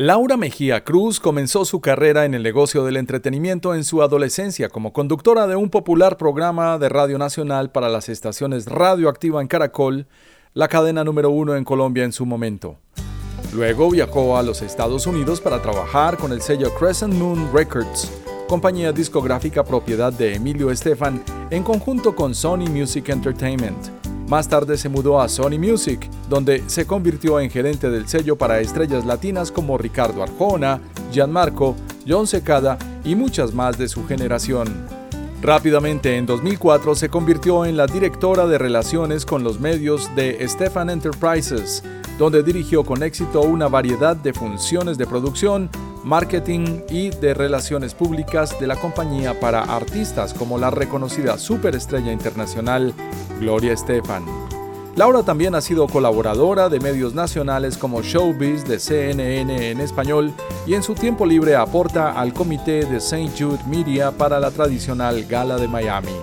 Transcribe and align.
Laura 0.00 0.36
Mejía 0.36 0.84
Cruz 0.84 1.18
comenzó 1.18 1.64
su 1.64 1.80
carrera 1.80 2.24
en 2.24 2.32
el 2.32 2.44
negocio 2.44 2.84
del 2.84 2.96
entretenimiento 2.98 3.74
en 3.74 3.82
su 3.82 4.00
adolescencia 4.00 4.68
como 4.68 4.92
conductora 4.92 5.48
de 5.48 5.56
un 5.56 5.70
popular 5.70 6.16
programa 6.16 6.78
de 6.78 6.88
Radio 6.88 7.18
Nacional 7.18 7.72
para 7.72 7.88
las 7.88 8.08
estaciones 8.08 8.66
Radioactiva 8.66 9.42
en 9.42 9.48
Caracol, 9.48 10.06
la 10.54 10.68
cadena 10.68 11.02
número 11.02 11.30
uno 11.30 11.56
en 11.56 11.64
Colombia 11.64 12.04
en 12.04 12.12
su 12.12 12.26
momento. 12.26 12.76
Luego 13.52 13.90
viajó 13.90 14.38
a 14.38 14.44
los 14.44 14.62
Estados 14.62 15.08
Unidos 15.08 15.40
para 15.40 15.60
trabajar 15.60 16.16
con 16.16 16.30
el 16.30 16.42
sello 16.42 16.72
Crescent 16.78 17.14
Moon 17.14 17.50
Records, 17.52 18.08
compañía 18.46 18.92
discográfica 18.92 19.64
propiedad 19.64 20.12
de 20.12 20.36
Emilio 20.36 20.70
Estefan 20.70 21.24
en 21.50 21.64
conjunto 21.64 22.14
con 22.14 22.36
Sony 22.36 22.68
Music 22.70 23.08
Entertainment. 23.08 24.07
Más 24.28 24.46
tarde 24.46 24.76
se 24.76 24.90
mudó 24.90 25.22
a 25.22 25.28
Sony 25.28 25.58
Music, 25.58 26.06
donde 26.28 26.62
se 26.66 26.86
convirtió 26.86 27.40
en 27.40 27.48
gerente 27.48 27.88
del 27.88 28.06
sello 28.06 28.36
para 28.36 28.60
estrellas 28.60 29.06
latinas 29.06 29.50
como 29.50 29.78
Ricardo 29.78 30.22
Arjona, 30.22 30.80
Gianmarco, 31.10 31.74
John 32.06 32.26
Secada 32.26 32.76
y 33.04 33.14
muchas 33.14 33.54
más 33.54 33.78
de 33.78 33.88
su 33.88 34.06
generación. 34.06 34.86
Rápidamente, 35.40 36.18
en 36.18 36.26
2004, 36.26 36.94
se 36.94 37.08
convirtió 37.08 37.64
en 37.64 37.78
la 37.78 37.86
directora 37.86 38.46
de 38.46 38.58
relaciones 38.58 39.24
con 39.24 39.44
los 39.44 39.60
medios 39.60 40.14
de 40.14 40.46
Stefan 40.46 40.90
Enterprises, 40.90 41.82
donde 42.18 42.42
dirigió 42.42 42.84
con 42.84 43.02
éxito 43.02 43.40
una 43.40 43.68
variedad 43.68 44.14
de 44.14 44.34
funciones 44.34 44.98
de 44.98 45.06
producción, 45.06 45.70
marketing 46.04 46.80
y 46.88 47.10
de 47.10 47.34
relaciones 47.34 47.94
públicas 47.94 48.58
de 48.58 48.66
la 48.66 48.76
compañía 48.76 49.38
para 49.38 49.62
artistas 49.62 50.34
como 50.34 50.58
la 50.58 50.70
reconocida 50.70 51.38
superestrella 51.38 52.12
internacional 52.12 52.94
Gloria 53.40 53.72
Estefan. 53.72 54.24
Laura 54.98 55.22
también 55.22 55.54
ha 55.54 55.60
sido 55.60 55.86
colaboradora 55.86 56.68
de 56.68 56.80
medios 56.80 57.14
nacionales 57.14 57.78
como 57.78 58.02
Showbiz 58.02 58.64
de 58.64 58.80
CNN 58.80 59.70
en 59.70 59.80
español 59.80 60.32
y 60.66 60.74
en 60.74 60.82
su 60.82 60.94
tiempo 60.94 61.24
libre 61.24 61.54
aporta 61.54 62.10
al 62.18 62.32
comité 62.32 62.84
de 62.84 62.96
St. 62.96 63.30
Jude 63.38 63.62
Media 63.68 64.10
para 64.10 64.40
la 64.40 64.50
tradicional 64.50 65.24
Gala 65.26 65.56
de 65.56 65.68
Miami. 65.68 66.16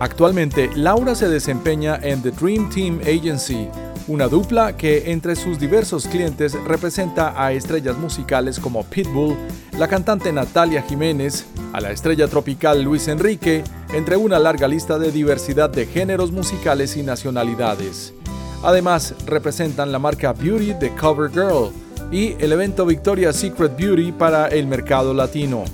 Actualmente, 0.00 0.70
Laura 0.76 1.14
se 1.14 1.28
desempeña 1.28 1.98
en 2.02 2.22
The 2.22 2.30
Dream 2.30 2.68
Team 2.68 3.00
Agency, 3.00 3.68
una 4.08 4.26
dupla 4.26 4.76
que 4.76 5.12
entre 5.12 5.36
sus 5.36 5.58
diversos 5.58 6.06
clientes 6.06 6.54
representa 6.64 7.34
a 7.36 7.52
estrellas 7.52 7.96
musicales 7.98 8.58
como 8.58 8.82
Pitbull, 8.82 9.36
la 9.78 9.86
cantante 9.86 10.32
Natalia 10.32 10.82
Jiménez, 10.82 11.46
a 11.74 11.80
la 11.80 11.92
estrella 11.92 12.26
tropical 12.26 12.82
Luis 12.82 13.06
Enrique, 13.08 13.62
entre 13.92 14.16
una 14.16 14.38
larga 14.38 14.66
lista 14.66 14.98
de 14.98 15.12
diversidad 15.12 15.68
de 15.68 15.86
géneros 15.86 16.32
musicales 16.32 16.96
y 16.96 17.02
nacionalidades. 17.02 18.14
Además, 18.62 19.14
representan 19.26 19.92
la 19.92 19.98
marca 19.98 20.32
Beauty 20.32 20.72
de 20.72 20.90
CoverGirl 20.94 21.70
y 22.10 22.34
el 22.42 22.52
evento 22.52 22.86
Victoria's 22.86 23.36
Secret 23.36 23.76
Beauty 23.76 24.12
para 24.12 24.48
el 24.48 24.66
mercado 24.66 25.12
latino. 25.12 25.64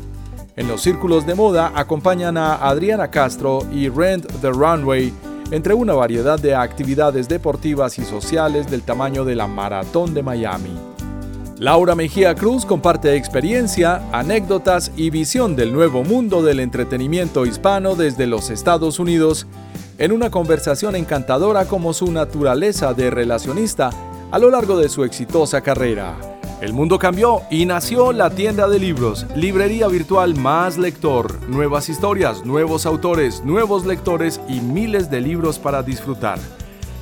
En 0.57 0.69
los 0.69 0.83
círculos 0.83 1.25
de 1.25 1.35
moda 1.35 1.73
acompañan 1.75 2.37
a 2.37 2.57
Adriana 2.57 3.11
Castro 3.11 3.61
y 3.73 3.89
Rent 3.89 4.27
the 4.41 4.51
Runway, 4.51 5.13
entre 5.55 5.73
una 5.73 5.95
variedad 5.95 6.37
de 6.37 6.57
actividades 6.57 7.29
deportivas 7.29 8.01
y 8.01 8.05
sociales 8.05 8.69
del 8.69 8.83
tamaño 8.83 9.25
de 9.25 9.37
la 9.37 9.47
Maratón 9.47 10.13
de 10.13 10.21
Miami. 10.21 10.77
Laura 11.59 11.95
Mejía 11.95 12.35
Cruz 12.35 12.67
comparte 12.67 13.15
experiencia, 13.15 14.03
anécdotas 14.11 14.91
y 14.97 15.11
visión 15.11 15.55
del 15.55 15.73
nuevo 15.73 16.03
mundo 16.03 16.43
del 16.43 16.59
entretenimiento 16.59 17.47
hispano 17.47 17.95
desde 17.95 18.27
los 18.27 18.51
Estados 18.51 18.99
Unidos 18.99 19.47
en 19.99 20.11
una 20.11 20.29
conversación 20.29 20.97
encantadora 20.97 21.67
como 21.67 21.93
su 21.93 22.11
naturaleza 22.11 22.93
de 22.93 23.11
relacionista 23.11 23.91
a 24.33 24.39
lo 24.41 24.51
largo 24.51 24.77
de 24.77 24.89
su 24.89 25.05
exitosa 25.05 25.61
carrera. 25.61 26.34
El 26.65 26.73
mundo 26.73 26.99
cambió 26.99 27.43
y 27.51 27.67
nació 27.67 28.11
la 28.15 28.31
tienda 28.31 28.67
de 28.69 28.79
libros, 28.79 29.27
librería 29.37 29.87
virtual 29.87 30.35
más 30.35 30.79
lector, 30.79 31.47
nuevas 31.47 31.91
historias, 31.91 32.47
nuevos 32.47 32.87
autores, 32.87 33.45
nuevos 33.45 33.85
lectores 33.85 34.41
y 34.49 34.61
miles 34.61 35.11
de 35.11 35.21
libros 35.21 35.59
para 35.59 35.83
disfrutar. 35.83 36.39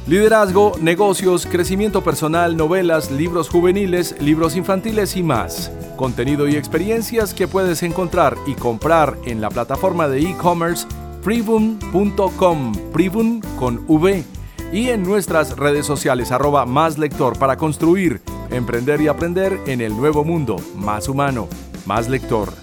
Liderazgo, 0.08 0.72
negocios, 0.80 1.46
crecimiento 1.46 2.02
personal, 2.02 2.56
novelas, 2.56 3.12
libros 3.12 3.48
juveniles, 3.48 4.20
libros 4.20 4.56
infantiles 4.56 5.16
y 5.16 5.22
más. 5.22 5.70
Contenido 5.94 6.48
y 6.48 6.56
experiencias 6.56 7.32
que 7.32 7.46
puedes 7.46 7.84
encontrar 7.84 8.36
y 8.48 8.54
comprar 8.54 9.16
en 9.26 9.40
la 9.40 9.48
plataforma 9.48 10.08
de 10.08 10.22
e-commerce 10.22 10.88
privum.com, 11.22 12.72
privum 12.92 13.40
con 13.60 13.84
V, 13.86 14.24
y 14.72 14.88
en 14.88 15.02
nuestras 15.02 15.56
redes 15.56 15.86
sociales 15.86 16.32
arroba 16.32 16.66
más 16.66 16.98
lector 16.98 17.38
para 17.38 17.56
construir, 17.56 18.22
emprender 18.50 19.00
y 19.02 19.08
aprender 19.08 19.60
en 19.66 19.82
el 19.82 19.96
nuevo 19.96 20.24
mundo, 20.24 20.56
más 20.74 21.08
humano, 21.08 21.48
más 21.84 22.08
lector. 22.08 22.54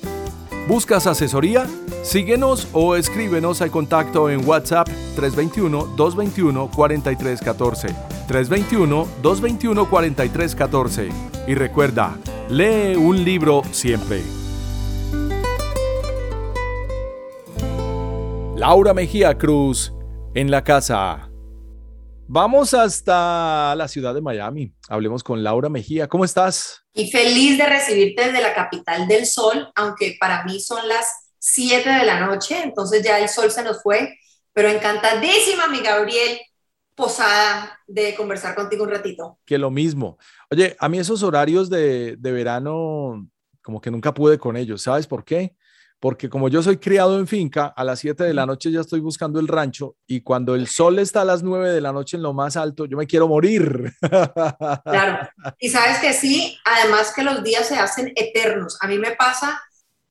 ¿Buscas 0.67 1.05
asesoría? 1.07 1.67
Síguenos 2.03 2.67
o 2.73 2.95
escríbenos 2.95 3.61
al 3.61 3.71
contacto 3.71 4.29
en 4.29 4.45
WhatsApp 4.47 4.87
321-221-4314. 5.17 7.95
321-221-4314. 8.27 11.09
Y 11.47 11.55
recuerda, 11.55 12.15
lee 12.49 12.95
un 12.95 13.23
libro 13.23 13.63
siempre. 13.71 14.21
Laura 18.55 18.93
Mejía 18.93 19.35
Cruz 19.37 19.93
en 20.35 20.51
la 20.51 20.63
casa. 20.63 21.28
Vamos 22.31 22.75
hasta 22.75 23.73
la 23.75 23.87
ciudad 23.87 24.13
de 24.13 24.21
Miami. 24.21 24.71
Hablemos 24.87 25.23
con 25.23 25.43
Laura 25.43 25.67
Mejía. 25.67 26.07
¿Cómo 26.07 26.23
estás? 26.23 26.85
Y 26.93 27.09
feliz 27.09 27.57
de 27.57 27.65
recibirte 27.65 28.25
desde 28.25 28.39
la 28.39 28.53
capital 28.53 29.07
del 29.07 29.25
sol, 29.25 29.71
aunque 29.73 30.15
para 30.19 30.43
mí 30.43 30.59
son 30.59 30.87
las 30.87 31.07
7 31.39 31.89
de 31.89 32.05
la 32.05 32.27
noche, 32.27 32.61
entonces 32.61 33.03
ya 33.03 33.17
el 33.17 33.29
sol 33.29 33.49
se 33.49 33.63
nos 33.63 33.81
fue, 33.81 34.15
pero 34.53 34.69
encantadísima, 34.69 35.69
mi 35.69 35.79
Gabriel 35.79 36.39
Posada, 36.93 37.79
de 37.87 38.13
conversar 38.13 38.53
contigo 38.53 38.83
un 38.83 38.91
ratito. 38.91 39.39
Que 39.43 39.57
lo 39.57 39.71
mismo. 39.71 40.19
Oye, 40.51 40.75
a 40.79 40.87
mí 40.87 40.99
esos 40.99 41.23
horarios 41.23 41.67
de, 41.67 42.15
de 42.15 42.31
verano, 42.31 43.27
como 43.63 43.81
que 43.81 43.89
nunca 43.89 44.13
pude 44.13 44.37
con 44.37 44.55
ellos. 44.55 44.83
¿Sabes 44.83 45.07
por 45.07 45.25
qué? 45.25 45.55
Porque 45.99 46.29
como 46.29 46.47
yo 46.47 46.63
soy 46.63 46.77
criado 46.77 47.19
en 47.19 47.27
finca, 47.27 47.73
a 47.75 47.83
las 47.83 47.99
7 47.99 48.23
de 48.23 48.33
la 48.33 48.45
noche 48.45 48.71
ya 48.71 48.79
estoy 48.79 49.01
buscando 49.01 49.39
el 49.39 49.47
rancho 49.47 49.97
y 50.07 50.21
cuando 50.21 50.55
el 50.55 50.67
sol 50.67 50.97
está 50.99 51.21
a 51.21 51.25
las 51.25 51.43
9 51.43 51.69
de 51.71 51.81
la 51.81 51.91
noche 51.91 52.15
en 52.15 52.23
lo 52.23 52.33
más 52.33 52.55
alto, 52.55 52.85
yo 52.85 52.97
me 52.97 53.05
quiero 53.05 53.27
morir. 53.27 53.93
Claro, 53.99 55.29
y 55.59 55.69
sabes 55.69 55.99
que 55.99 56.13
sí, 56.13 56.57
además 56.63 57.13
que 57.13 57.23
los 57.23 57.43
días 57.43 57.67
se 57.67 57.77
hacen 57.77 58.13
eternos. 58.15 58.77
A 58.81 58.87
mí 58.87 58.97
me 58.97 59.11
pasa 59.11 59.61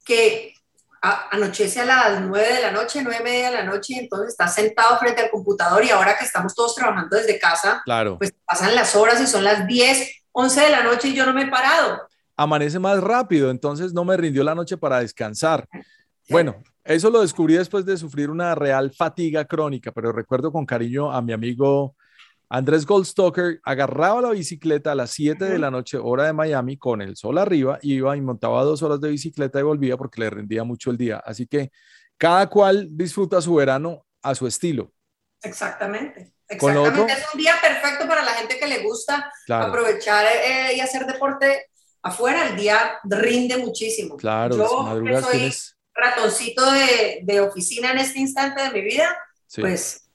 que 0.05 0.53
anochece 1.01 1.81
a 1.81 1.85
las 1.87 2.21
9 2.21 2.55
de 2.55 2.63
la 2.63 2.71
noche, 2.71 3.01
9 3.03 3.19
y 3.21 3.25
media 3.25 3.51
de 3.51 3.57
la 3.57 3.65
noche, 3.65 3.95
y 3.95 3.99
entonces 4.01 4.31
estás 4.31 4.55
sentado 4.55 4.99
frente 4.99 5.23
al 5.23 5.31
computador 5.31 5.85
y 5.85 5.91
ahora 5.91 6.19
que 6.19 6.25
estamos 6.25 6.55
todos 6.55 6.75
trabajando 6.75 7.17
desde 7.17 7.39
casa, 7.39 7.81
claro. 7.85 8.19
pues 8.19 8.35
pasan 8.45 8.75
las 8.75 8.95
horas 8.95 9.21
y 9.21 9.27
son 9.27 9.45
las 9.45 9.67
10, 9.67 10.11
11 10.33 10.61
de 10.61 10.71
la 10.71 10.83
noche 10.83 11.09
y 11.09 11.15
yo 11.15 11.25
no 11.25 11.33
me 11.33 11.43
he 11.43 11.47
parado 11.47 12.08
amanece 12.39 12.79
más 12.79 13.01
rápido, 13.03 13.51
entonces 13.51 13.93
no 13.93 14.05
me 14.05 14.17
rindió 14.17 14.45
la 14.45 14.55
noche 14.55 14.79
para 14.79 15.01
descansar. 15.01 15.69
Bueno, 16.31 16.63
eso 16.85 17.11
lo 17.11 17.21
descubrí 17.21 17.55
después 17.55 17.85
de 17.85 17.97
sufrir 17.97 18.31
una 18.31 18.55
real 18.55 18.93
fatiga 18.93 19.45
crónica, 19.45 19.91
pero 19.93 20.13
recuerdo 20.13 20.53
con 20.53 20.65
cariño 20.65 21.11
a 21.13 21.21
mi 21.21 21.33
amigo 21.33 21.97
Andrés 22.49 22.87
Goldstoker 22.87 23.61
agarraba 23.65 24.23
la 24.23 24.31
bicicleta 24.31 24.93
a 24.93 24.95
las 24.95 25.11
7 25.11 25.45
de 25.45 25.59
la 25.59 25.71
noche, 25.71 25.99
hora 25.99 26.25
de 26.25 26.33
Miami, 26.33 26.79
con 26.79 27.03
el 27.03 27.17
sol 27.17 27.39
arriba, 27.39 27.79
iba 27.83 28.17
y 28.17 28.21
montaba 28.21 28.63
dos 28.63 28.83
horas 28.83 29.01
de 29.01 29.11
bicicleta 29.11 29.59
y 29.59 29.65
volvía 29.65 29.97
porque 29.97 30.21
le 30.21 30.31
rendía 30.31 30.65
mucho 30.65 30.91
el 30.91 30.97
día. 30.97 31.21
Así 31.25 31.47
que 31.47 31.71
cada 32.17 32.49
cual 32.49 32.89
disfruta 32.91 33.41
su 33.41 33.55
verano 33.55 34.07
a 34.23 34.35
su 34.35 34.47
estilo. 34.47 34.93
Exactamente. 35.43 36.33
Exactamente. 36.49 37.13
Es 37.13 37.27
un 37.35 37.39
día 37.39 37.55
perfecto 37.61 38.09
para 38.09 38.23
la 38.23 38.33
gente 38.33 38.59
que 38.59 38.67
le 38.67 38.83
gusta 38.83 39.31
aprovechar 39.51 40.25
eh, 40.27 40.77
y 40.77 40.81
hacer 40.81 41.05
deporte 41.05 41.67
afuera. 42.03 42.49
El 42.49 42.57
día 42.57 42.99
rinde 43.05 43.57
muchísimo. 43.59 44.17
Claro, 44.17 44.57
Yo 44.57 45.03
que 45.03 45.21
soy 45.21 45.53
ratoncito 45.95 46.71
de, 46.71 47.21
de, 47.23 47.41
oficina 47.41 47.91
en 47.91 47.99
este 47.99 48.21
instante 48.21 48.63
de 48.63 48.71
mi 48.71 48.83
vida, 48.83 49.17
pues 49.57 50.09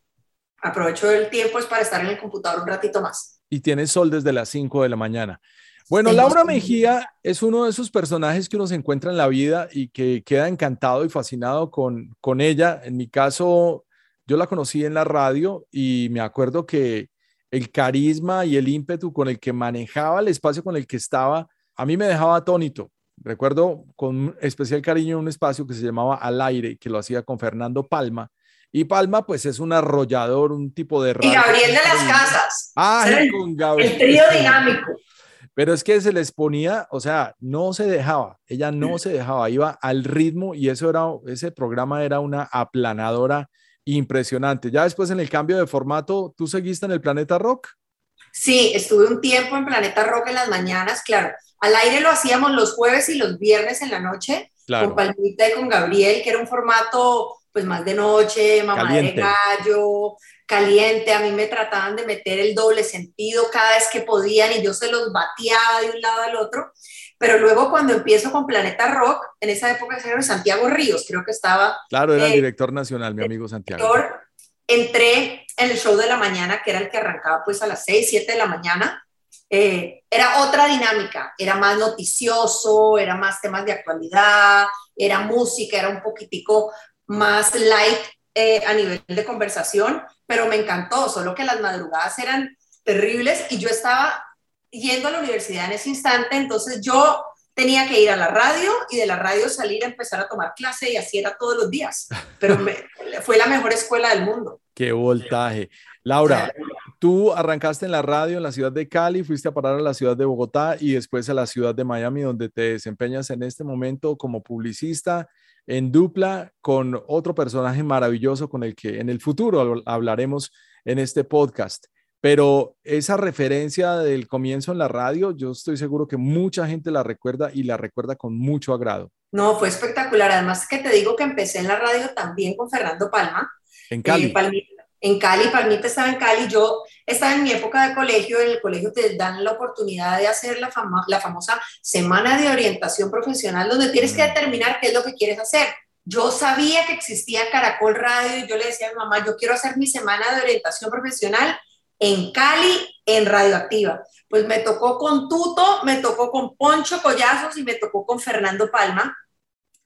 aprovecho 0.61 1.11
el 1.11 1.29
tiempo 1.29 1.59
es 1.59 1.65
para 1.65 1.81
estar 1.81 2.01
en 2.01 2.07
el 2.07 2.17
computador 2.17 2.61
un 2.61 2.67
ratito 2.67 3.01
más. 3.01 3.41
Y 3.49 3.59
tiene 3.59 3.85
sol 3.85 4.09
desde 4.09 4.31
las 4.31 4.49
5 4.49 4.83
de 4.83 4.89
la 4.89 4.95
mañana. 4.95 5.41
Bueno, 5.89 6.13
Laura 6.13 6.45
Mejía 6.45 7.13
es 7.21 7.43
uno 7.43 7.65
de 7.65 7.69
esos 7.69 7.91
personajes 7.91 8.47
que 8.47 8.55
uno 8.55 8.67
se 8.67 8.75
encuentra 8.75 9.11
en 9.11 9.17
la 9.17 9.27
vida 9.27 9.67
y 9.71 9.89
que 9.89 10.23
queda 10.25 10.47
encantado 10.47 11.03
y 11.03 11.09
fascinado 11.09 11.69
con, 11.69 12.15
con 12.21 12.39
ella. 12.39 12.81
En 12.83 12.95
mi 12.95 13.09
caso, 13.09 13.85
yo 14.25 14.37
la 14.37 14.47
conocí 14.47 14.85
en 14.85 14.93
la 14.93 15.03
radio 15.03 15.67
y 15.71 16.07
me 16.11 16.21
acuerdo 16.21 16.65
que 16.65 17.09
el 17.51 17.69
carisma 17.69 18.45
y 18.45 18.55
el 18.55 18.67
ímpetu 18.69 19.11
con 19.11 19.27
el 19.27 19.39
que 19.39 19.53
manejaba 19.53 20.21
el 20.21 20.29
espacio 20.29 20.63
con 20.63 20.75
el 20.77 20.87
que 20.87 20.97
estaba, 20.97 21.47
a 21.75 21.85
mí 21.85 21.97
me 21.97 22.05
dejaba 22.05 22.37
atónito. 22.37 22.91
Recuerdo 23.17 23.85
con 23.95 24.35
especial 24.41 24.81
cariño 24.81 25.19
un 25.19 25.27
espacio 25.27 25.65
que 25.67 25.73
se 25.73 25.83
llamaba 25.83 26.15
Al 26.15 26.41
aire, 26.41 26.77
que 26.77 26.89
lo 26.89 26.97
hacía 26.97 27.21
con 27.21 27.39
Fernando 27.39 27.83
Palma, 27.83 28.31
y 28.75 28.85
Palma, 28.85 29.23
pues 29.23 29.45
es 29.45 29.59
un 29.59 29.71
arrollador, 29.71 30.51
un 30.51 30.73
tipo 30.73 31.03
de... 31.03 31.11
Y 31.21 31.31
Gabriel 31.31 31.67
de 31.67 31.73
las 31.73 32.03
Casas. 32.07 32.71
Ah, 32.75 33.05
con 33.31 33.55
Gabriel. 33.55 33.91
El 33.91 33.97
trío 33.99 34.23
dinámico. 34.35 34.93
Pero 35.53 35.73
es 35.73 35.83
que 35.83 36.01
se 36.01 36.11
les 36.11 36.31
ponía, 36.31 36.87
o 36.89 36.99
sea, 36.99 37.35
no 37.39 37.73
se 37.73 37.85
dejaba, 37.85 38.39
ella 38.47 38.71
no 38.71 38.97
se 38.97 39.09
dejaba, 39.09 39.51
iba 39.51 39.69
al 39.69 40.03
ritmo 40.03 40.55
y 40.55 40.69
eso 40.69 40.89
era, 40.89 41.03
ese 41.27 41.51
programa 41.51 42.03
era 42.03 42.19
una 42.19 42.49
aplanadora 42.51 43.51
impresionante. 43.85 44.71
Ya 44.71 44.85
después 44.85 45.11
en 45.11 45.19
el 45.19 45.29
cambio 45.29 45.57
de 45.57 45.67
formato, 45.67 46.33
¿tú 46.35 46.47
seguiste 46.47 46.87
en 46.87 46.93
el 46.93 47.01
Planeta 47.01 47.37
Rock? 47.37 47.67
Sí, 48.31 48.71
estuve 48.73 49.05
un 49.05 49.21
tiempo 49.21 49.55
en 49.55 49.65
Planeta 49.65 50.03
Rock 50.05 50.29
en 50.29 50.35
las 50.35 50.49
mañanas, 50.49 51.03
claro. 51.03 51.29
Al 51.63 51.77
aire 51.77 52.01
lo 52.01 52.09
hacíamos 52.09 52.51
los 52.51 52.73
jueves 52.73 53.07
y 53.07 53.15
los 53.15 53.39
viernes 53.39 53.81
en 53.81 53.89
la 53.89 54.01
noche, 54.01 54.51
con 54.67 54.93
Palmita 54.95 55.47
y 55.47 55.53
con 55.53 55.69
Gabriel, 55.69 56.21
que 56.21 56.29
era 56.29 56.39
un 56.39 56.47
formato 56.47 57.37
pues 57.53 57.63
más 57.63 57.85
de 57.85 57.93
noche, 57.93 58.63
mamá 58.63 58.91
de 58.93 59.13
gallo, 59.13 60.17
caliente, 60.45 61.13
a 61.13 61.21
mí 61.21 61.31
me 61.31 61.45
trataban 61.45 61.95
de 61.95 62.05
meter 62.05 62.37
el 62.39 62.53
doble 62.53 62.83
sentido 62.83 63.45
cada 63.49 63.75
vez 63.75 63.87
que 63.89 64.01
podían 64.01 64.51
y 64.51 64.61
yo 64.61 64.73
se 64.73 64.91
los 64.91 65.13
bateaba 65.13 65.79
de 65.79 65.91
un 65.91 66.01
lado 66.01 66.23
al 66.23 66.35
otro. 66.35 66.73
Pero 67.17 67.39
luego 67.39 67.69
cuando 67.69 67.93
empiezo 67.93 68.29
con 68.29 68.45
Planeta 68.45 68.93
Rock, 68.93 69.23
en 69.39 69.49
esa 69.49 69.71
época 69.71 69.97
era 70.03 70.21
Santiago 70.21 70.67
Ríos, 70.67 71.05
creo 71.07 71.23
que 71.23 71.31
estaba... 71.31 71.79
Claro, 71.87 72.13
era 72.13 72.25
el 72.25 72.33
eh, 72.33 72.35
director 72.35 72.73
nacional, 72.73 73.15
mi 73.15 73.23
amigo 73.23 73.47
Santiago. 73.47 73.89
entré 74.67 75.45
en 75.55 75.71
el 75.71 75.77
show 75.77 75.95
de 75.95 76.07
la 76.07 76.17
mañana, 76.17 76.61
que 76.61 76.71
era 76.71 76.81
el 76.81 76.89
que 76.89 76.97
arrancaba 76.97 77.41
pues 77.45 77.61
a 77.61 77.67
las 77.67 77.85
6, 77.85 78.05
7 78.09 78.33
de 78.33 78.37
la 78.37 78.47
mañana. 78.47 79.02
Eh, 79.55 80.01
era 80.09 80.41
otra 80.41 80.65
dinámica, 80.65 81.35
era 81.37 81.53
más 81.53 81.77
noticioso, 81.77 82.97
era 82.97 83.13
más 83.13 83.39
temas 83.39 83.63
de 83.63 83.73
actualidad, 83.73 84.65
era 84.95 85.19
música, 85.19 85.77
era 85.77 85.89
un 85.89 86.01
poquitico 86.01 86.73
más 87.05 87.53
light 87.53 87.99
eh, 88.33 88.63
a 88.65 88.73
nivel 88.73 89.03
de 89.07 89.23
conversación, 89.23 90.01
pero 90.25 90.47
me 90.47 90.55
encantó, 90.55 91.07
solo 91.07 91.35
que 91.35 91.43
las 91.43 91.61
madrugadas 91.61 92.17
eran 92.17 92.57
terribles 92.81 93.45
y 93.51 93.59
yo 93.59 93.69
estaba 93.69 94.25
yendo 94.71 95.09
a 95.09 95.11
la 95.11 95.19
universidad 95.19 95.65
en 95.65 95.73
ese 95.73 95.89
instante, 95.89 96.35
entonces 96.35 96.81
yo 96.81 97.23
tenía 97.53 97.87
que 97.87 98.01
ir 98.01 98.09
a 98.09 98.15
la 98.15 98.29
radio 98.29 98.71
y 98.89 98.97
de 98.97 99.05
la 99.05 99.17
radio 99.17 99.47
salir 99.49 99.83
a 99.83 99.87
empezar 99.87 100.19
a 100.19 100.27
tomar 100.27 100.55
clase 100.55 100.91
y 100.91 100.97
así 100.97 101.19
era 101.19 101.37
todos 101.37 101.57
los 101.57 101.69
días, 101.69 102.07
pero 102.39 102.57
fue 103.21 103.37
la 103.37 103.45
mejor 103.45 103.71
escuela 103.71 104.09
del 104.09 104.25
mundo. 104.25 104.61
Qué 104.73 104.91
voltaje. 104.91 105.69
Laura, 106.01 106.51
tú 107.03 107.33
arrancaste 107.33 107.85
en 107.85 107.91
la 107.91 108.01
radio 108.01 108.37
en 108.37 108.43
la 108.43 108.53
ciudad 108.53 108.71
de 108.71 108.87
Cali, 108.87 109.25
fuiste 109.25 109.49
a 109.49 109.53
parar 109.53 109.75
a 109.75 109.81
la 109.81 109.93
ciudad 109.93 110.15
de 110.15 110.23
Bogotá 110.23 110.77
y 110.79 110.93
después 110.93 111.27
a 111.27 111.33
la 111.33 111.45
ciudad 111.45 111.75
de 111.75 111.83
Miami, 111.83 112.21
donde 112.21 112.47
te 112.47 112.61
desempeñas 112.61 113.29
en 113.29 113.43
este 113.43 113.65
momento 113.65 114.15
como 114.15 114.41
publicista 114.41 115.27
en 115.67 115.91
dupla 115.91 116.53
con 116.61 117.03
otro 117.07 117.35
personaje 117.35 117.83
maravilloso 117.83 118.47
con 118.47 118.63
el 118.63 118.73
que 118.73 119.01
en 119.01 119.09
el 119.09 119.19
futuro 119.19 119.83
hablaremos 119.85 120.53
en 120.85 120.97
este 120.97 121.25
podcast. 121.25 121.87
Pero 122.21 122.77
esa 122.85 123.17
referencia 123.17 123.95
del 123.95 124.29
comienzo 124.29 124.71
en 124.71 124.77
la 124.77 124.87
radio, 124.87 125.35
yo 125.35 125.51
estoy 125.51 125.75
seguro 125.75 126.07
que 126.07 126.15
mucha 126.15 126.65
gente 126.67 126.89
la 126.89 127.03
recuerda 127.03 127.51
y 127.53 127.63
la 127.63 127.75
recuerda 127.75 128.15
con 128.15 128.39
mucho 128.39 128.73
agrado. 128.73 129.11
No, 129.33 129.59
fue 129.59 129.67
espectacular. 129.67 130.31
Además 130.31 130.65
que 130.69 130.77
te 130.77 130.87
digo 130.87 131.17
que 131.17 131.23
empecé 131.23 131.59
en 131.59 131.67
la 131.67 131.79
radio 131.79 132.11
también 132.15 132.55
con 132.55 132.69
Fernando 132.69 133.11
Palma. 133.11 133.51
En 133.89 134.01
Cali. 134.01 134.27
Eh, 134.27 134.33
en 135.03 135.19
Cali, 135.19 135.49
Palmita 135.49 135.87
estaba 135.87 136.07
en 136.07 136.15
Cali, 136.15 136.47
yo 136.47 136.81
estaba 137.05 137.33
en 137.33 137.43
mi 137.43 137.51
época 137.51 137.89
de 137.89 137.93
colegio, 137.93 138.39
en 138.39 138.51
el 138.51 138.61
colegio 138.61 138.93
te 138.93 139.17
dan 139.17 139.43
la 139.43 139.51
oportunidad 139.51 140.17
de 140.17 140.27
hacer 140.27 140.61
la, 140.61 140.71
la 141.07 141.19
famosa 141.19 141.61
semana 141.81 142.39
de 142.39 142.49
orientación 142.49 143.11
profesional, 143.11 143.67
donde 143.67 143.89
tienes 143.89 144.13
que 144.13 144.23
determinar 144.23 144.79
qué 144.79 144.87
es 144.87 144.93
lo 144.93 145.03
que 145.03 145.13
quieres 145.13 145.37
hacer. 145.39 145.67
Yo 146.05 146.31
sabía 146.31 146.85
que 146.85 146.93
existía 146.93 147.51
Caracol 147.51 147.95
Radio 147.95 148.37
y 148.37 148.47
yo 148.47 148.55
le 148.55 148.65
decía 148.65 148.87
a 148.87 148.91
mi 148.91 148.95
mamá, 148.95 149.25
yo 149.25 149.35
quiero 149.35 149.55
hacer 149.55 149.75
mi 149.75 149.87
semana 149.87 150.35
de 150.35 150.41
orientación 150.41 150.89
profesional 150.89 151.59
en 151.99 152.31
Cali, 152.31 153.01
en 153.05 153.25
Radioactiva. 153.25 154.03
Pues 154.29 154.47
me 154.47 154.59
tocó 154.59 154.97
con 154.97 155.27
Tuto, 155.27 155.83
me 155.83 155.97
tocó 155.97 156.31
con 156.31 156.55
Poncho 156.55 157.01
Collazos 157.01 157.57
y 157.57 157.63
me 157.63 157.75
tocó 157.75 158.05
con 158.05 158.21
Fernando 158.21 158.71
Palma. 158.71 159.17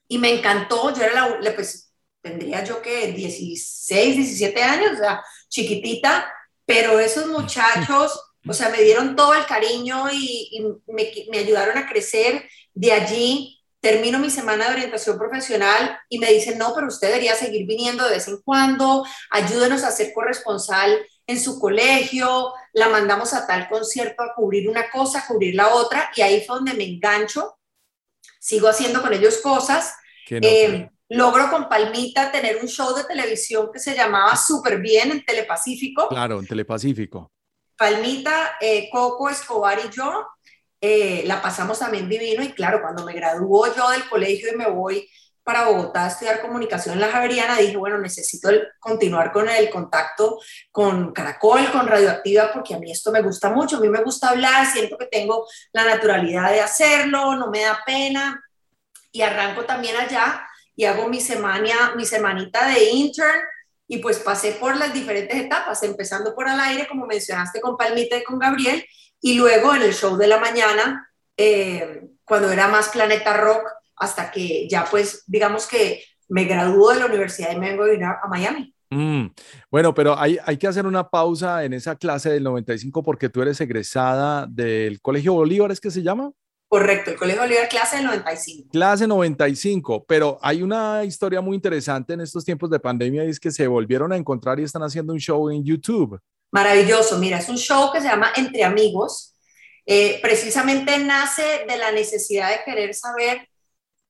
Y 0.06 0.18
me 0.18 0.32
encantó, 0.32 0.94
yo 0.94 1.02
era 1.02 1.38
la, 1.40 1.54
pues 1.56 1.87
tendría 2.22 2.64
yo 2.64 2.82
que 2.82 3.12
16, 3.12 4.16
17 4.16 4.62
años, 4.62 4.92
o 4.94 4.96
sea, 4.96 5.24
chiquitita, 5.48 6.32
pero 6.64 6.98
esos 6.98 7.26
muchachos, 7.28 8.20
o 8.46 8.52
sea, 8.52 8.68
me 8.68 8.82
dieron 8.82 9.16
todo 9.16 9.34
el 9.34 9.46
cariño 9.46 10.06
y, 10.12 10.64
me, 10.86 11.10
me, 11.30 11.38
ayudaron 11.38 11.78
a 11.78 11.88
crecer. 11.88 12.48
De 12.74 12.92
allí 12.92 13.58
termino 13.80 14.18
mi 14.18 14.30
semana 14.30 14.66
de 14.66 14.74
orientación 14.74 15.18
profesional 15.18 15.98
y 16.08 16.18
me 16.18 16.32
dicen, 16.32 16.58
no, 16.58 16.74
pero 16.74 16.88
usted 16.88 17.08
debería 17.08 17.34
seguir 17.34 17.66
viniendo 17.66 18.04
de 18.04 18.10
vez 18.10 18.28
en 18.28 18.40
cuando, 18.42 19.04
ayúdenos 19.30 19.84
a 19.84 19.90
ser 19.90 20.12
corresponsal 20.12 20.98
en 21.26 21.40
su 21.40 21.60
colegio, 21.60 22.52
la 22.72 22.88
mandamos 22.88 23.34
a 23.34 23.46
tal 23.46 23.68
concierto 23.68 24.22
a 24.22 24.34
cubrir 24.34 24.68
una 24.68 24.90
cosa, 24.90 25.20
a 25.20 25.26
cubrir 25.26 25.54
la 25.54 25.74
otra, 25.74 26.10
y 26.16 26.22
ahí 26.22 26.44
fue 26.44 26.56
donde 26.56 26.74
me 26.74 26.84
engancho, 26.84 27.58
sigo 28.40 28.68
haciendo 28.68 29.02
con 29.02 29.12
ellos 29.12 29.38
cosas. 29.38 29.94
Eh, 30.30 30.90
logro 31.08 31.50
con 31.50 31.68
Palmita 31.68 32.30
tener 32.30 32.58
un 32.58 32.68
show 32.68 32.94
de 32.94 33.04
televisión 33.04 33.70
que 33.72 33.78
se 33.78 33.94
llamaba 33.94 34.36
Súper 34.36 34.80
Bien 34.80 35.10
en 35.10 35.24
Telepacífico. 35.24 36.08
Claro, 36.08 36.38
en 36.40 36.46
Telepacífico. 36.46 37.32
Palmita, 37.76 38.56
eh, 38.60 38.88
Coco, 38.90 39.28
Escobar 39.28 39.78
y 39.84 39.94
yo 39.94 40.26
eh, 40.80 41.24
la 41.26 41.42
pasamos 41.42 41.78
también 41.78 42.08
divino 42.08 42.42
y 42.42 42.52
claro, 42.52 42.80
cuando 42.80 43.04
me 43.04 43.12
graduó 43.12 43.74
yo 43.74 43.90
del 43.90 44.08
colegio 44.08 44.52
y 44.52 44.56
me 44.56 44.68
voy 44.68 45.08
para 45.42 45.64
Bogotá 45.64 46.04
a 46.04 46.08
estudiar 46.08 46.42
comunicación 46.42 46.94
en 46.94 47.00
la 47.00 47.08
Javeriana, 47.08 47.56
dije, 47.56 47.76
bueno, 47.78 47.96
necesito 47.98 48.50
continuar 48.78 49.32
con 49.32 49.48
el 49.48 49.70
contacto 49.70 50.38
con 50.70 51.12
Caracol, 51.14 51.70
con 51.72 51.86
Radioactiva, 51.86 52.52
porque 52.52 52.74
a 52.74 52.78
mí 52.78 52.92
esto 52.92 53.10
me 53.10 53.22
gusta 53.22 53.48
mucho, 53.48 53.78
a 53.78 53.80
mí 53.80 53.88
me 53.88 54.02
gusta 54.02 54.28
hablar, 54.28 54.70
siento 54.70 54.98
que 54.98 55.06
tengo 55.06 55.46
la 55.72 55.84
naturalidad 55.84 56.50
de 56.50 56.60
hacerlo, 56.60 57.34
no 57.34 57.50
me 57.50 57.62
da 57.62 57.80
pena, 57.86 58.44
y 59.10 59.22
arranco 59.22 59.64
también 59.64 59.96
allá 59.96 60.47
y 60.78 60.84
hago 60.84 61.08
mi 61.08 61.20
semana, 61.20 61.92
mi 61.96 62.04
semanita 62.04 62.68
de 62.68 62.90
intern 62.90 63.40
y 63.88 63.98
pues 63.98 64.20
pasé 64.20 64.52
por 64.52 64.76
las 64.76 64.94
diferentes 64.94 65.36
etapas, 65.36 65.82
empezando 65.82 66.36
por 66.36 66.48
al 66.48 66.60
aire, 66.60 66.86
como 66.86 67.04
mencionaste 67.04 67.60
con 67.60 67.76
Palmita 67.76 68.16
y 68.16 68.22
con 68.22 68.38
Gabriel, 68.38 68.84
y 69.20 69.34
luego 69.34 69.74
en 69.74 69.82
el 69.82 69.92
show 69.92 70.16
de 70.16 70.28
la 70.28 70.38
mañana, 70.38 71.10
eh, 71.36 72.02
cuando 72.24 72.52
era 72.52 72.68
más 72.68 72.90
Planeta 72.90 73.36
Rock, 73.36 73.62
hasta 73.96 74.30
que 74.30 74.68
ya 74.68 74.84
pues 74.88 75.24
digamos 75.26 75.66
que 75.66 76.04
me 76.28 76.44
graduó 76.44 76.92
de 76.92 77.00
la 77.00 77.06
universidad 77.06 77.50
y 77.50 77.56
me 77.56 77.74
vengo 77.74 77.82
a 77.82 78.28
Miami. 78.28 78.72
Mm, 78.90 79.26
bueno, 79.72 79.92
pero 79.92 80.16
hay, 80.16 80.38
hay 80.44 80.58
que 80.58 80.68
hacer 80.68 80.86
una 80.86 81.08
pausa 81.08 81.64
en 81.64 81.72
esa 81.72 81.96
clase 81.96 82.30
del 82.30 82.44
95 82.44 83.02
porque 83.02 83.28
tú 83.28 83.42
eres 83.42 83.60
egresada 83.60 84.46
del 84.46 85.00
Colegio 85.00 85.32
Bolívar, 85.32 85.72
¿es 85.72 85.80
que 85.80 85.90
se 85.90 86.04
llama? 86.04 86.30
Correcto, 86.68 87.10
el 87.10 87.16
Colegio 87.16 87.42
Oliver, 87.42 87.66
clase 87.66 87.96
del 87.96 88.04
95. 88.04 88.68
Clase 88.70 89.06
95, 89.06 90.04
pero 90.06 90.38
hay 90.42 90.62
una 90.62 91.02
historia 91.02 91.40
muy 91.40 91.54
interesante 91.54 92.12
en 92.12 92.20
estos 92.20 92.44
tiempos 92.44 92.68
de 92.68 92.78
pandemia 92.78 93.24
y 93.24 93.30
es 93.30 93.40
que 93.40 93.50
se 93.50 93.66
volvieron 93.66 94.12
a 94.12 94.16
encontrar 94.16 94.60
y 94.60 94.64
están 94.64 94.82
haciendo 94.82 95.14
un 95.14 95.18
show 95.18 95.48
en 95.48 95.64
YouTube. 95.64 96.20
Maravilloso, 96.50 97.18
mira, 97.18 97.38
es 97.38 97.48
un 97.48 97.56
show 97.56 97.90
que 97.90 98.02
se 98.02 98.08
llama 98.08 98.32
Entre 98.36 98.64
Amigos. 98.64 99.34
Eh, 99.86 100.18
precisamente 100.20 100.98
nace 100.98 101.64
de 101.66 101.78
la 101.78 101.90
necesidad 101.90 102.50
de 102.50 102.64
querer 102.66 102.94
saber 102.94 103.48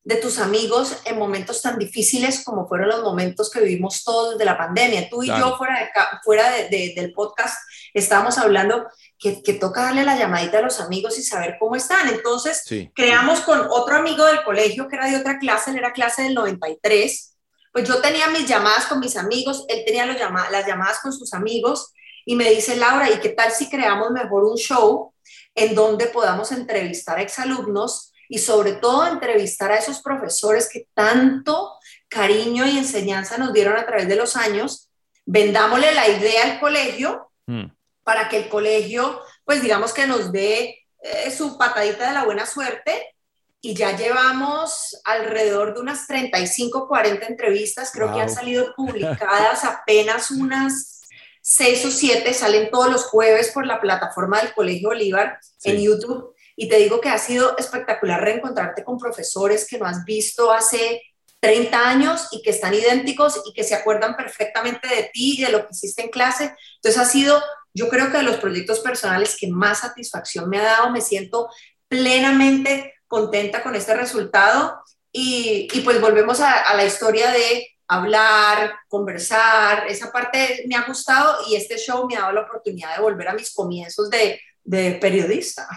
de 0.09 0.17
tus 0.17 0.39
amigos 0.39 0.97
en 1.05 1.19
momentos 1.19 1.61
tan 1.61 1.79
difíciles 1.79 2.43
como 2.43 2.67
fueron 2.67 2.89
los 2.89 3.03
momentos 3.03 3.51
que 3.51 3.61
vivimos 3.61 4.05
todos 4.05 4.31
desde 4.31 4.47
la 4.47 4.57
pandemia. 4.57 5.11
Tú 5.11 5.23
y 5.23 5.27
yo 5.27 5.59
fuera, 5.59 5.81
de, 5.81 5.89
fuera 6.25 6.51
de, 6.51 6.95
del 6.97 7.13
podcast 7.13 7.55
estábamos 7.93 8.39
hablando 8.39 8.87
que, 9.19 9.43
que, 9.43 9.53
toca 9.53 9.83
darle 9.83 10.07
la 10.07 10.17
llamadita 10.17 10.61
a 10.61 10.63
los 10.63 10.81
amigos 10.81 11.19
y 11.19 11.23
saber 11.23 11.57
cómo 11.61 11.77
están. 11.77 12.09
Entonces, 12.09 12.65
creamos 12.95 13.41
con 13.41 13.61
otro 13.69 13.97
amigo 13.97 14.25
del 14.25 14.43
colegio 14.45 14.89
que 14.89 14.97
era 14.97 15.11
de 15.11 15.19
otra 15.19 15.39
clase, 15.39 15.73
él 15.73 15.77
era 15.77 15.93
clase 15.93 16.23
del 16.23 16.33
93. 16.33 17.37
Pues 17.71 17.87
yo 17.87 18.01
tenía 18.01 18.29
mis 18.29 18.47
llamadas 18.47 18.87
con 18.87 19.01
mis 19.01 19.15
amigos, 19.15 19.67
él 19.69 19.83
tenía 19.85 20.07
los 20.07 20.17
las 20.17 20.67
llamadas 20.67 21.01
con 21.01 21.13
sus 21.13 21.35
amigos 21.35 21.93
y 22.25 22.35
me 22.35 22.49
dice 22.49 22.77
Laura, 22.77 23.11
¿y 23.11 23.21
qué 23.21 23.29
tal 23.29 23.53
si 23.53 23.69
creamos 23.69 24.11
mejor 24.13 24.45
un 24.45 24.57
show 24.57 25.13
en 25.55 25.75
donde 25.75 26.07
podamos 26.07 26.51
entrevistar 26.51 27.19
a 27.19 27.23
exalumnos 27.23 28.15
y 28.29 28.39
sobre 28.39 28.73
todo 28.73 29.07
entrevistar 29.07 29.73
a 29.73 29.79
esos 29.79 30.03
profesores 30.03 30.69
que 30.71 30.87
tanto 30.95 31.73
cariño 32.09 32.67
y 32.67 32.79
enseñanza 32.79 33.39
nos 33.39 33.53
dieron 33.53 33.77
a 33.77 33.87
través 33.87 34.09
de 34.09 34.17
los 34.17 34.37
años, 34.37 34.91
vendámosle 35.25 35.93
la 35.93 36.09
idea 36.09 36.45
al 36.45 36.61
colegio 36.61 37.31
mm. 37.47 37.65
para 38.05 38.29
que 38.29 38.37
el 38.37 38.49
colegio, 38.49 39.21
pues 39.45 39.63
digamos 39.63 39.93
que 39.93 40.07
nos 40.07 40.31
dé 40.31 40.87
eh, 41.03 41.31
su 41.31 41.57
patadita 41.57 42.09
de 42.09 42.15
la 42.15 42.25
buena 42.25 42.47
suerte. 42.47 43.15
Y 43.61 43.75
ya 43.75 43.97
llevamos 43.97 45.01
alrededor 45.05 45.75
de 45.75 45.81
unas 45.81 46.07
35, 46.07 46.87
40 46.87 47.27
entrevistas, 47.27 47.91
creo 47.93 48.15
que 48.15 48.21
han 48.21 48.31
salido 48.31 48.73
publicadas 48.77 49.65
apenas 49.65 50.31
unas 50.31 51.03
seis 51.43 51.85
o 51.85 51.91
siete, 51.91 52.35
salen 52.35 52.71
todos 52.71 52.89
los 52.89 53.07
jueves 53.07 53.51
por 53.51 53.67
la 53.67 53.81
plataforma 53.81 54.41
del 54.41 54.55
Colegio 54.55 54.91
Bolívar 54.91 55.41
en 55.65 55.81
YouTube 55.81 56.37
y 56.61 56.69
te 56.69 56.77
digo 56.77 57.01
que 57.01 57.09
ha 57.09 57.19
sido 57.19 57.57
espectacular 57.57 58.21
reencontrarte 58.21 58.83
con 58.83 58.99
profesores 58.99 59.65
que 59.65 59.79
no 59.79 59.87
has 59.87 60.05
visto 60.05 60.51
hace 60.51 61.01
30 61.39 61.89
años 61.89 62.27
y 62.33 62.43
que 62.43 62.51
están 62.51 62.75
idénticos 62.75 63.43
y 63.47 63.53
que 63.53 63.63
se 63.63 63.77
acuerdan 63.77 64.17
perfectamente 64.17 64.89
de 64.89 65.09
ti 65.13 65.37
y 65.39 65.45
de 65.45 65.53
lo 65.53 65.61
que 65.61 65.69
hiciste 65.71 66.03
en 66.03 66.09
clase. 66.09 66.53
Entonces 66.75 67.01
ha 67.01 67.05
sido, 67.05 67.41
yo 67.73 67.89
creo 67.89 68.11
que 68.11 68.17
de 68.17 68.25
los 68.25 68.39
proyectos 68.39 68.81
personales 68.81 69.37
que 69.39 69.47
más 69.47 69.79
satisfacción 69.79 70.51
me 70.51 70.59
ha 70.59 70.65
dado, 70.65 70.91
me 70.91 71.01
siento 71.01 71.49
plenamente 71.87 72.93
contenta 73.07 73.63
con 73.63 73.77
este 73.77 73.95
resultado 73.95 74.83
y, 75.13 75.69
y 75.73 75.81
pues 75.83 76.01
volvemos 76.01 76.41
a, 76.41 76.55
a 76.55 76.75
la 76.75 76.85
historia 76.85 77.31
de 77.31 77.69
hablar, 77.87 78.75
conversar, 78.89 79.87
esa 79.87 80.11
parte 80.11 80.65
me 80.67 80.75
ha 80.75 80.83
gustado 80.83 81.39
y 81.49 81.55
este 81.55 81.79
show 81.79 82.05
me 82.09 82.17
ha 82.17 82.23
dado 82.23 82.33
la 82.33 82.41
oportunidad 82.41 82.97
de 82.97 83.03
volver 83.03 83.29
a 83.29 83.35
mis 83.35 83.55
comienzos 83.55 84.11
de, 84.11 84.41
de 84.65 84.99
periodista. 85.01 85.69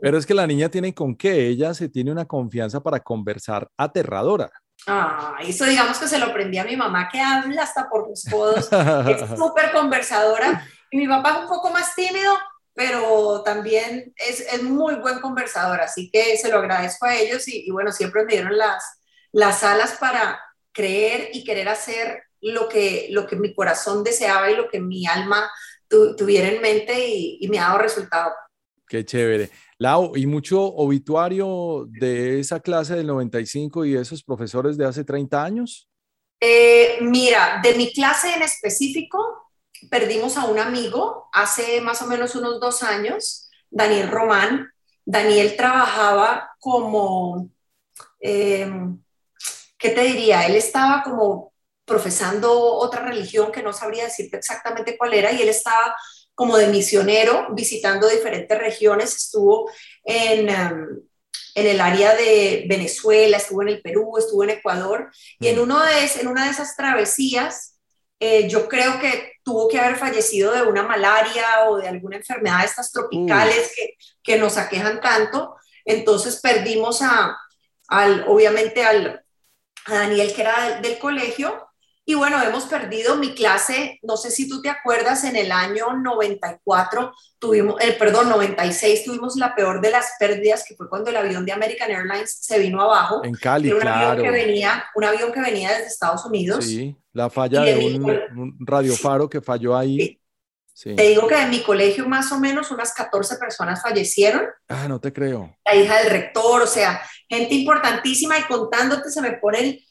Pero 0.00 0.18
es 0.18 0.26
que 0.26 0.34
la 0.34 0.46
niña 0.46 0.68
tiene 0.68 0.94
con 0.94 1.14
qué, 1.14 1.48
ella 1.48 1.74
se 1.74 1.88
tiene 1.88 2.12
una 2.12 2.24
confianza 2.24 2.80
para 2.80 3.00
conversar 3.00 3.68
aterradora. 3.76 4.50
Ah, 4.86 5.36
eso 5.40 5.66
digamos 5.66 5.98
que 5.98 6.08
se 6.08 6.18
lo 6.18 6.26
aprendí 6.26 6.58
a 6.58 6.64
mi 6.64 6.76
mamá 6.76 7.08
que 7.10 7.20
habla 7.20 7.62
hasta 7.62 7.88
por 7.88 8.08
los 8.08 8.24
codos, 8.24 8.70
es 8.72 9.28
súper 9.38 9.72
conversadora 9.72 10.66
y 10.90 10.96
mi 10.96 11.06
papá 11.06 11.30
es 11.30 11.36
un 11.42 11.48
poco 11.48 11.70
más 11.70 11.94
tímido, 11.94 12.32
pero 12.72 13.42
también 13.42 14.12
es, 14.16 14.40
es, 14.40 14.62
muy 14.62 14.94
buen 14.94 15.20
conversador, 15.20 15.80
así 15.80 16.10
que 16.10 16.36
se 16.38 16.50
lo 16.50 16.58
agradezco 16.58 17.04
a 17.04 17.14
ellos 17.14 17.46
y, 17.48 17.66
y, 17.66 17.70
bueno, 17.70 17.92
siempre 17.92 18.24
me 18.24 18.32
dieron 18.32 18.56
las, 18.56 18.82
las 19.32 19.62
alas 19.62 19.96
para 20.00 20.40
creer 20.72 21.28
y 21.34 21.44
querer 21.44 21.68
hacer 21.68 22.22
lo 22.40 22.68
que, 22.68 23.08
lo 23.10 23.26
que 23.26 23.36
mi 23.36 23.54
corazón 23.54 24.02
deseaba 24.02 24.50
y 24.50 24.56
lo 24.56 24.68
que 24.68 24.80
mi 24.80 25.06
alma 25.06 25.50
tuviera 25.88 26.48
en 26.48 26.62
mente 26.62 27.06
y, 27.06 27.38
y 27.40 27.48
me 27.48 27.58
ha 27.58 27.64
dado 27.64 27.78
resultado. 27.78 28.32
Qué 28.90 29.04
chévere. 29.04 29.50
Lau, 29.78 30.16
¿y 30.16 30.26
mucho 30.26 30.60
obituario 30.60 31.86
de 31.88 32.40
esa 32.40 32.58
clase 32.58 32.96
del 32.96 33.06
95 33.06 33.84
y 33.84 33.92
de 33.92 34.02
esos 34.02 34.24
profesores 34.24 34.76
de 34.76 34.84
hace 34.84 35.04
30 35.04 35.44
años? 35.44 35.88
Eh, 36.40 36.98
mira, 37.00 37.60
de 37.62 37.74
mi 37.74 37.92
clase 37.92 38.34
en 38.34 38.42
específico, 38.42 39.52
perdimos 39.88 40.36
a 40.36 40.46
un 40.46 40.58
amigo 40.58 41.28
hace 41.32 41.80
más 41.80 42.02
o 42.02 42.08
menos 42.08 42.34
unos 42.34 42.58
dos 42.58 42.82
años, 42.82 43.48
Daniel 43.70 44.10
Román. 44.10 44.68
Daniel 45.04 45.54
trabajaba 45.56 46.50
como, 46.58 47.48
em, 48.18 49.00
¿qué 49.78 49.90
te 49.90 50.02
diría? 50.02 50.48
Él 50.48 50.56
estaba 50.56 51.04
como 51.04 51.52
profesando 51.84 52.52
otra 52.52 53.02
religión 53.02 53.52
que 53.52 53.62
no 53.62 53.72
sabría 53.72 54.06
decirte 54.06 54.36
exactamente 54.36 54.98
cuál 54.98 55.14
era 55.14 55.30
y 55.30 55.42
él 55.42 55.48
estaba 55.48 55.94
como 56.40 56.56
de 56.56 56.68
misionero, 56.68 57.48
visitando 57.50 58.08
diferentes 58.08 58.56
regiones, 58.56 59.14
estuvo 59.14 59.70
en, 60.02 60.48
um, 60.48 61.02
en 61.54 61.66
el 61.66 61.82
área 61.82 62.14
de 62.14 62.64
Venezuela, 62.66 63.36
estuvo 63.36 63.60
en 63.60 63.68
el 63.68 63.82
Perú, 63.82 64.16
estuvo 64.16 64.42
en 64.44 64.48
Ecuador, 64.48 65.10
y 65.38 65.48
en, 65.48 65.58
mm. 65.58 65.60
uno 65.60 65.84
de 65.84 65.92
en 66.18 66.28
una 66.28 66.46
de 66.46 66.52
esas 66.52 66.74
travesías, 66.76 67.76
eh, 68.20 68.48
yo 68.48 68.68
creo 68.68 68.98
que 68.98 69.32
tuvo 69.44 69.68
que 69.68 69.78
haber 69.78 69.98
fallecido 69.98 70.52
de 70.52 70.62
una 70.62 70.82
malaria 70.82 71.68
o 71.68 71.76
de 71.76 71.88
alguna 71.88 72.16
enfermedad 72.16 72.60
de 72.60 72.64
estas 72.68 72.90
tropicales 72.90 73.72
que, 73.76 73.98
que, 74.22 74.38
nos 74.38 74.56
aquejan 74.56 75.02
tanto, 75.02 75.56
entonces 75.84 76.40
perdimos 76.40 77.02
a, 77.02 77.36
al, 77.88 78.24
obviamente 78.26 78.82
al, 78.82 79.22
a 79.84 79.94
Daniel, 79.94 80.32
que 80.32 80.40
era 80.40 80.80
del 80.80 80.98
colegio, 80.98 81.69
y 82.10 82.14
bueno, 82.14 82.42
hemos 82.42 82.64
perdido 82.64 83.14
mi 83.14 83.36
clase, 83.36 84.00
no 84.02 84.16
sé 84.16 84.32
si 84.32 84.48
tú 84.48 84.60
te 84.60 84.68
acuerdas, 84.68 85.22
en 85.22 85.36
el 85.36 85.52
año 85.52 85.92
94 85.92 87.12
tuvimos, 87.38 87.80
el 87.80 87.96
perdón, 87.96 88.28
96 88.28 89.04
tuvimos 89.04 89.36
la 89.36 89.54
peor 89.54 89.80
de 89.80 89.92
las 89.92 90.14
pérdidas, 90.18 90.64
que 90.66 90.74
fue 90.74 90.88
cuando 90.88 91.10
el 91.10 91.16
avión 91.16 91.46
de 91.46 91.52
American 91.52 91.88
Airlines 91.88 92.36
se 92.40 92.58
vino 92.58 92.82
abajo. 92.82 93.24
En 93.24 93.34
Cali, 93.34 93.72
un 93.72 93.78
claro. 93.78 94.08
Avión 94.08 94.24
que 94.24 94.30
venía, 94.32 94.84
un 94.96 95.04
avión 95.04 95.30
que 95.30 95.40
venía 95.40 95.68
desde 95.70 95.86
Estados 95.86 96.24
Unidos. 96.24 96.64
Sí, 96.64 96.96
la 97.12 97.30
falla 97.30 97.60
de, 97.60 97.76
un, 97.76 98.56
radiofaro 98.58 99.30
que 99.30 99.40
falló 99.40 99.76
ahí. 99.76 100.20
Sí. 100.74 100.96
Te 100.96 101.10
digo 101.10 101.28
que 101.28 101.40
en 101.40 101.50
mi 101.50 101.62
colegio 101.62 102.08
más 102.08 102.32
o 102.32 102.40
menos 102.40 102.72
unas 102.72 102.92
14 102.92 103.36
personas 103.36 103.82
fallecieron. 103.82 104.46
Ah, 104.66 104.88
no 104.88 104.98
te 105.00 105.12
creo. 105.12 105.56
La 105.64 105.76
hija 105.76 105.98
del 105.98 106.10
rector, 106.10 106.62
o 106.62 106.66
sea, 106.66 107.00
gente 107.28 107.54
importantísima 107.54 108.36
y 108.36 108.42
contándote 108.42 109.10
se 109.10 109.22
me 109.22 109.34
pone 109.34 109.60
el 109.60 109.86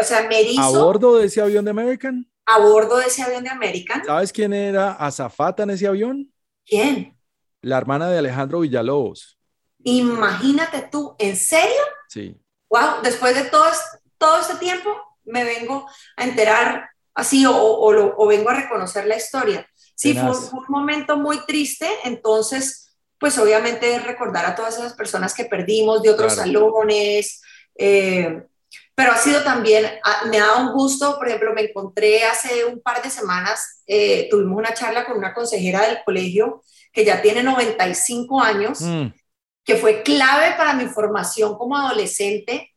o 0.00 0.04
sea, 0.04 0.26
me 0.28 0.42
hizo... 0.42 0.62
¿A 0.62 0.68
bordo 0.70 1.16
de 1.16 1.26
ese 1.26 1.40
avión 1.40 1.64
de 1.64 1.70
American? 1.70 2.28
A 2.46 2.58
bordo 2.58 2.96
de 2.96 3.06
ese 3.06 3.22
avión 3.22 3.44
de 3.44 3.50
American. 3.50 4.04
¿Sabes 4.04 4.32
quién 4.32 4.52
era 4.52 4.92
azafata 4.92 5.62
en 5.62 5.70
ese 5.70 5.86
avión? 5.86 6.32
¿Quién? 6.66 7.16
La 7.62 7.78
hermana 7.78 8.08
de 8.08 8.18
Alejandro 8.18 8.60
Villalobos. 8.60 9.38
Imagínate 9.84 10.88
tú, 10.90 11.14
¿en 11.18 11.36
serio? 11.36 11.80
Sí. 12.08 12.36
Wow, 12.68 13.02
después 13.02 13.34
de 13.34 13.44
todo, 13.44 13.66
todo 14.18 14.40
este 14.40 14.56
tiempo 14.56 14.90
me 15.24 15.44
vengo 15.44 15.88
a 16.16 16.24
enterar 16.24 16.90
así 17.14 17.44
o, 17.46 17.54
o, 17.54 18.26
vengo 18.26 18.50
a 18.50 18.54
reconocer 18.54 19.06
la 19.06 19.16
historia. 19.16 19.66
Sí, 19.94 20.14
fue, 20.14 20.30
un 20.30 20.64
momento 20.68 21.16
muy 21.16 21.44
triste, 21.44 21.88
entonces, 22.04 22.96
pues 23.18 23.36
obviamente 23.38 23.98
recordar 23.98 24.46
a 24.46 24.54
todas 24.54 24.78
esas 24.78 24.94
personas 24.94 25.34
que 25.34 25.44
perdimos 25.44 26.02
de 26.02 26.10
otros 26.10 26.34
salones, 26.34 27.42
eh, 27.76 28.46
pero 29.00 29.12
ha 29.12 29.16
sido 29.16 29.42
también, 29.42 29.86
ah, 30.04 30.26
me 30.30 30.38
ha 30.38 30.46
dado 30.46 30.60
un 30.60 30.72
gusto, 30.74 31.16
por 31.16 31.26
ejemplo, 31.26 31.54
me 31.54 31.62
encontré 31.62 32.22
hace 32.24 32.66
un 32.66 32.82
par 32.82 33.02
de 33.02 33.08
semanas, 33.08 33.82
eh, 33.86 34.28
tuvimos 34.30 34.58
una 34.58 34.74
charla 34.74 35.06
con 35.06 35.16
una 35.16 35.32
consejera 35.32 35.86
del 35.86 36.00
colegio 36.04 36.62
que 36.92 37.02
ya 37.02 37.22
tiene 37.22 37.42
95 37.42 38.42
años, 38.42 38.82
mm. 38.82 39.06
que 39.64 39.76
fue 39.76 40.02
clave 40.02 40.54
para 40.58 40.74
mi 40.74 40.84
formación 40.84 41.56
como 41.56 41.78
adolescente 41.78 42.74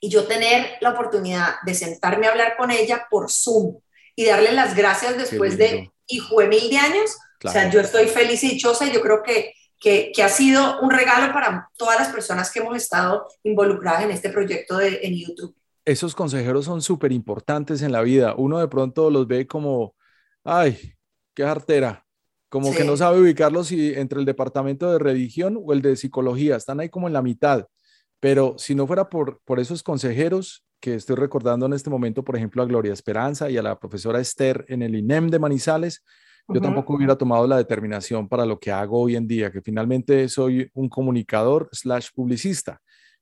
y 0.00 0.08
yo 0.08 0.24
tener 0.24 0.76
la 0.80 0.90
oportunidad 0.90 1.54
de 1.64 1.74
sentarme 1.74 2.26
a 2.26 2.30
hablar 2.30 2.56
con 2.56 2.72
ella 2.72 3.06
por 3.08 3.30
Zoom 3.30 3.78
y 4.16 4.24
darle 4.24 4.50
las 4.50 4.74
gracias 4.74 5.16
después 5.16 5.56
de, 5.56 5.88
hijo 6.08 6.40
de 6.40 6.48
mil 6.48 6.68
de 6.68 6.78
años. 6.78 7.16
O 7.44 7.48
sea, 7.48 7.70
yo 7.70 7.78
estoy 7.78 8.08
feliz 8.08 8.42
y 8.42 8.54
dichosa 8.54 8.86
y 8.86 8.92
yo 8.92 9.00
creo 9.00 9.22
que 9.22 9.54
que, 9.84 10.22
ha 10.22 10.28
sido 10.30 10.80
un 10.80 10.90
regalo 10.90 11.30
para 11.32 11.68
todas 11.76 11.98
las 11.98 12.08
personas 12.08 12.50
que 12.50 12.60
hemos 12.60 12.74
estado 12.74 13.28
involucradas 13.42 14.04
en 14.04 14.10
este 14.12 14.30
proyecto 14.30 14.78
de, 14.78 15.00
en 15.02 15.14
YouTube. 15.14 15.54
Esos 15.84 16.14
consejeros 16.14 16.64
son 16.64 16.80
súper 16.80 17.12
importantes 17.12 17.82
en 17.82 17.92
la 17.92 18.00
vida. 18.00 18.34
Uno 18.38 18.58
de 18.58 18.68
pronto 18.68 19.10
los 19.10 19.26
ve 19.26 19.46
como, 19.46 19.94
ay, 20.42 20.94
qué 21.34 21.44
artera, 21.44 22.06
como 22.48 22.72
que 22.74 22.84
no 22.84 22.96
sabe 22.96 23.20
ubicarlos 23.20 23.66
si 23.66 23.92
entre 23.92 24.20
el 24.20 24.24
departamento 24.24 24.90
de 24.90 24.98
religión 24.98 25.60
o 25.62 25.74
el 25.74 25.82
de 25.82 25.96
psicología, 25.96 26.56
están 26.56 26.80
ahí 26.80 26.88
como 26.88 27.06
en 27.06 27.12
la 27.12 27.20
mitad. 27.20 27.66
Pero 28.20 28.54
si 28.56 28.74
no 28.74 28.86
fuera 28.86 29.10
por, 29.10 29.42
por 29.44 29.60
esos 29.60 29.82
consejeros 29.82 30.64
que 30.80 30.94
estoy 30.94 31.16
recordando 31.16 31.66
en 31.66 31.74
este 31.74 31.90
momento, 31.90 32.24
por 32.24 32.36
ejemplo, 32.36 32.62
a 32.62 32.66
Gloria 32.66 32.92
Esperanza 32.94 33.50
y 33.50 33.58
a 33.58 33.62
la 33.62 33.78
profesora 33.78 34.20
Esther 34.20 34.64
en 34.68 34.80
el 34.80 34.94
INEM 34.94 35.28
de 35.28 35.38
Manizales, 35.38 36.02
yo 36.48 36.60
tampoco 36.60 36.94
hubiera 36.94 37.16
tomado 37.16 37.46
la 37.46 37.56
determinación 37.56 38.28
para 38.28 38.44
lo 38.44 38.58
que 38.58 38.70
hago 38.70 39.00
hoy 39.00 39.16
en 39.16 39.26
día, 39.26 39.50
que 39.50 39.62
finalmente 39.62 40.28
soy 40.28 40.70
un 40.74 40.88
comunicador 40.88 41.68
slash 41.72 42.08
publicista. 42.14 42.80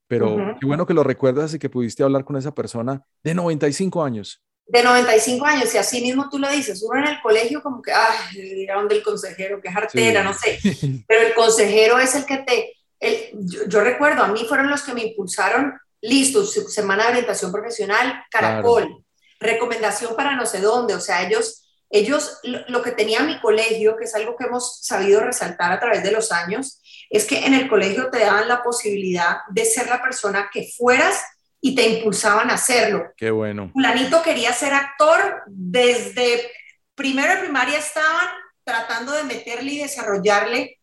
Pero 0.09 0.37
qué 0.61 0.67
bueno 0.67 0.85
que 0.85 0.93
lo 0.93 1.05
recuerdas 1.05 1.55
y 1.55 1.59
que 1.59 1.71
pudiste 1.71 2.03
hablar 2.03 2.25
con 2.25 2.37
esa 2.37 2.55
persona 2.55 3.01
de 3.23 3.35
95 3.35 4.05
años. 4.05 4.43
De 4.67 4.83
95 4.83 5.45
años, 5.45 5.75
y 5.75 5.79
así 5.79 6.03
mismo 6.03 6.29
tú 6.29 6.39
lo 6.39 6.51
dices, 6.51 6.83
uno 6.83 7.01
en 7.01 7.09
el 7.09 7.21
colegio 7.21 7.63
como 7.63 7.81
que, 7.81 7.93
ay, 7.93 8.41
dirán 8.41 8.89
del 8.89 9.03
consejero, 9.03 9.61
que 9.61 9.69
es 9.69 9.77
artera, 9.77 10.23
no 10.23 10.33
sé, 10.35 10.59
pero 11.07 11.27
el 11.27 11.35
consejero 11.35 11.99
es 11.99 12.15
el 12.15 12.25
que 12.25 12.39
te, 12.39 12.73
el, 13.01 13.31
yo, 13.69 13.81
recuerdo, 13.81 14.23
a 14.23 14.29
mí 14.29 14.45
fueron 14.49 14.71
los 14.71 14.83
que 14.83 14.95
me 14.95 15.03
impulsaron 15.03 15.75
listo, 16.01 16.45
semana 16.45 17.05
de 17.05 17.11
orientación 17.11 17.51
profesional, 17.51 18.23
Caracol, 18.31 19.05
recomendación 19.41 20.15
para 20.15 20.37
no 20.37 20.47
sé 20.47 20.61
dónde, 20.61 20.95
o 20.95 21.01
sea, 21.01 21.27
ellos, 21.27 21.62
ellos, 21.93 22.41
lo, 22.43 22.83
que 22.83 22.93
tenía 22.93 23.21
mi 23.21 23.39
colegio, 23.39 23.97
que 23.97 24.05
es 24.05 24.15
algo 24.15 24.35
que 24.35 24.45
hemos 24.45 24.81
sabido 24.83 25.21
resaltar 25.21 25.71
a 25.73 25.79
través 25.79 26.03
de 26.03 26.11
los 26.11 26.33
años, 26.33 26.81
es 27.11 27.27
que 27.27 27.45
en 27.45 27.53
el 27.53 27.69
colegio 27.69 28.11
te 28.11 28.21
daban 28.21 28.49
la 28.49 28.63
posibilidad 28.63 29.39
de 29.51 29.67
ser 29.67 29.89
la 29.89 30.01
persona 30.01 30.49
que 30.51 30.71
fueras 30.75 31.23
y 31.61 31.75
te 31.75 31.87
impulsaban 31.87 32.51
a 32.51 32.55
hacerlo. 32.55 33.13
Qué 33.17 33.31
bueno. 33.31 33.71
Fulanito 33.73 34.23
quería 34.23 34.55
ser 34.55 34.73
actor, 34.73 35.43
desde 35.47 36.51
primero 36.95 37.35
de 37.35 37.41
primaria 37.41 37.79
estaban 37.79 38.29
tratando 38.65 39.13
de 39.13 39.25
meterle 39.25 39.73
y 39.73 39.79
desarrollarle 39.79 40.81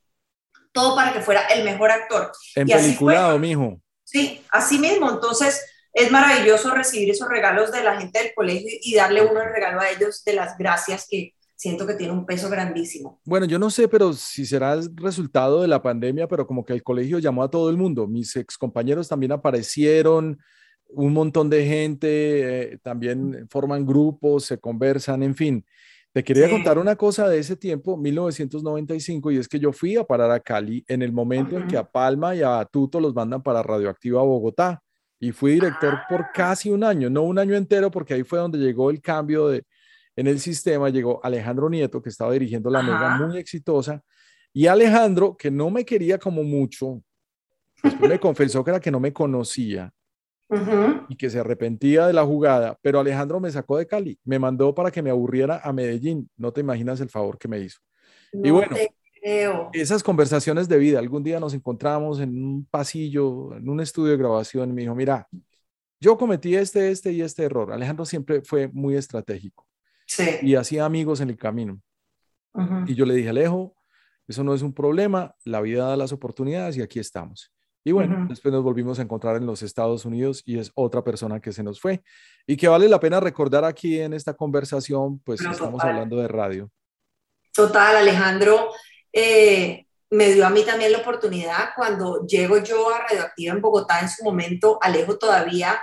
todo 0.71 0.95
para 0.95 1.11
que 1.11 1.21
fuera 1.21 1.41
el 1.47 1.63
mejor 1.63 1.89
actor. 1.89 2.31
En 2.55 2.67
peliculado, 2.67 3.39
mijo. 3.39 3.81
Sí, 4.03 4.45
así 4.51 4.77
mismo. 4.77 5.09
Entonces, 5.09 5.59
es 5.93 6.11
maravilloso 6.11 6.73
recibir 6.73 7.09
esos 7.09 7.27
regalos 7.27 7.71
de 7.71 7.83
la 7.83 7.99
gente 7.99 8.19
del 8.19 8.33
colegio 8.35 8.77
y 8.81 8.95
darle 8.95 9.25
uno 9.25 9.41
el 9.41 9.53
regalo 9.53 9.81
a 9.81 9.89
ellos 9.89 10.23
de 10.23 10.33
las 10.33 10.57
gracias 10.57 11.07
que 11.09 11.33
siento 11.55 11.85
que 11.85 11.95
tiene 11.95 12.13
un 12.13 12.25
peso 12.25 12.49
grandísimo. 12.49 13.19
Bueno, 13.25 13.45
yo 13.45 13.59
no 13.59 13.69
sé, 13.69 13.89
pero 13.89 14.13
si 14.13 14.45
será 14.45 14.73
el 14.73 14.95
resultado 14.95 15.61
de 15.61 15.67
la 15.67 15.81
pandemia, 15.81 16.27
pero 16.27 16.47
como 16.47 16.63
que 16.63 16.73
el 16.73 16.83
colegio 16.83 17.19
llamó 17.19 17.43
a 17.43 17.49
todo 17.49 17.69
el 17.69 17.75
mundo. 17.75 18.07
Mis 18.07 18.33
ex 18.37 18.57
compañeros 18.57 19.09
también 19.09 19.33
aparecieron, 19.33 20.39
un 20.87 21.13
montón 21.13 21.49
de 21.49 21.65
gente, 21.65 22.73
eh, 22.73 22.77
también 22.81 23.47
forman 23.49 23.85
grupos, 23.85 24.45
se 24.45 24.57
conversan, 24.57 25.21
en 25.21 25.35
fin. 25.35 25.65
Te 26.11 26.23
quería 26.23 26.49
contar 26.49 26.79
una 26.79 26.95
cosa 26.95 27.29
de 27.29 27.37
ese 27.37 27.55
tiempo, 27.55 27.95
1995, 27.95 29.29
y 29.29 29.37
es 29.37 29.47
que 29.47 29.59
yo 29.59 29.71
fui 29.71 29.95
a 29.95 30.03
parar 30.03 30.31
a 30.31 30.39
Cali 30.39 30.83
en 30.87 31.03
el 31.03 31.11
momento 31.11 31.57
en 31.57 31.67
que 31.67 31.77
a 31.77 31.83
Palma 31.83 32.35
y 32.35 32.41
a 32.41 32.65
Tuto 32.65 32.99
los 32.99 33.13
mandan 33.13 33.43
para 33.43 33.61
Radioactiva 33.61 34.23
Bogotá. 34.23 34.81
Y 35.19 35.31
fui 35.31 35.53
director 35.53 35.99
por 36.09 36.21
ah. 36.21 36.31
casi 36.33 36.69
un 36.69 36.83
año, 36.83 37.09
no 37.09 37.23
un 37.23 37.37
año 37.37 37.55
entero, 37.55 37.91
porque 37.91 38.13
ahí 38.13 38.23
fue 38.23 38.39
donde 38.39 38.57
llegó 38.57 38.89
el 38.89 39.01
cambio 39.01 39.49
de, 39.49 39.63
en 40.15 40.27
el 40.27 40.39
sistema. 40.39 40.89
Llegó 40.89 41.19
Alejandro 41.23 41.69
Nieto, 41.69 42.01
que 42.01 42.09
estaba 42.09 42.31
dirigiendo 42.33 42.69
la 42.69 42.81
Mega, 42.81 43.17
muy 43.17 43.37
exitosa. 43.37 44.01
Y 44.53 44.67
Alejandro, 44.67 45.35
que 45.37 45.51
no 45.51 45.69
me 45.69 45.85
quería 45.85 46.17
como 46.17 46.43
mucho, 46.43 47.01
me 48.01 48.19
confesó 48.19 48.63
que 48.63 48.71
era 48.71 48.79
que 48.79 48.91
no 48.91 48.99
me 48.99 49.13
conocía 49.13 49.91
y 51.09 51.15
que 51.15 51.29
se 51.29 51.39
arrepentía 51.39 52.07
de 52.07 52.13
la 52.13 52.25
jugada, 52.25 52.75
pero 52.81 52.99
Alejandro 52.99 53.39
me 53.39 53.51
sacó 53.51 53.77
de 53.77 53.85
Cali, 53.85 54.19
me 54.23 54.39
mandó 54.39 54.73
para 54.73 54.89
que 54.89 55.03
me 55.03 55.11
aburriera 55.11 55.61
a 55.63 55.71
Medellín. 55.71 56.27
No 56.37 56.51
te 56.51 56.61
imaginas 56.61 56.99
el 57.01 57.09
favor 57.09 57.37
que 57.37 57.47
me 57.47 57.59
hizo. 57.59 57.79
y 58.31 58.49
bueno, 58.49 58.75
esas 59.73 60.03
conversaciones 60.03 60.67
de 60.67 60.77
vida, 60.77 60.99
algún 60.99 61.23
día 61.23 61.39
nos 61.39 61.53
encontramos 61.53 62.19
en 62.19 62.43
un 62.43 62.65
pasillo, 62.65 63.55
en 63.55 63.69
un 63.69 63.79
estudio 63.79 64.11
de 64.11 64.17
grabación, 64.17 64.69
y 64.69 64.73
me 64.73 64.81
dijo, 64.81 64.95
mira, 64.95 65.27
yo 65.99 66.17
cometí 66.17 66.55
este, 66.55 66.91
este 66.91 67.11
y 67.11 67.21
este 67.21 67.43
error. 67.43 67.73
Alejandro 67.73 68.05
siempre 68.05 68.41
fue 68.41 68.67
muy 68.69 68.95
estratégico 68.95 69.67
y 70.41 70.55
hacía 70.55 70.85
amigos 70.85 71.21
en 71.21 71.29
el 71.29 71.37
camino. 71.37 71.81
Y 72.87 72.95
yo 72.95 73.05
le 73.05 73.13
dije, 73.13 73.29
Alejo, 73.29 73.75
eso 74.27 74.43
no 74.43 74.53
es 74.53 74.61
un 74.61 74.73
problema, 74.73 75.35
la 75.45 75.61
vida 75.61 75.87
da 75.87 75.97
las 75.97 76.11
oportunidades 76.11 76.77
y 76.77 76.81
aquí 76.81 76.99
estamos. 76.99 77.51
Y 77.83 77.91
bueno, 77.91 78.27
después 78.27 78.53
nos 78.53 78.63
volvimos 78.63 78.99
a 78.99 79.01
encontrar 79.01 79.37
en 79.37 79.45
los 79.45 79.61
Estados 79.63 80.05
Unidos 80.05 80.43
y 80.45 80.59
es 80.59 80.71
otra 80.75 81.03
persona 81.03 81.39
que 81.39 81.53
se 81.53 81.63
nos 81.63 81.79
fue 81.79 82.03
y 82.45 82.57
que 82.57 82.67
vale 82.67 82.89
la 82.89 82.99
pena 82.99 83.19
recordar 83.19 83.63
aquí 83.63 83.99
en 83.99 84.13
esta 84.13 84.33
conversación, 84.33 85.19
pues 85.19 85.41
estamos 85.41 85.81
hablando 85.83 86.17
de 86.17 86.27
radio. 86.27 86.69
Total, 87.53 87.95
Alejandro 87.95 88.69
eh, 89.13 89.85
me 90.11 90.33
dio 90.33 90.45
a 90.45 90.49
mí 90.49 90.63
también 90.63 90.91
la 90.91 90.99
oportunidad 90.99 91.69
cuando 91.75 92.25
llego 92.25 92.57
yo 92.57 92.93
a 92.93 93.07
Radioactiva 93.07 93.53
en 93.53 93.61
Bogotá 93.61 93.99
en 93.99 94.09
su 94.09 94.23
momento, 94.23 94.79
Alejo 94.81 95.17
todavía, 95.17 95.81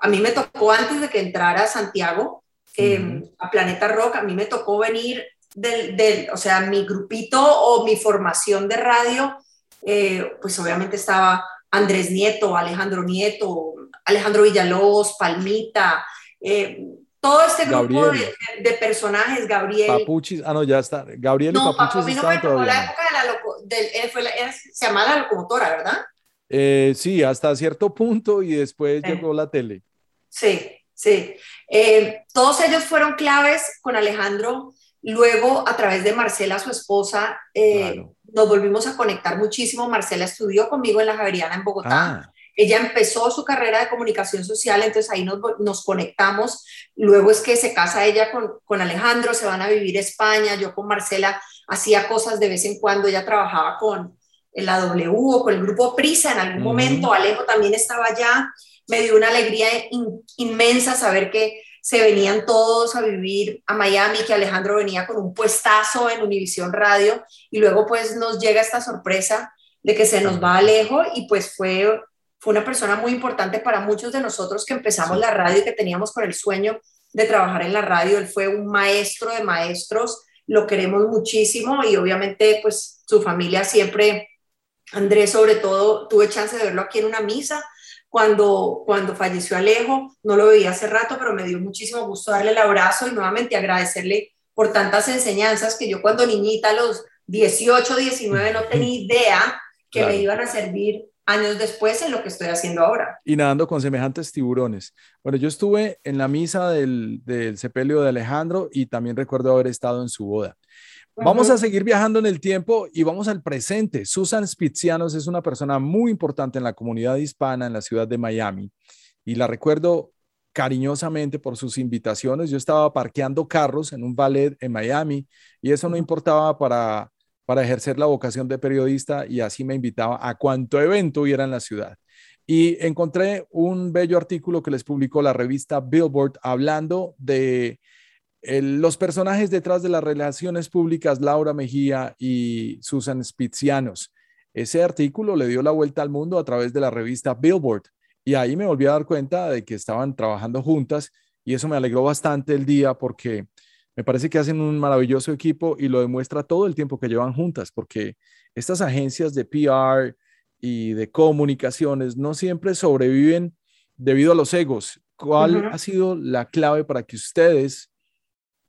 a 0.00 0.08
mí 0.08 0.18
me 0.20 0.32
tocó 0.32 0.72
antes 0.72 1.00
de 1.00 1.08
que 1.08 1.20
entrara 1.20 1.64
a 1.64 1.66
Santiago, 1.66 2.44
em, 2.76 3.22
a 3.38 3.50
Planeta 3.50 3.88
Rock, 3.88 4.16
a 4.16 4.22
mí 4.22 4.34
me 4.34 4.46
tocó 4.46 4.78
venir 4.78 5.22
del, 5.54 5.96
del, 5.96 6.30
o 6.30 6.36
sea, 6.36 6.60
mi 6.60 6.86
grupito 6.86 7.42
o 7.42 7.84
mi 7.84 7.96
formación 7.96 8.68
de 8.68 8.76
radio 8.76 9.36
eh, 9.82 10.36
pues 10.40 10.58
obviamente 10.60 10.96
estaba 10.96 11.44
Andrés 11.70 12.10
Nieto, 12.10 12.56
Alejandro 12.56 13.02
Nieto, 13.02 13.74
Alejandro 14.04 14.42
Villalobos, 14.42 15.16
Palmita, 15.18 16.06
eh, 16.40 16.86
todo 17.22 17.46
este 17.46 17.66
grupo 17.66 18.10
de, 18.10 18.72
personajes, 18.80 19.46
Gabriel. 19.46 19.86
Papuchis, 19.86 20.42
ah, 20.44 20.52
no, 20.52 20.64
ya 20.64 20.80
está. 20.80 21.04
Gabriel 21.06 21.54
y 21.54 21.58
Papuchis 21.58 22.16
no 22.16 22.22
fue 22.22 22.34
la 22.34 22.34
época 22.34 22.58
de 22.58 22.66
la, 22.66 23.24
loco, 23.32 23.56
se 24.72 24.86
llamaba 24.86 25.14
la 25.14 25.22
locomotora, 25.22 25.70
¿verdad? 25.70 25.98
Eh, 26.48 26.92
sí, 26.96 27.22
hasta 27.22 27.54
cierto 27.54 27.94
punto 27.94 28.42
y 28.42 28.56
después 28.56 29.02
llegó 29.04 29.32
la 29.32 29.48
tele. 29.48 29.82
Sí, 30.28 30.68
sí. 30.92 31.36
todos 32.34 32.60
ellos 32.60 32.82
fueron 32.84 33.14
claves 33.14 33.78
con 33.82 33.94
Alejandro. 33.94 34.74
Luego, 35.00 35.64
a 35.66 35.76
través 35.76 36.02
de 36.02 36.12
Marcela, 36.12 36.58
su 36.58 36.70
esposa, 36.70 37.40
claro 37.54 38.16
nos 38.32 38.48
volvimos 38.48 38.86
a 38.86 38.96
conectar 38.96 39.38
muchísimo. 39.38 39.88
Marcela 39.88 40.24
estudió 40.24 40.68
conmigo 40.68 41.00
en 41.00 41.06
la 41.06 41.16
Javeriana 41.16 41.54
en 41.54 41.64
Bogotá. 41.64 41.90
Ah. 41.92 42.31
Ella 42.54 42.78
empezó 42.78 43.30
su 43.30 43.44
carrera 43.44 43.80
de 43.80 43.88
comunicación 43.88 44.44
social, 44.44 44.82
entonces 44.82 45.10
ahí 45.10 45.24
nos, 45.24 45.38
nos 45.58 45.84
conectamos. 45.84 46.64
Luego 46.96 47.30
es 47.30 47.40
que 47.40 47.56
se 47.56 47.72
casa 47.72 48.04
ella 48.04 48.30
con, 48.30 48.52
con, 48.64 48.80
Alejandro, 48.80 49.34
se 49.34 49.46
van 49.46 49.62
a 49.62 49.68
vivir 49.68 49.96
a 49.96 50.00
España. 50.00 50.54
Yo 50.56 50.74
con 50.74 50.86
Marcela 50.86 51.40
hacía 51.68 52.08
cosas 52.08 52.38
de 52.40 52.48
vez 52.48 52.64
en 52.64 52.78
cuando. 52.78 53.08
Ella 53.08 53.24
trabajaba 53.24 53.78
con 53.78 54.18
la 54.54 54.78
W 54.80 55.08
o 55.14 55.42
con 55.42 55.54
el 55.54 55.62
grupo 55.62 55.96
Prisa 55.96 56.32
en 56.32 56.38
algún 56.40 56.62
momento. 56.62 57.12
Alejo 57.12 57.44
también 57.44 57.74
estaba 57.74 58.06
allá. 58.06 58.52
Me 58.86 59.00
dio 59.00 59.16
una 59.16 59.28
alegría 59.28 59.68
inmensa 60.36 60.94
saber 60.94 61.30
que 61.30 61.62
se 61.82 62.00
venían 62.00 62.46
todos 62.46 62.94
a 62.94 63.00
vivir 63.00 63.62
a 63.66 63.74
Miami, 63.74 64.18
que 64.24 64.32
Alejandro 64.32 64.76
venía 64.76 65.04
con 65.06 65.16
un 65.16 65.34
puestazo 65.34 66.08
en 66.08 66.22
Univisión 66.22 66.72
Radio 66.72 67.24
y 67.50 67.58
luego 67.58 67.86
pues 67.86 68.14
nos 68.16 68.38
llega 68.38 68.60
esta 68.60 68.80
sorpresa 68.80 69.52
de 69.82 69.96
que 69.96 70.06
se 70.06 70.20
nos 70.20 70.40
va 70.42 70.58
Alejo 70.58 71.02
y 71.14 71.26
pues 71.26 71.56
fue, 71.56 72.00
fue 72.42 72.50
una 72.50 72.64
persona 72.64 72.96
muy 72.96 73.12
importante 73.12 73.60
para 73.60 73.78
muchos 73.78 74.12
de 74.12 74.20
nosotros 74.20 74.64
que 74.66 74.74
empezamos 74.74 75.16
la 75.16 75.30
radio 75.30 75.58
y 75.60 75.62
que 75.62 75.70
teníamos 75.70 76.10
con 76.10 76.24
el 76.24 76.34
sueño 76.34 76.80
de 77.12 77.24
trabajar 77.24 77.62
en 77.62 77.72
la 77.72 77.82
radio. 77.82 78.18
Él 78.18 78.26
fue 78.26 78.48
un 78.48 78.66
maestro 78.66 79.30
de 79.30 79.44
maestros, 79.44 80.24
lo 80.48 80.66
queremos 80.66 81.06
muchísimo 81.06 81.84
y 81.84 81.94
obviamente 81.94 82.58
pues 82.60 83.04
su 83.06 83.22
familia 83.22 83.62
siempre, 83.62 84.28
Andrés 84.90 85.30
sobre 85.30 85.54
todo, 85.54 86.08
tuve 86.08 86.28
chance 86.28 86.58
de 86.58 86.64
verlo 86.64 86.82
aquí 86.82 86.98
en 86.98 87.04
una 87.04 87.20
misa 87.20 87.64
cuando, 88.08 88.82
cuando 88.84 89.14
falleció 89.14 89.56
Alejo, 89.56 90.16
no 90.24 90.34
lo 90.34 90.48
veía 90.48 90.70
hace 90.70 90.88
rato, 90.88 91.18
pero 91.20 91.34
me 91.34 91.44
dio 91.44 91.60
muchísimo 91.60 92.08
gusto 92.08 92.32
darle 92.32 92.50
el 92.50 92.58
abrazo 92.58 93.06
y 93.06 93.12
nuevamente 93.12 93.54
agradecerle 93.54 94.34
por 94.52 94.72
tantas 94.72 95.06
enseñanzas 95.06 95.76
que 95.76 95.88
yo 95.88 96.02
cuando 96.02 96.26
niñita 96.26 96.70
a 96.70 96.74
los 96.74 97.04
18, 97.26 97.94
19 97.94 98.52
no 98.52 98.64
tenía 98.64 99.00
idea 99.00 99.62
que 99.92 100.04
me 100.04 100.16
iban 100.16 100.40
a 100.40 100.48
servir 100.48 101.11
años 101.26 101.58
después 101.58 102.02
en 102.02 102.12
lo 102.12 102.22
que 102.22 102.28
estoy 102.28 102.48
haciendo 102.48 102.82
ahora. 102.82 103.20
Y 103.24 103.36
nadando 103.36 103.66
con 103.66 103.80
semejantes 103.80 104.32
tiburones. 104.32 104.94
Bueno, 105.22 105.38
yo 105.38 105.48
estuve 105.48 105.98
en 106.04 106.18
la 106.18 106.28
misa 106.28 106.70
del, 106.70 107.20
del 107.24 107.58
sepelio 107.58 108.02
de 108.02 108.08
Alejandro 108.08 108.68
y 108.72 108.86
también 108.86 109.16
recuerdo 109.16 109.52
haber 109.52 109.66
estado 109.66 110.02
en 110.02 110.08
su 110.08 110.26
boda. 110.26 110.56
Vamos 111.14 111.50
a 111.50 111.58
seguir 111.58 111.84
viajando 111.84 112.18
en 112.18 112.26
el 112.26 112.40
tiempo 112.40 112.88
y 112.90 113.02
vamos 113.02 113.28
al 113.28 113.42
presente. 113.42 114.06
Susan 114.06 114.46
Spitzianos 114.48 115.14
es 115.14 115.26
una 115.26 115.42
persona 115.42 115.78
muy 115.78 116.10
importante 116.10 116.58
en 116.58 116.64
la 116.64 116.72
comunidad 116.72 117.16
hispana 117.16 117.66
en 117.66 117.74
la 117.74 117.82
ciudad 117.82 118.08
de 118.08 118.16
Miami 118.16 118.72
y 119.24 119.34
la 119.34 119.46
recuerdo 119.46 120.10
cariñosamente 120.52 121.38
por 121.38 121.58
sus 121.58 121.76
invitaciones. 121.76 122.48
Yo 122.48 122.56
estaba 122.56 122.92
parqueando 122.92 123.46
carros 123.46 123.92
en 123.92 124.04
un 124.04 124.16
ballet 124.16 124.56
en 124.60 124.72
Miami 124.72 125.26
y 125.60 125.72
eso 125.72 125.88
no 125.90 125.98
importaba 125.98 126.56
para, 126.58 127.11
para 127.44 127.62
ejercer 127.62 127.98
la 127.98 128.06
vocación 128.06 128.48
de 128.48 128.58
periodista 128.58 129.26
y 129.26 129.40
así 129.40 129.64
me 129.64 129.74
invitaba 129.74 130.18
a 130.26 130.36
cuanto 130.36 130.80
evento 130.80 131.22
hubiera 131.22 131.44
en 131.44 131.50
la 131.50 131.60
ciudad. 131.60 131.96
Y 132.46 132.76
encontré 132.84 133.46
un 133.50 133.92
bello 133.92 134.16
artículo 134.16 134.62
que 134.62 134.70
les 134.70 134.84
publicó 134.84 135.22
la 135.22 135.32
revista 135.32 135.80
Billboard 135.80 136.38
hablando 136.42 137.14
de 137.18 137.80
los 138.42 138.96
personajes 138.96 139.50
detrás 139.50 139.82
de 139.82 139.88
las 139.88 140.02
relaciones 140.02 140.68
públicas, 140.68 141.20
Laura 141.20 141.54
Mejía 141.54 142.16
y 142.18 142.78
Susan 142.82 143.22
Spitzianos. 143.24 144.12
Ese 144.52 144.82
artículo 144.82 145.36
le 145.36 145.46
dio 145.46 145.62
la 145.62 145.70
vuelta 145.70 146.02
al 146.02 146.10
mundo 146.10 146.38
a 146.38 146.44
través 146.44 146.72
de 146.72 146.80
la 146.80 146.90
revista 146.90 147.34
Billboard 147.34 147.84
y 148.24 148.34
ahí 148.34 148.56
me 148.56 148.66
volví 148.66 148.86
a 148.86 148.92
dar 148.92 149.06
cuenta 149.06 149.48
de 149.48 149.64
que 149.64 149.74
estaban 149.74 150.14
trabajando 150.14 150.62
juntas 150.62 151.10
y 151.44 151.54
eso 151.54 151.68
me 151.68 151.76
alegró 151.76 152.02
bastante 152.02 152.54
el 152.54 152.66
día 152.66 152.94
porque 152.94 153.46
me 153.96 154.04
parece 154.04 154.30
que 154.30 154.38
hacen 154.38 154.60
un 154.60 154.78
maravilloso 154.78 155.32
equipo 155.32 155.76
y 155.78 155.88
lo 155.88 156.00
demuestra 156.00 156.42
todo 156.42 156.66
el 156.66 156.74
tiempo 156.74 156.98
que 156.98 157.08
llevan 157.08 157.34
juntas 157.34 157.70
porque 157.72 158.16
estas 158.54 158.80
agencias 158.80 159.34
de 159.34 159.44
PR 159.44 160.16
y 160.60 160.92
de 160.92 161.10
comunicaciones 161.10 162.16
no 162.16 162.34
siempre 162.34 162.74
sobreviven 162.74 163.56
debido 163.96 164.32
a 164.32 164.34
los 164.34 164.54
egos. 164.54 165.00
¿Cuál 165.16 165.66
ha 165.66 165.78
sido 165.78 166.16
la 166.16 166.46
clave 166.46 166.84
para 166.84 167.02
que 167.04 167.16
ustedes 167.16 167.92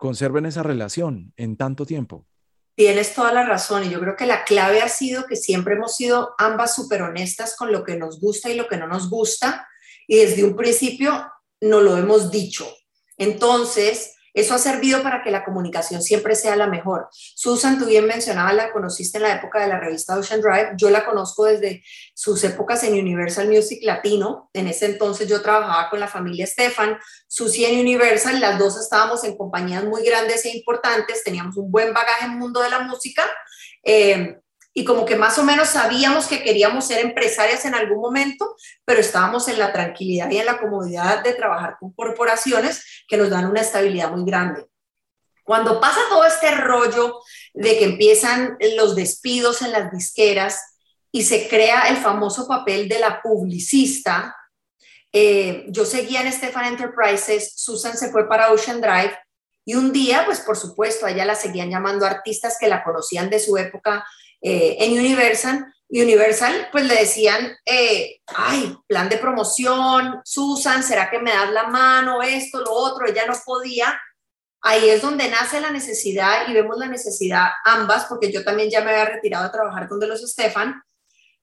conserven 0.03 0.45
esa 0.45 0.63
relación 0.63 1.31
en 1.37 1.55
tanto 1.55 1.85
tiempo. 1.85 2.27
Tienes 2.75 3.13
toda 3.13 3.31
la 3.31 3.45
razón 3.45 3.85
y 3.85 3.89
yo 3.89 4.01
creo 4.01 4.17
que 4.17 4.25
la 4.25 4.43
clave 4.43 4.81
ha 4.81 4.89
sido 4.89 5.25
que 5.27 5.37
siempre 5.37 5.75
hemos 5.75 5.95
sido 5.95 6.35
ambas 6.39 6.75
súper 6.75 7.03
honestas 7.03 7.55
con 7.55 7.71
lo 7.71 7.85
que 7.85 7.95
nos 7.95 8.19
gusta 8.19 8.49
y 8.49 8.55
lo 8.57 8.67
que 8.67 8.75
no 8.75 8.85
nos 8.85 9.09
gusta 9.09 9.65
y 10.05 10.17
desde 10.17 10.43
un 10.43 10.57
principio 10.57 11.31
no 11.61 11.79
lo 11.79 11.95
hemos 11.95 12.31
dicho. 12.31 12.67
Entonces, 13.17 14.12
eso 14.33 14.55
ha 14.55 14.57
servido 14.57 15.03
para 15.03 15.21
que 15.23 15.31
la 15.31 15.45
comunicación 15.45 16.01
siempre 16.01 16.35
sea 16.35 16.55
la 16.55 16.67
mejor. 16.67 17.07
Susan, 17.11 17.77
tú 17.77 17.85
bien 17.85 18.07
mencionabas, 18.07 18.55
la 18.55 18.71
conociste 18.71 19.17
en 19.17 19.23
la 19.23 19.35
época 19.35 19.61
de 19.61 19.67
la 19.67 19.79
revista 19.79 20.17
Ocean 20.17 20.41
Drive. 20.41 20.71
Yo 20.75 20.89
la 20.89 21.05
conozco 21.05 21.45
desde 21.45 21.83
sus 22.13 22.43
épocas 22.43 22.83
en 22.83 22.93
Universal 22.93 23.47
Music 23.47 23.79
Latino. 23.83 24.49
En 24.53 24.67
ese 24.67 24.87
entonces 24.87 25.27
yo 25.27 25.41
trabajaba 25.41 25.89
con 25.89 25.99
la 25.99 26.07
familia 26.07 26.47
Stefan, 26.47 26.97
Susi 27.27 27.65
en 27.65 27.79
Universal. 27.79 28.39
Las 28.39 28.57
dos 28.57 28.79
estábamos 28.79 29.23
en 29.23 29.37
compañías 29.37 29.83
muy 29.83 30.03
grandes 30.03 30.45
e 30.45 30.55
importantes. 30.55 31.23
Teníamos 31.23 31.55
un 31.57 31.71
buen 31.71 31.93
bagaje 31.93 32.25
en 32.25 32.31
el 32.31 32.37
mundo 32.37 32.61
de 32.61 32.69
la 32.69 32.79
música. 32.79 33.23
Eh, 33.83 34.39
y 34.73 34.83
como 34.85 35.05
que 35.05 35.15
más 35.15 35.37
o 35.37 35.43
menos 35.43 35.69
sabíamos 35.69 36.25
que 36.27 36.41
queríamos 36.41 36.87
ser 36.87 36.99
empresarias 37.05 37.63
en 37.65 37.75
algún 37.75 37.99
momento, 37.99 38.55
pero 38.85 38.99
estábamos 38.99 39.47
en 39.47 39.59
la 39.59 39.71
tranquilidad 39.71 40.29
y 40.31 40.39
en 40.39 40.47
la 40.47 40.59
comodidad 40.59 41.23
de 41.23 41.33
trabajar 41.33 41.77
con 41.79 41.93
corporaciones 41.93 43.03
que 43.07 43.17
nos 43.17 43.29
dan 43.29 43.45
una 43.45 43.61
estabilidad 43.61 44.09
muy 44.09 44.25
grande. 44.25 44.65
Cuando 45.43 45.79
pasa 45.79 45.99
todo 46.09 46.25
este 46.25 46.51
rollo 46.51 47.19
de 47.53 47.77
que 47.77 47.85
empiezan 47.85 48.57
los 48.75 48.95
despidos 48.95 49.61
en 49.61 49.73
las 49.73 49.91
disqueras 49.91 50.59
y 51.11 51.23
se 51.23 51.47
crea 51.47 51.89
el 51.89 51.97
famoso 51.97 52.47
papel 52.47 52.87
de 52.87 52.99
la 52.99 53.21
publicista, 53.21 54.35
eh, 55.11 55.65
yo 55.67 55.85
seguía 55.85 56.21
en 56.21 56.33
Stefan 56.33 56.65
Enterprises, 56.65 57.53
Susan 57.57 57.95
se 57.95 58.09
fue 58.09 58.27
para 58.27 58.51
Ocean 58.51 58.81
Drive 58.81 59.15
y 59.65 59.75
un 59.75 59.93
día, 59.93 60.23
pues 60.25 60.39
por 60.39 60.57
supuesto, 60.57 61.05
a 61.05 61.11
ella 61.11 61.25
la 61.25 61.35
seguían 61.35 61.69
llamando 61.69 62.05
artistas 62.05 62.57
que 62.59 62.67
la 62.67 62.83
conocían 62.83 63.29
de 63.29 63.39
su 63.39 63.55
época 63.57 64.03
eh, 64.43 64.77
en 64.79 64.99
Universal. 64.99 65.73
Universal, 65.89 66.69
pues 66.71 66.85
le 66.85 66.95
decían, 66.95 67.55
eh, 67.65 68.19
ay, 68.27 68.75
plan 68.87 69.09
de 69.09 69.17
promoción, 69.17 70.21
Susan, 70.25 70.83
¿será 70.83 71.09
que 71.09 71.19
me 71.19 71.31
das 71.31 71.51
la 71.51 71.67
mano? 71.67 72.23
Esto, 72.23 72.61
lo 72.61 72.71
otro, 72.71 73.05
ella 73.07 73.25
no 73.27 73.33
podía. 73.45 73.99
Ahí 74.61 74.89
es 74.89 75.01
donde 75.01 75.29
nace 75.29 75.61
la 75.61 75.69
necesidad 75.69 76.47
y 76.47 76.53
vemos 76.53 76.77
la 76.77 76.87
necesidad 76.87 77.49
ambas, 77.63 78.05
porque 78.05 78.31
yo 78.31 78.43
también 78.43 78.71
ya 78.71 78.81
me 78.81 78.91
había 78.91 79.05
retirado 79.05 79.45
a 79.45 79.51
trabajar 79.51 79.87
con 79.87 79.99
De 79.99 80.07
los 80.07 80.21
Stefan, 80.21 80.81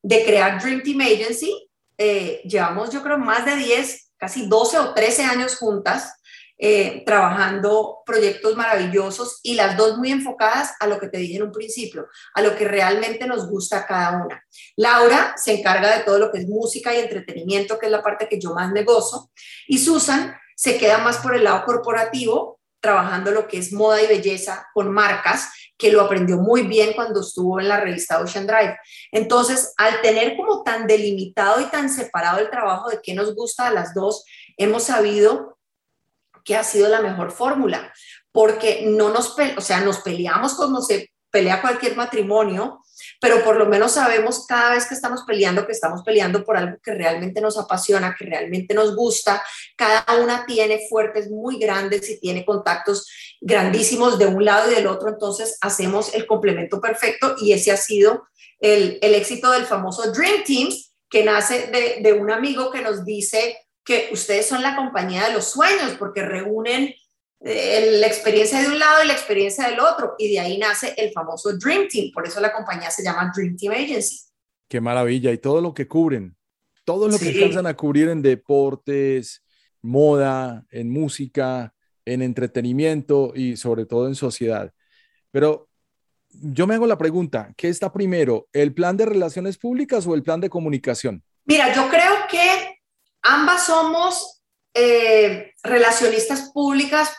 de 0.02 0.24
crear 0.24 0.60
Dream 0.60 0.82
Team 0.82 1.00
Agency. 1.00 1.70
Eh, 1.96 2.40
llevamos, 2.44 2.90
yo 2.90 3.02
creo, 3.02 3.18
más 3.18 3.44
de 3.44 3.54
10, 3.54 4.12
casi 4.16 4.46
12 4.46 4.78
o 4.78 4.94
13 4.94 5.22
años 5.24 5.56
juntas. 5.56 6.19
Eh, 6.62 7.04
trabajando 7.06 8.02
proyectos 8.04 8.54
maravillosos 8.54 9.40
y 9.42 9.54
las 9.54 9.78
dos 9.78 9.96
muy 9.96 10.12
enfocadas 10.12 10.74
a 10.78 10.86
lo 10.86 11.00
que 11.00 11.08
te 11.08 11.16
dije 11.16 11.36
en 11.36 11.44
un 11.44 11.52
principio, 11.52 12.06
a 12.34 12.42
lo 12.42 12.54
que 12.54 12.68
realmente 12.68 13.26
nos 13.26 13.48
gusta 13.48 13.86
cada 13.86 14.22
una. 14.22 14.44
Laura 14.76 15.32
se 15.38 15.58
encarga 15.58 15.96
de 15.96 16.04
todo 16.04 16.18
lo 16.18 16.30
que 16.30 16.40
es 16.40 16.48
música 16.48 16.94
y 16.94 16.98
entretenimiento, 16.98 17.78
que 17.78 17.86
es 17.86 17.92
la 17.92 18.02
parte 18.02 18.28
que 18.28 18.38
yo 18.38 18.52
más 18.52 18.72
negocio, 18.72 19.30
y 19.68 19.78
Susan 19.78 20.36
se 20.54 20.76
queda 20.76 20.98
más 20.98 21.16
por 21.16 21.34
el 21.34 21.44
lado 21.44 21.64
corporativo, 21.64 22.60
trabajando 22.78 23.30
lo 23.30 23.48
que 23.48 23.56
es 23.56 23.72
moda 23.72 24.02
y 24.02 24.06
belleza 24.06 24.66
con 24.74 24.92
marcas, 24.92 25.48
que 25.78 25.90
lo 25.90 26.02
aprendió 26.02 26.36
muy 26.36 26.62
bien 26.62 26.92
cuando 26.92 27.22
estuvo 27.22 27.58
en 27.58 27.68
la 27.68 27.80
revista 27.80 28.20
Ocean 28.20 28.46
Drive. 28.46 28.76
Entonces, 29.12 29.72
al 29.78 30.02
tener 30.02 30.36
como 30.36 30.62
tan 30.62 30.86
delimitado 30.86 31.58
y 31.62 31.70
tan 31.70 31.88
separado 31.88 32.38
el 32.38 32.50
trabajo 32.50 32.90
de 32.90 33.00
qué 33.02 33.14
nos 33.14 33.34
gusta 33.34 33.68
a 33.68 33.72
las 33.72 33.94
dos, 33.94 34.26
hemos 34.58 34.84
sabido 34.84 35.56
que 36.44 36.56
ha 36.56 36.64
sido 36.64 36.88
la 36.88 37.00
mejor 37.00 37.30
fórmula, 37.32 37.92
porque 38.32 38.82
no 38.86 39.10
nos, 39.10 39.36
o 39.56 39.60
sea, 39.60 39.80
nos 39.80 39.98
peleamos 40.00 40.54
como 40.54 40.80
se 40.82 41.10
pelea 41.30 41.60
cualquier 41.60 41.96
matrimonio, 41.96 42.82
pero 43.20 43.42
por 43.44 43.56
lo 43.56 43.66
menos 43.66 43.92
sabemos 43.92 44.46
cada 44.46 44.72
vez 44.72 44.86
que 44.86 44.94
estamos 44.94 45.22
peleando 45.26 45.66
que 45.66 45.72
estamos 45.72 46.02
peleando 46.02 46.44
por 46.44 46.56
algo 46.56 46.76
que 46.82 46.92
realmente 46.92 47.40
nos 47.40 47.58
apasiona, 47.58 48.14
que 48.18 48.24
realmente 48.24 48.74
nos 48.74 48.94
gusta. 48.94 49.42
Cada 49.76 50.04
una 50.22 50.44
tiene 50.44 50.86
fuertes 50.88 51.30
muy 51.30 51.58
grandes 51.58 52.08
y 52.10 52.20
tiene 52.20 52.44
contactos 52.44 53.08
grandísimos 53.40 54.18
de 54.18 54.26
un 54.26 54.44
lado 54.44 54.70
y 54.70 54.74
del 54.74 54.86
otro, 54.86 55.08
entonces 55.08 55.56
hacemos 55.60 56.14
el 56.14 56.26
complemento 56.26 56.80
perfecto 56.80 57.36
y 57.40 57.52
ese 57.52 57.72
ha 57.72 57.76
sido 57.76 58.24
el, 58.58 58.98
el 59.00 59.14
éxito 59.14 59.50
del 59.52 59.64
famoso 59.64 60.12
Dream 60.12 60.44
Team 60.44 60.68
que 61.08 61.24
nace 61.24 61.68
de, 61.68 62.02
de 62.02 62.12
un 62.12 62.30
amigo 62.30 62.70
que 62.70 62.82
nos 62.82 63.04
dice, 63.04 63.56
que 63.90 64.08
ustedes 64.12 64.46
son 64.46 64.62
la 64.62 64.76
compañía 64.76 65.26
de 65.26 65.32
los 65.32 65.46
sueños 65.50 65.96
porque 65.98 66.22
reúnen 66.22 66.94
eh, 67.40 67.98
la 67.98 68.06
experiencia 68.06 68.60
de 68.60 68.68
un 68.68 68.78
lado 68.78 69.02
y 69.02 69.08
la 69.08 69.14
experiencia 69.14 69.68
del 69.68 69.80
otro 69.80 70.14
y 70.16 70.30
de 70.30 70.38
ahí 70.38 70.58
nace 70.58 70.94
el 70.96 71.10
famoso 71.10 71.58
Dream 71.58 71.88
Team, 71.88 72.12
por 72.14 72.24
eso 72.24 72.40
la 72.40 72.52
compañía 72.52 72.88
se 72.92 73.02
llama 73.02 73.32
Dream 73.34 73.56
Team 73.56 73.72
Agency. 73.72 74.20
Qué 74.68 74.80
maravilla 74.80 75.32
y 75.32 75.38
todo 75.38 75.60
lo 75.60 75.74
que 75.74 75.88
cubren, 75.88 76.36
todo 76.84 77.08
lo 77.08 77.18
que 77.18 77.30
alcanzan 77.30 77.66
a 77.66 77.74
cubrir 77.74 78.08
en 78.10 78.22
deportes, 78.22 79.42
moda, 79.82 80.64
en 80.70 80.88
música, 80.88 81.74
en 82.04 82.22
entretenimiento 82.22 83.32
y 83.34 83.56
sobre 83.56 83.86
todo 83.86 84.06
en 84.06 84.14
sociedad. 84.14 84.72
Pero 85.32 85.68
yo 86.28 86.68
me 86.68 86.76
hago 86.76 86.86
la 86.86 86.96
pregunta, 86.96 87.52
¿qué 87.56 87.66
está 87.66 87.92
primero, 87.92 88.46
el 88.52 88.72
plan 88.72 88.96
de 88.96 89.06
relaciones 89.06 89.58
públicas 89.58 90.06
o 90.06 90.14
el 90.14 90.22
plan 90.22 90.40
de 90.40 90.48
comunicación? 90.48 91.24
Mira, 91.44 91.74
yo 91.74 91.88
creo 91.88 92.12
que 92.30 92.69
ambas 93.22 93.66
somos 93.66 94.42
eh, 94.74 95.52
relacionistas 95.62 96.50
públicas 96.52 97.10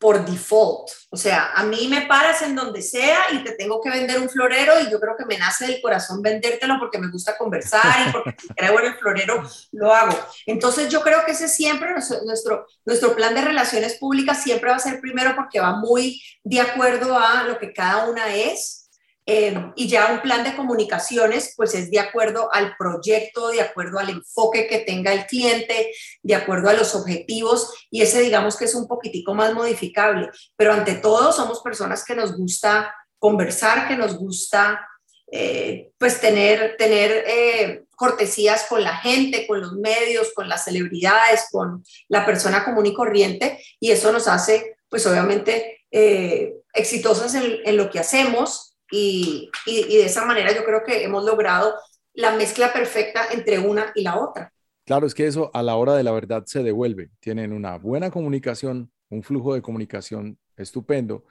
por 0.00 0.24
default. 0.24 0.90
O 1.10 1.16
sea, 1.16 1.52
a 1.52 1.62
mí 1.64 1.86
me 1.86 2.06
paras 2.06 2.40
en 2.40 2.56
donde 2.56 2.80
sea 2.80 3.18
y 3.32 3.44
te 3.44 3.52
tengo 3.52 3.82
que 3.82 3.90
vender 3.90 4.18
un 4.18 4.30
florero 4.30 4.80
y 4.80 4.90
yo 4.90 4.98
creo 4.98 5.14
que 5.14 5.26
me 5.26 5.36
nace 5.36 5.66
del 5.66 5.82
corazón 5.82 6.22
vendértelo 6.22 6.78
porque 6.78 6.98
me 6.98 7.10
gusta 7.10 7.36
conversar 7.36 8.08
y 8.08 8.12
porque 8.12 8.34
creo 8.56 8.80
en 8.80 8.86
el 8.86 8.94
florero 8.94 9.42
lo 9.72 9.92
hago. 9.92 10.18
Entonces 10.46 10.88
yo 10.88 11.02
creo 11.02 11.22
que 11.26 11.32
ese 11.32 11.48
siempre, 11.48 11.90
nuestro, 12.24 12.66
nuestro 12.86 13.14
plan 13.14 13.34
de 13.34 13.42
relaciones 13.42 13.98
públicas 13.98 14.42
siempre 14.42 14.70
va 14.70 14.76
a 14.76 14.80
ser 14.80 15.02
primero 15.02 15.36
porque 15.36 15.60
va 15.60 15.76
muy 15.76 16.22
de 16.44 16.60
acuerdo 16.60 17.18
a 17.18 17.42
lo 17.42 17.58
que 17.58 17.74
cada 17.74 18.08
una 18.08 18.34
es 18.34 18.79
Em, 19.26 19.72
y 19.76 19.86
ya 19.86 20.12
un 20.12 20.22
plan 20.22 20.42
de 20.42 20.56
comunicaciones, 20.56 21.54
pues 21.56 21.74
es 21.74 21.90
de 21.90 22.00
acuerdo 22.00 22.52
al 22.52 22.74
proyecto, 22.76 23.48
de 23.48 23.60
acuerdo 23.60 23.98
al 23.98 24.10
enfoque 24.10 24.66
que 24.66 24.80
tenga 24.80 25.12
el 25.12 25.26
cliente, 25.26 25.92
de 26.22 26.34
acuerdo 26.34 26.68
a 26.68 26.72
los 26.72 26.94
objetivos, 26.94 27.72
y 27.90 28.02
ese 28.02 28.20
digamos 28.22 28.56
que 28.56 28.64
es 28.64 28.74
un 28.74 28.88
poquitico 28.88 29.34
más 29.34 29.54
modificable. 29.54 30.30
Pero 30.56 30.72
ante 30.72 30.94
todo 30.94 31.32
somos 31.32 31.60
personas 31.60 32.04
que 32.04 32.14
nos 32.14 32.36
gusta 32.36 32.94
conversar, 33.18 33.86
que 33.86 33.96
nos 33.96 34.16
gusta 34.16 34.86
eh, 35.30 35.92
pues 35.98 36.20
tener, 36.20 36.76
tener 36.76 37.24
eh, 37.26 37.84
cortesías 37.94 38.64
con 38.68 38.82
la 38.82 38.96
gente, 38.96 39.46
con 39.46 39.60
los 39.60 39.74
medios, 39.74 40.32
con 40.34 40.48
las 40.48 40.64
celebridades, 40.64 41.46
con 41.52 41.84
la 42.08 42.26
persona 42.26 42.64
común 42.64 42.86
y 42.86 42.94
corriente, 42.94 43.62
y 43.78 43.92
eso 43.92 44.10
nos 44.10 44.26
hace 44.26 44.76
pues 44.88 45.06
obviamente 45.06 45.82
eh, 45.92 46.54
exitosas 46.72 47.34
en, 47.36 47.58
en 47.64 47.76
lo 47.76 47.90
que 47.90 48.00
hacemos 48.00 48.69
y, 48.90 49.50
de 49.66 50.04
esa 50.04 50.24
manera 50.24 50.54
yo 50.54 50.64
creo 50.64 50.82
que 50.84 51.04
hemos 51.04 51.24
logrado 51.24 51.74
la 52.14 52.34
mezcla 52.36 52.72
perfecta 52.72 53.26
entre 53.32 53.58
una 53.58 53.92
y 53.94 54.02
la 54.02 54.18
otra. 54.18 54.52
Claro, 54.84 55.06
es 55.06 55.14
que 55.14 55.26
eso 55.26 55.50
a 55.54 55.62
la 55.62 55.76
hora 55.76 55.94
de 55.94 56.02
la 56.02 56.12
verdad 56.12 56.44
se 56.46 56.62
devuelve. 56.62 57.10
Tienen 57.20 57.52
una 57.52 57.78
buena 57.78 58.10
comunicación, 58.10 58.90
un 59.08 59.22
flujo 59.22 59.54
de 59.54 59.62
comunicación 59.62 60.38
estupendo 60.56 61.24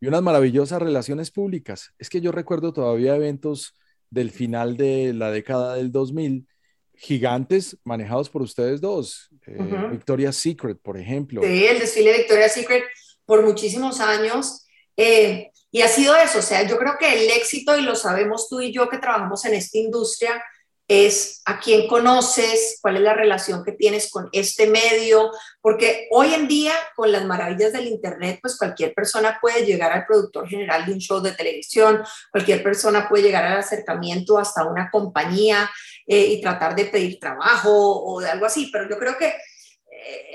y 0.00 0.06
unas 0.06 0.22
maravillosas 0.22 0.80
relaciones 0.80 1.30
públicas. 1.30 1.94
Es 1.98 2.10
que 2.10 2.20
yo 2.20 2.32
recuerdo 2.32 2.72
todavía 2.72 3.16
eventos 3.16 3.74
del 4.10 4.30
final 4.30 4.76
de 4.76 5.12
la 5.14 5.30
década 5.30 5.74
del 5.74 5.90
2000, 5.90 6.46
gigantes 6.94 7.78
manejados 7.84 8.28
por 8.28 8.42
ustedes 8.42 8.80
dos. 8.80 9.30
Eh, 9.46 9.58
Victoria's 9.90 10.36
Secret, 10.36 10.78
por 10.82 10.98
ejemplo. 10.98 11.42
Sí, 11.42 11.64
el 11.64 11.78
desfile 11.78 12.12
Victoria's 12.12 12.52
Secret 12.52 12.84
por 13.24 13.44
muchísimos 13.44 14.00
años. 14.00 14.66
Eh, 14.98 15.52
y 15.70 15.82
ha 15.82 15.88
sido 15.88 16.16
eso, 16.16 16.40
o 16.40 16.42
sea, 16.42 16.66
yo 16.66 16.76
creo 16.76 16.96
que 16.98 17.12
el 17.12 17.30
éxito, 17.30 17.78
y 17.78 17.82
lo 17.82 17.94
sabemos 17.94 18.48
tú 18.48 18.60
y 18.60 18.72
yo 18.72 18.88
que 18.88 18.98
trabajamos 18.98 19.44
en 19.44 19.54
esta 19.54 19.78
industria, 19.78 20.42
es 20.88 21.42
a 21.44 21.60
quién 21.60 21.86
conoces, 21.86 22.78
cuál 22.80 22.96
es 22.96 23.02
la 23.02 23.12
relación 23.12 23.62
que 23.62 23.72
tienes 23.72 24.10
con 24.10 24.30
este 24.32 24.66
medio, 24.66 25.30
porque 25.60 26.08
hoy 26.10 26.32
en 26.32 26.48
día 26.48 26.72
con 26.96 27.12
las 27.12 27.26
maravillas 27.26 27.74
del 27.74 27.86
Internet, 27.86 28.38
pues 28.40 28.56
cualquier 28.56 28.94
persona 28.94 29.38
puede 29.38 29.66
llegar 29.66 29.92
al 29.92 30.06
productor 30.06 30.48
general 30.48 30.86
de 30.86 30.94
un 30.94 30.98
show 30.98 31.20
de 31.20 31.32
televisión, 31.32 32.02
cualquier 32.32 32.62
persona 32.62 33.06
puede 33.06 33.24
llegar 33.24 33.44
al 33.44 33.58
acercamiento 33.58 34.38
hasta 34.38 34.64
una 34.64 34.90
compañía 34.90 35.70
eh, 36.06 36.24
y 36.24 36.40
tratar 36.40 36.74
de 36.74 36.86
pedir 36.86 37.20
trabajo 37.20 37.70
o 37.70 38.20
de 38.20 38.30
algo 38.30 38.46
así, 38.46 38.70
pero 38.72 38.88
yo 38.88 38.98
creo 38.98 39.18
que 39.18 39.34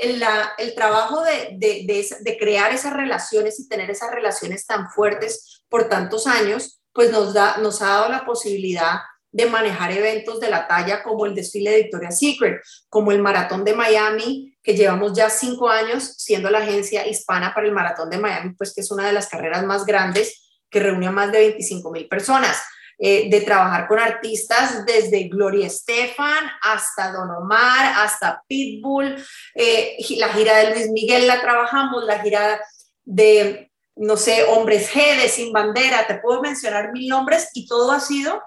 el, 0.01 0.75
trabajo 0.75 1.23
de, 1.23 2.37
crear 2.39 2.73
esas 2.73 2.93
relaciones 2.93 3.59
y 3.59 3.67
tener 3.67 3.89
esas 3.89 4.11
relaciones 4.11 4.65
tan 4.65 4.89
fuertes 4.89 5.63
por 5.69 5.89
tantos 5.89 6.27
años, 6.27 6.81
pues 6.91 7.11
nos, 7.11 7.33
nos 7.61 7.81
ha 7.81 7.85
dado 7.85 8.09
la 8.09 8.25
posibilidad 8.25 8.99
de 9.31 9.47
manejar 9.47 9.91
eventos 9.91 10.39
de 10.39 10.49
la 10.49 10.67
talla 10.67 11.01
como 11.01 11.25
el 11.25 11.33
desfile 11.33 11.71
de 11.71 11.83
Victoria's 11.83 12.19
Secret, 12.19 12.61
como 12.87 13.11
el 13.11 13.19
Maratón 13.19 13.63
de 13.63 13.73
Miami, 13.73 14.55
que 14.61 14.75
llevamos 14.75 15.13
ya 15.13 15.29
cinco 15.29 15.69
años 15.69 16.15
siendo 16.17 16.51
la 16.51 16.59
agencia 16.59 17.07
hispana 17.07 17.53
para 17.53 17.65
el 17.65 17.73
Maratón 17.73 18.11
de 18.11 18.19
Miami, 18.19 18.53
pues 18.53 18.73
que 18.73 18.81
es 18.81 18.91
una 18.91 19.07
de 19.07 19.13
las 19.13 19.27
carreras 19.27 19.65
más 19.65 19.85
grandes 19.85 20.61
que 20.69 20.79
reúne 20.79 21.07
a 21.07 21.11
más 21.11 21.31
de 21.31 21.39
25 21.39 21.91
mil 21.91 22.07
personas. 22.07 22.61
Eh, 22.99 23.29
de 23.29 23.41
trabajar 23.41 23.87
con 23.87 23.99
artistas 23.99 24.85
desde 24.85 25.27
Gloria 25.27 25.67
Estefan 25.67 26.45
hasta 26.61 27.11
Don 27.11 27.29
Omar, 27.31 27.93
hasta 27.97 28.43
Pitbull, 28.47 29.15
eh, 29.55 29.97
la 30.17 30.29
gira 30.29 30.57
de 30.57 30.71
Luis 30.71 30.89
Miguel 30.89 31.27
la 31.27 31.41
trabajamos, 31.41 32.03
la 32.03 32.19
gira 32.19 32.61
de, 33.03 33.71
no 33.95 34.15
sé, 34.15 34.43
Hombres 34.45 34.91
G, 34.91 35.21
de 35.21 35.27
Sin 35.27 35.51
Bandera, 35.51 36.07
te 36.07 36.15
puedo 36.15 36.41
mencionar 36.41 36.91
mil 36.91 37.07
nombres 37.09 37.49
y 37.53 37.67
todo 37.67 37.91
ha 37.91 37.99
sido 37.99 38.41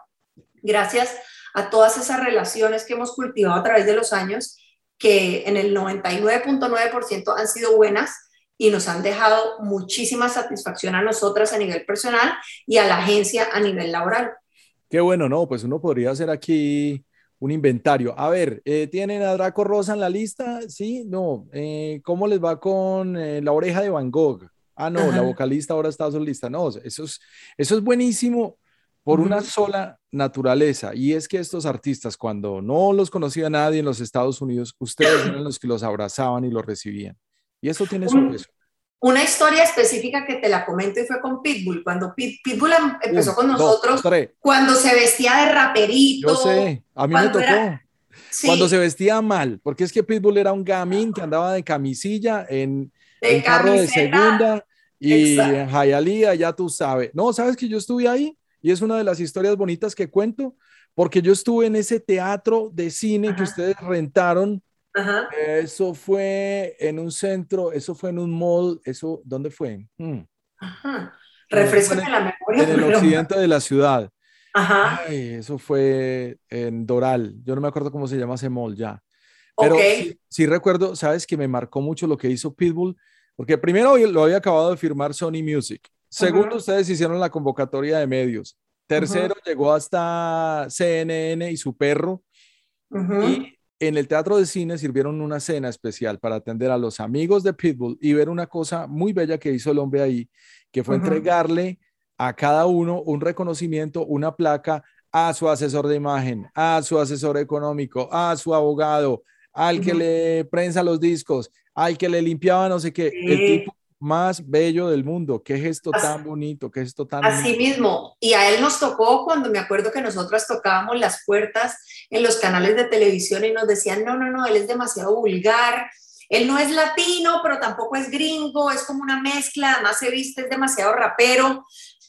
gracias 0.62 1.16
a 1.54 1.70
todas 1.70 1.96
esas 1.96 2.20
relaciones 2.20 2.84
que 2.84 2.94
hemos 2.94 3.14
cultivado 3.14 3.58
a 3.58 3.62
través 3.62 3.86
de 3.86 3.94
los 3.94 4.12
años, 4.12 4.58
que 4.98 5.44
en 5.46 5.56
el 5.56 5.74
99.9% 5.74 7.34
han 7.36 7.48
sido 7.48 7.76
buenas 7.76 8.25
y 8.58 8.70
nos 8.70 8.88
han 8.88 9.02
dejado 9.02 9.60
muchísima 9.60 10.28
satisfacción 10.28 10.94
a 10.94 11.02
nosotras 11.02 11.52
a 11.52 11.58
nivel 11.58 11.84
personal 11.84 12.32
y 12.66 12.78
a 12.78 12.86
la 12.86 12.98
agencia 12.98 13.48
a 13.52 13.60
nivel 13.60 13.92
laboral. 13.92 14.32
Qué 14.88 15.00
bueno, 15.00 15.28
¿no? 15.28 15.46
Pues 15.48 15.64
uno 15.64 15.80
podría 15.80 16.10
hacer 16.10 16.30
aquí 16.30 17.04
un 17.38 17.50
inventario. 17.50 18.18
A 18.18 18.30
ver, 18.30 18.62
eh, 18.64 18.86
¿tienen 18.86 19.22
a 19.22 19.32
Draco 19.34 19.64
Rosa 19.64 19.92
en 19.92 20.00
la 20.00 20.08
lista? 20.08 20.60
Sí, 20.68 21.04
no. 21.04 21.46
Eh, 21.52 22.00
¿Cómo 22.04 22.26
les 22.26 22.42
va 22.42 22.58
con 22.58 23.16
eh, 23.16 23.42
la 23.42 23.52
oreja 23.52 23.82
de 23.82 23.90
Van 23.90 24.10
Gogh? 24.10 24.48
Ah, 24.74 24.90
no, 24.90 25.10
la 25.10 25.22
vocalista 25.22 25.74
ahora 25.74 25.88
está 25.88 26.10
solista. 26.10 26.50
No, 26.50 26.68
eso 26.68 27.04
es, 27.04 27.20
eso 27.56 27.76
es 27.76 27.82
buenísimo 27.82 28.58
por 29.06 29.20
una 29.20 29.40
sola 29.40 30.00
naturaleza, 30.10 30.92
y 30.92 31.12
es 31.12 31.28
que 31.28 31.38
estos 31.38 31.64
artistas, 31.64 32.16
cuando 32.16 32.60
no 32.60 32.92
los 32.92 33.08
conocía 33.08 33.48
nadie 33.48 33.78
en 33.78 33.84
los 33.84 34.00
Estados 34.00 34.40
Unidos, 34.40 34.74
ustedes 34.80 35.24
eran 35.26 35.44
los 35.44 35.60
que 35.60 35.68
los 35.68 35.84
abrazaban 35.84 36.44
y 36.44 36.50
los 36.50 36.66
recibían. 36.66 37.16
Y 37.60 37.68
eso 37.68 37.86
tiene 37.86 38.08
su 38.08 38.30
peso. 38.30 38.46
Una 38.98 39.22
historia 39.22 39.62
específica 39.62 40.26
que 40.26 40.36
te 40.36 40.48
la 40.48 40.64
comento 40.64 41.00
y 41.00 41.04
fue 41.06 41.20
con 41.20 41.42
Pitbull. 41.42 41.84
Cuando 41.84 42.14
Pitbull 42.14 42.72
em, 42.72 42.96
empezó 43.02 43.34
con 43.34 43.48
nosotros, 43.48 44.02
cuando 44.38 44.74
se 44.74 44.94
vestía 44.94 45.36
de 45.36 45.52
raperito. 45.52 46.28
Yo 46.28 46.36
sé, 46.36 46.82
a 46.94 47.06
mí 47.06 47.14
me 47.14 47.28
tocó. 47.28 47.80
Cuando 48.44 48.68
se 48.68 48.78
vestía 48.78 49.20
mal, 49.20 49.60
porque 49.62 49.84
es 49.84 49.92
que 49.92 50.02
Pitbull 50.02 50.38
era 50.38 50.52
un 50.52 50.64
gamín 50.64 51.12
que 51.12 51.22
andaba 51.22 51.52
de 51.52 51.62
camisilla 51.62 52.46
en, 52.48 52.90
en 53.20 53.42
carro 53.42 53.72
de 53.72 53.86
segunda 53.86 54.64
y 54.98 55.38
en 55.38 55.68
Hialeah, 55.68 56.34
ya 56.34 56.52
tú 56.52 56.68
sabes. 56.68 57.10
No, 57.14 57.32
¿sabes 57.32 57.56
que 57.56 57.68
yo 57.68 57.78
estuve 57.78 58.08
ahí? 58.08 58.36
Y 58.62 58.70
es 58.70 58.80
una 58.80 58.96
de 58.96 59.04
las 59.04 59.20
historias 59.20 59.56
bonitas 59.56 59.94
que 59.94 60.10
cuento, 60.10 60.54
porque 60.94 61.22
yo 61.22 61.32
estuve 61.32 61.66
en 61.66 61.76
ese 61.76 62.00
teatro 62.00 62.70
de 62.72 62.90
cine 62.90 63.34
que 63.36 63.42
ustedes 63.42 63.76
rentaron 63.80 64.62
eso 65.36 65.94
fue 65.94 66.76
en 66.78 66.98
un 66.98 67.12
centro, 67.12 67.72
eso 67.72 67.94
fue 67.94 68.10
en 68.10 68.18
un 68.18 68.30
mall, 68.36 68.80
eso, 68.84 69.20
¿dónde 69.24 69.50
fue? 69.50 69.86
Hmm. 69.98 70.20
Refrescame 71.48 72.10
la 72.10 72.20
memoria. 72.20 72.62
En 72.64 72.70
el 72.70 72.94
occidente 72.94 73.38
de 73.38 73.48
la 73.48 73.60
ciudad. 73.60 74.10
Ajá. 74.54 75.04
eso 75.08 75.58
fue 75.58 76.38
en 76.48 76.86
Doral. 76.86 77.34
Yo 77.44 77.54
no 77.54 77.60
me 77.60 77.68
acuerdo 77.68 77.92
cómo 77.92 78.08
se 78.08 78.16
llama 78.16 78.36
ese 78.36 78.48
mall 78.48 78.74
ya. 78.74 79.02
Pero 79.56 79.76
sí, 80.28 80.46
recuerdo, 80.46 80.96
sabes 80.96 81.26
que 81.26 81.36
me 81.36 81.48
marcó 81.48 81.80
mucho 81.80 82.06
lo 82.06 82.16
que 82.16 82.28
hizo 82.28 82.54
Pitbull, 82.54 82.96
porque 83.34 83.56
primero 83.58 83.96
lo 83.96 84.24
había 84.24 84.36
acabado 84.36 84.70
de 84.70 84.76
firmar 84.76 85.14
Sony 85.14 85.42
Music. 85.42 85.88
Segundo, 86.08 86.56
ustedes 86.56 86.88
hicieron 86.88 87.18
la 87.20 87.30
convocatoria 87.30 87.98
de 87.98 88.06
medios. 88.06 88.58
Tercero, 88.86 89.34
llegó 89.44 89.72
hasta 89.72 90.66
CNN 90.68 91.50
y 91.50 91.56
su 91.56 91.76
perro. 91.76 92.22
Y 92.90 93.55
en 93.78 93.96
el 93.96 94.08
teatro 94.08 94.38
de 94.38 94.46
cine 94.46 94.78
sirvieron 94.78 95.20
una 95.20 95.40
cena 95.40 95.68
especial 95.68 96.18
para 96.18 96.36
atender 96.36 96.70
a 96.70 96.78
los 96.78 97.00
amigos 97.00 97.42
de 97.42 97.52
Pitbull 97.52 97.98
y 98.00 98.12
ver 98.12 98.28
una 98.28 98.46
cosa 98.46 98.86
muy 98.86 99.12
bella 99.12 99.38
que 99.38 99.52
hizo 99.52 99.70
el 99.70 99.78
hombre 99.78 100.02
ahí, 100.02 100.30
que 100.72 100.82
fue 100.82 100.96
entregarle 100.96 101.78
a 102.16 102.34
cada 102.34 102.66
uno 102.66 103.02
un 103.02 103.20
reconocimiento, 103.20 104.06
una 104.06 104.34
placa 104.34 104.82
a 105.12 105.32
su 105.34 105.48
asesor 105.48 105.86
de 105.86 105.96
imagen, 105.96 106.48
a 106.54 106.80
su 106.82 106.98
asesor 106.98 107.36
económico, 107.38 108.08
a 108.10 108.34
su 108.36 108.54
abogado, 108.54 109.22
al 109.52 109.80
que 109.80 109.94
le 109.94 110.44
prensa 110.46 110.82
los 110.82 110.98
discos, 110.98 111.50
al 111.74 111.96
que 111.98 112.08
le 112.08 112.22
limpiaba 112.22 112.68
no 112.68 112.80
sé 112.80 112.92
qué. 112.92 113.12
El 113.14 113.38
tipo 113.38 113.76
más 113.98 114.48
bello 114.48 114.88
del 114.88 115.04
mundo. 115.04 115.42
Qué 115.42 115.58
gesto 115.58 115.90
tan 115.90 116.24
bonito, 116.24 116.70
qué 116.70 116.80
gesto 116.80 117.06
tan... 117.06 117.24
Así 117.24 117.56
mismo. 117.56 118.16
Y 118.20 118.34
a 118.34 118.50
él 118.50 118.60
nos 118.60 118.78
tocó 118.78 119.24
cuando 119.24 119.50
me 119.50 119.58
acuerdo 119.58 119.90
que 119.90 120.00
nosotras 120.00 120.46
tocábamos 120.46 120.98
las 120.98 121.22
puertas 121.24 121.78
en 122.10 122.22
los 122.22 122.36
canales 122.36 122.76
de 122.76 122.84
televisión 122.84 123.44
y 123.44 123.52
nos 123.52 123.66
decían, 123.66 124.04
no, 124.04 124.16
no, 124.16 124.30
no, 124.30 124.46
él 124.46 124.56
es 124.56 124.68
demasiado 124.68 125.14
vulgar. 125.14 125.90
Él 126.28 126.46
no 126.46 126.58
es 126.58 126.70
latino, 126.70 127.40
pero 127.42 127.60
tampoco 127.60 127.96
es 127.96 128.10
gringo, 128.10 128.70
es 128.70 128.82
como 128.82 129.02
una 129.02 129.20
mezcla, 129.20 129.74
además 129.74 129.98
se 129.98 130.10
viste, 130.10 130.42
es 130.42 130.50
demasiado 130.50 130.92
rapero. 130.92 131.64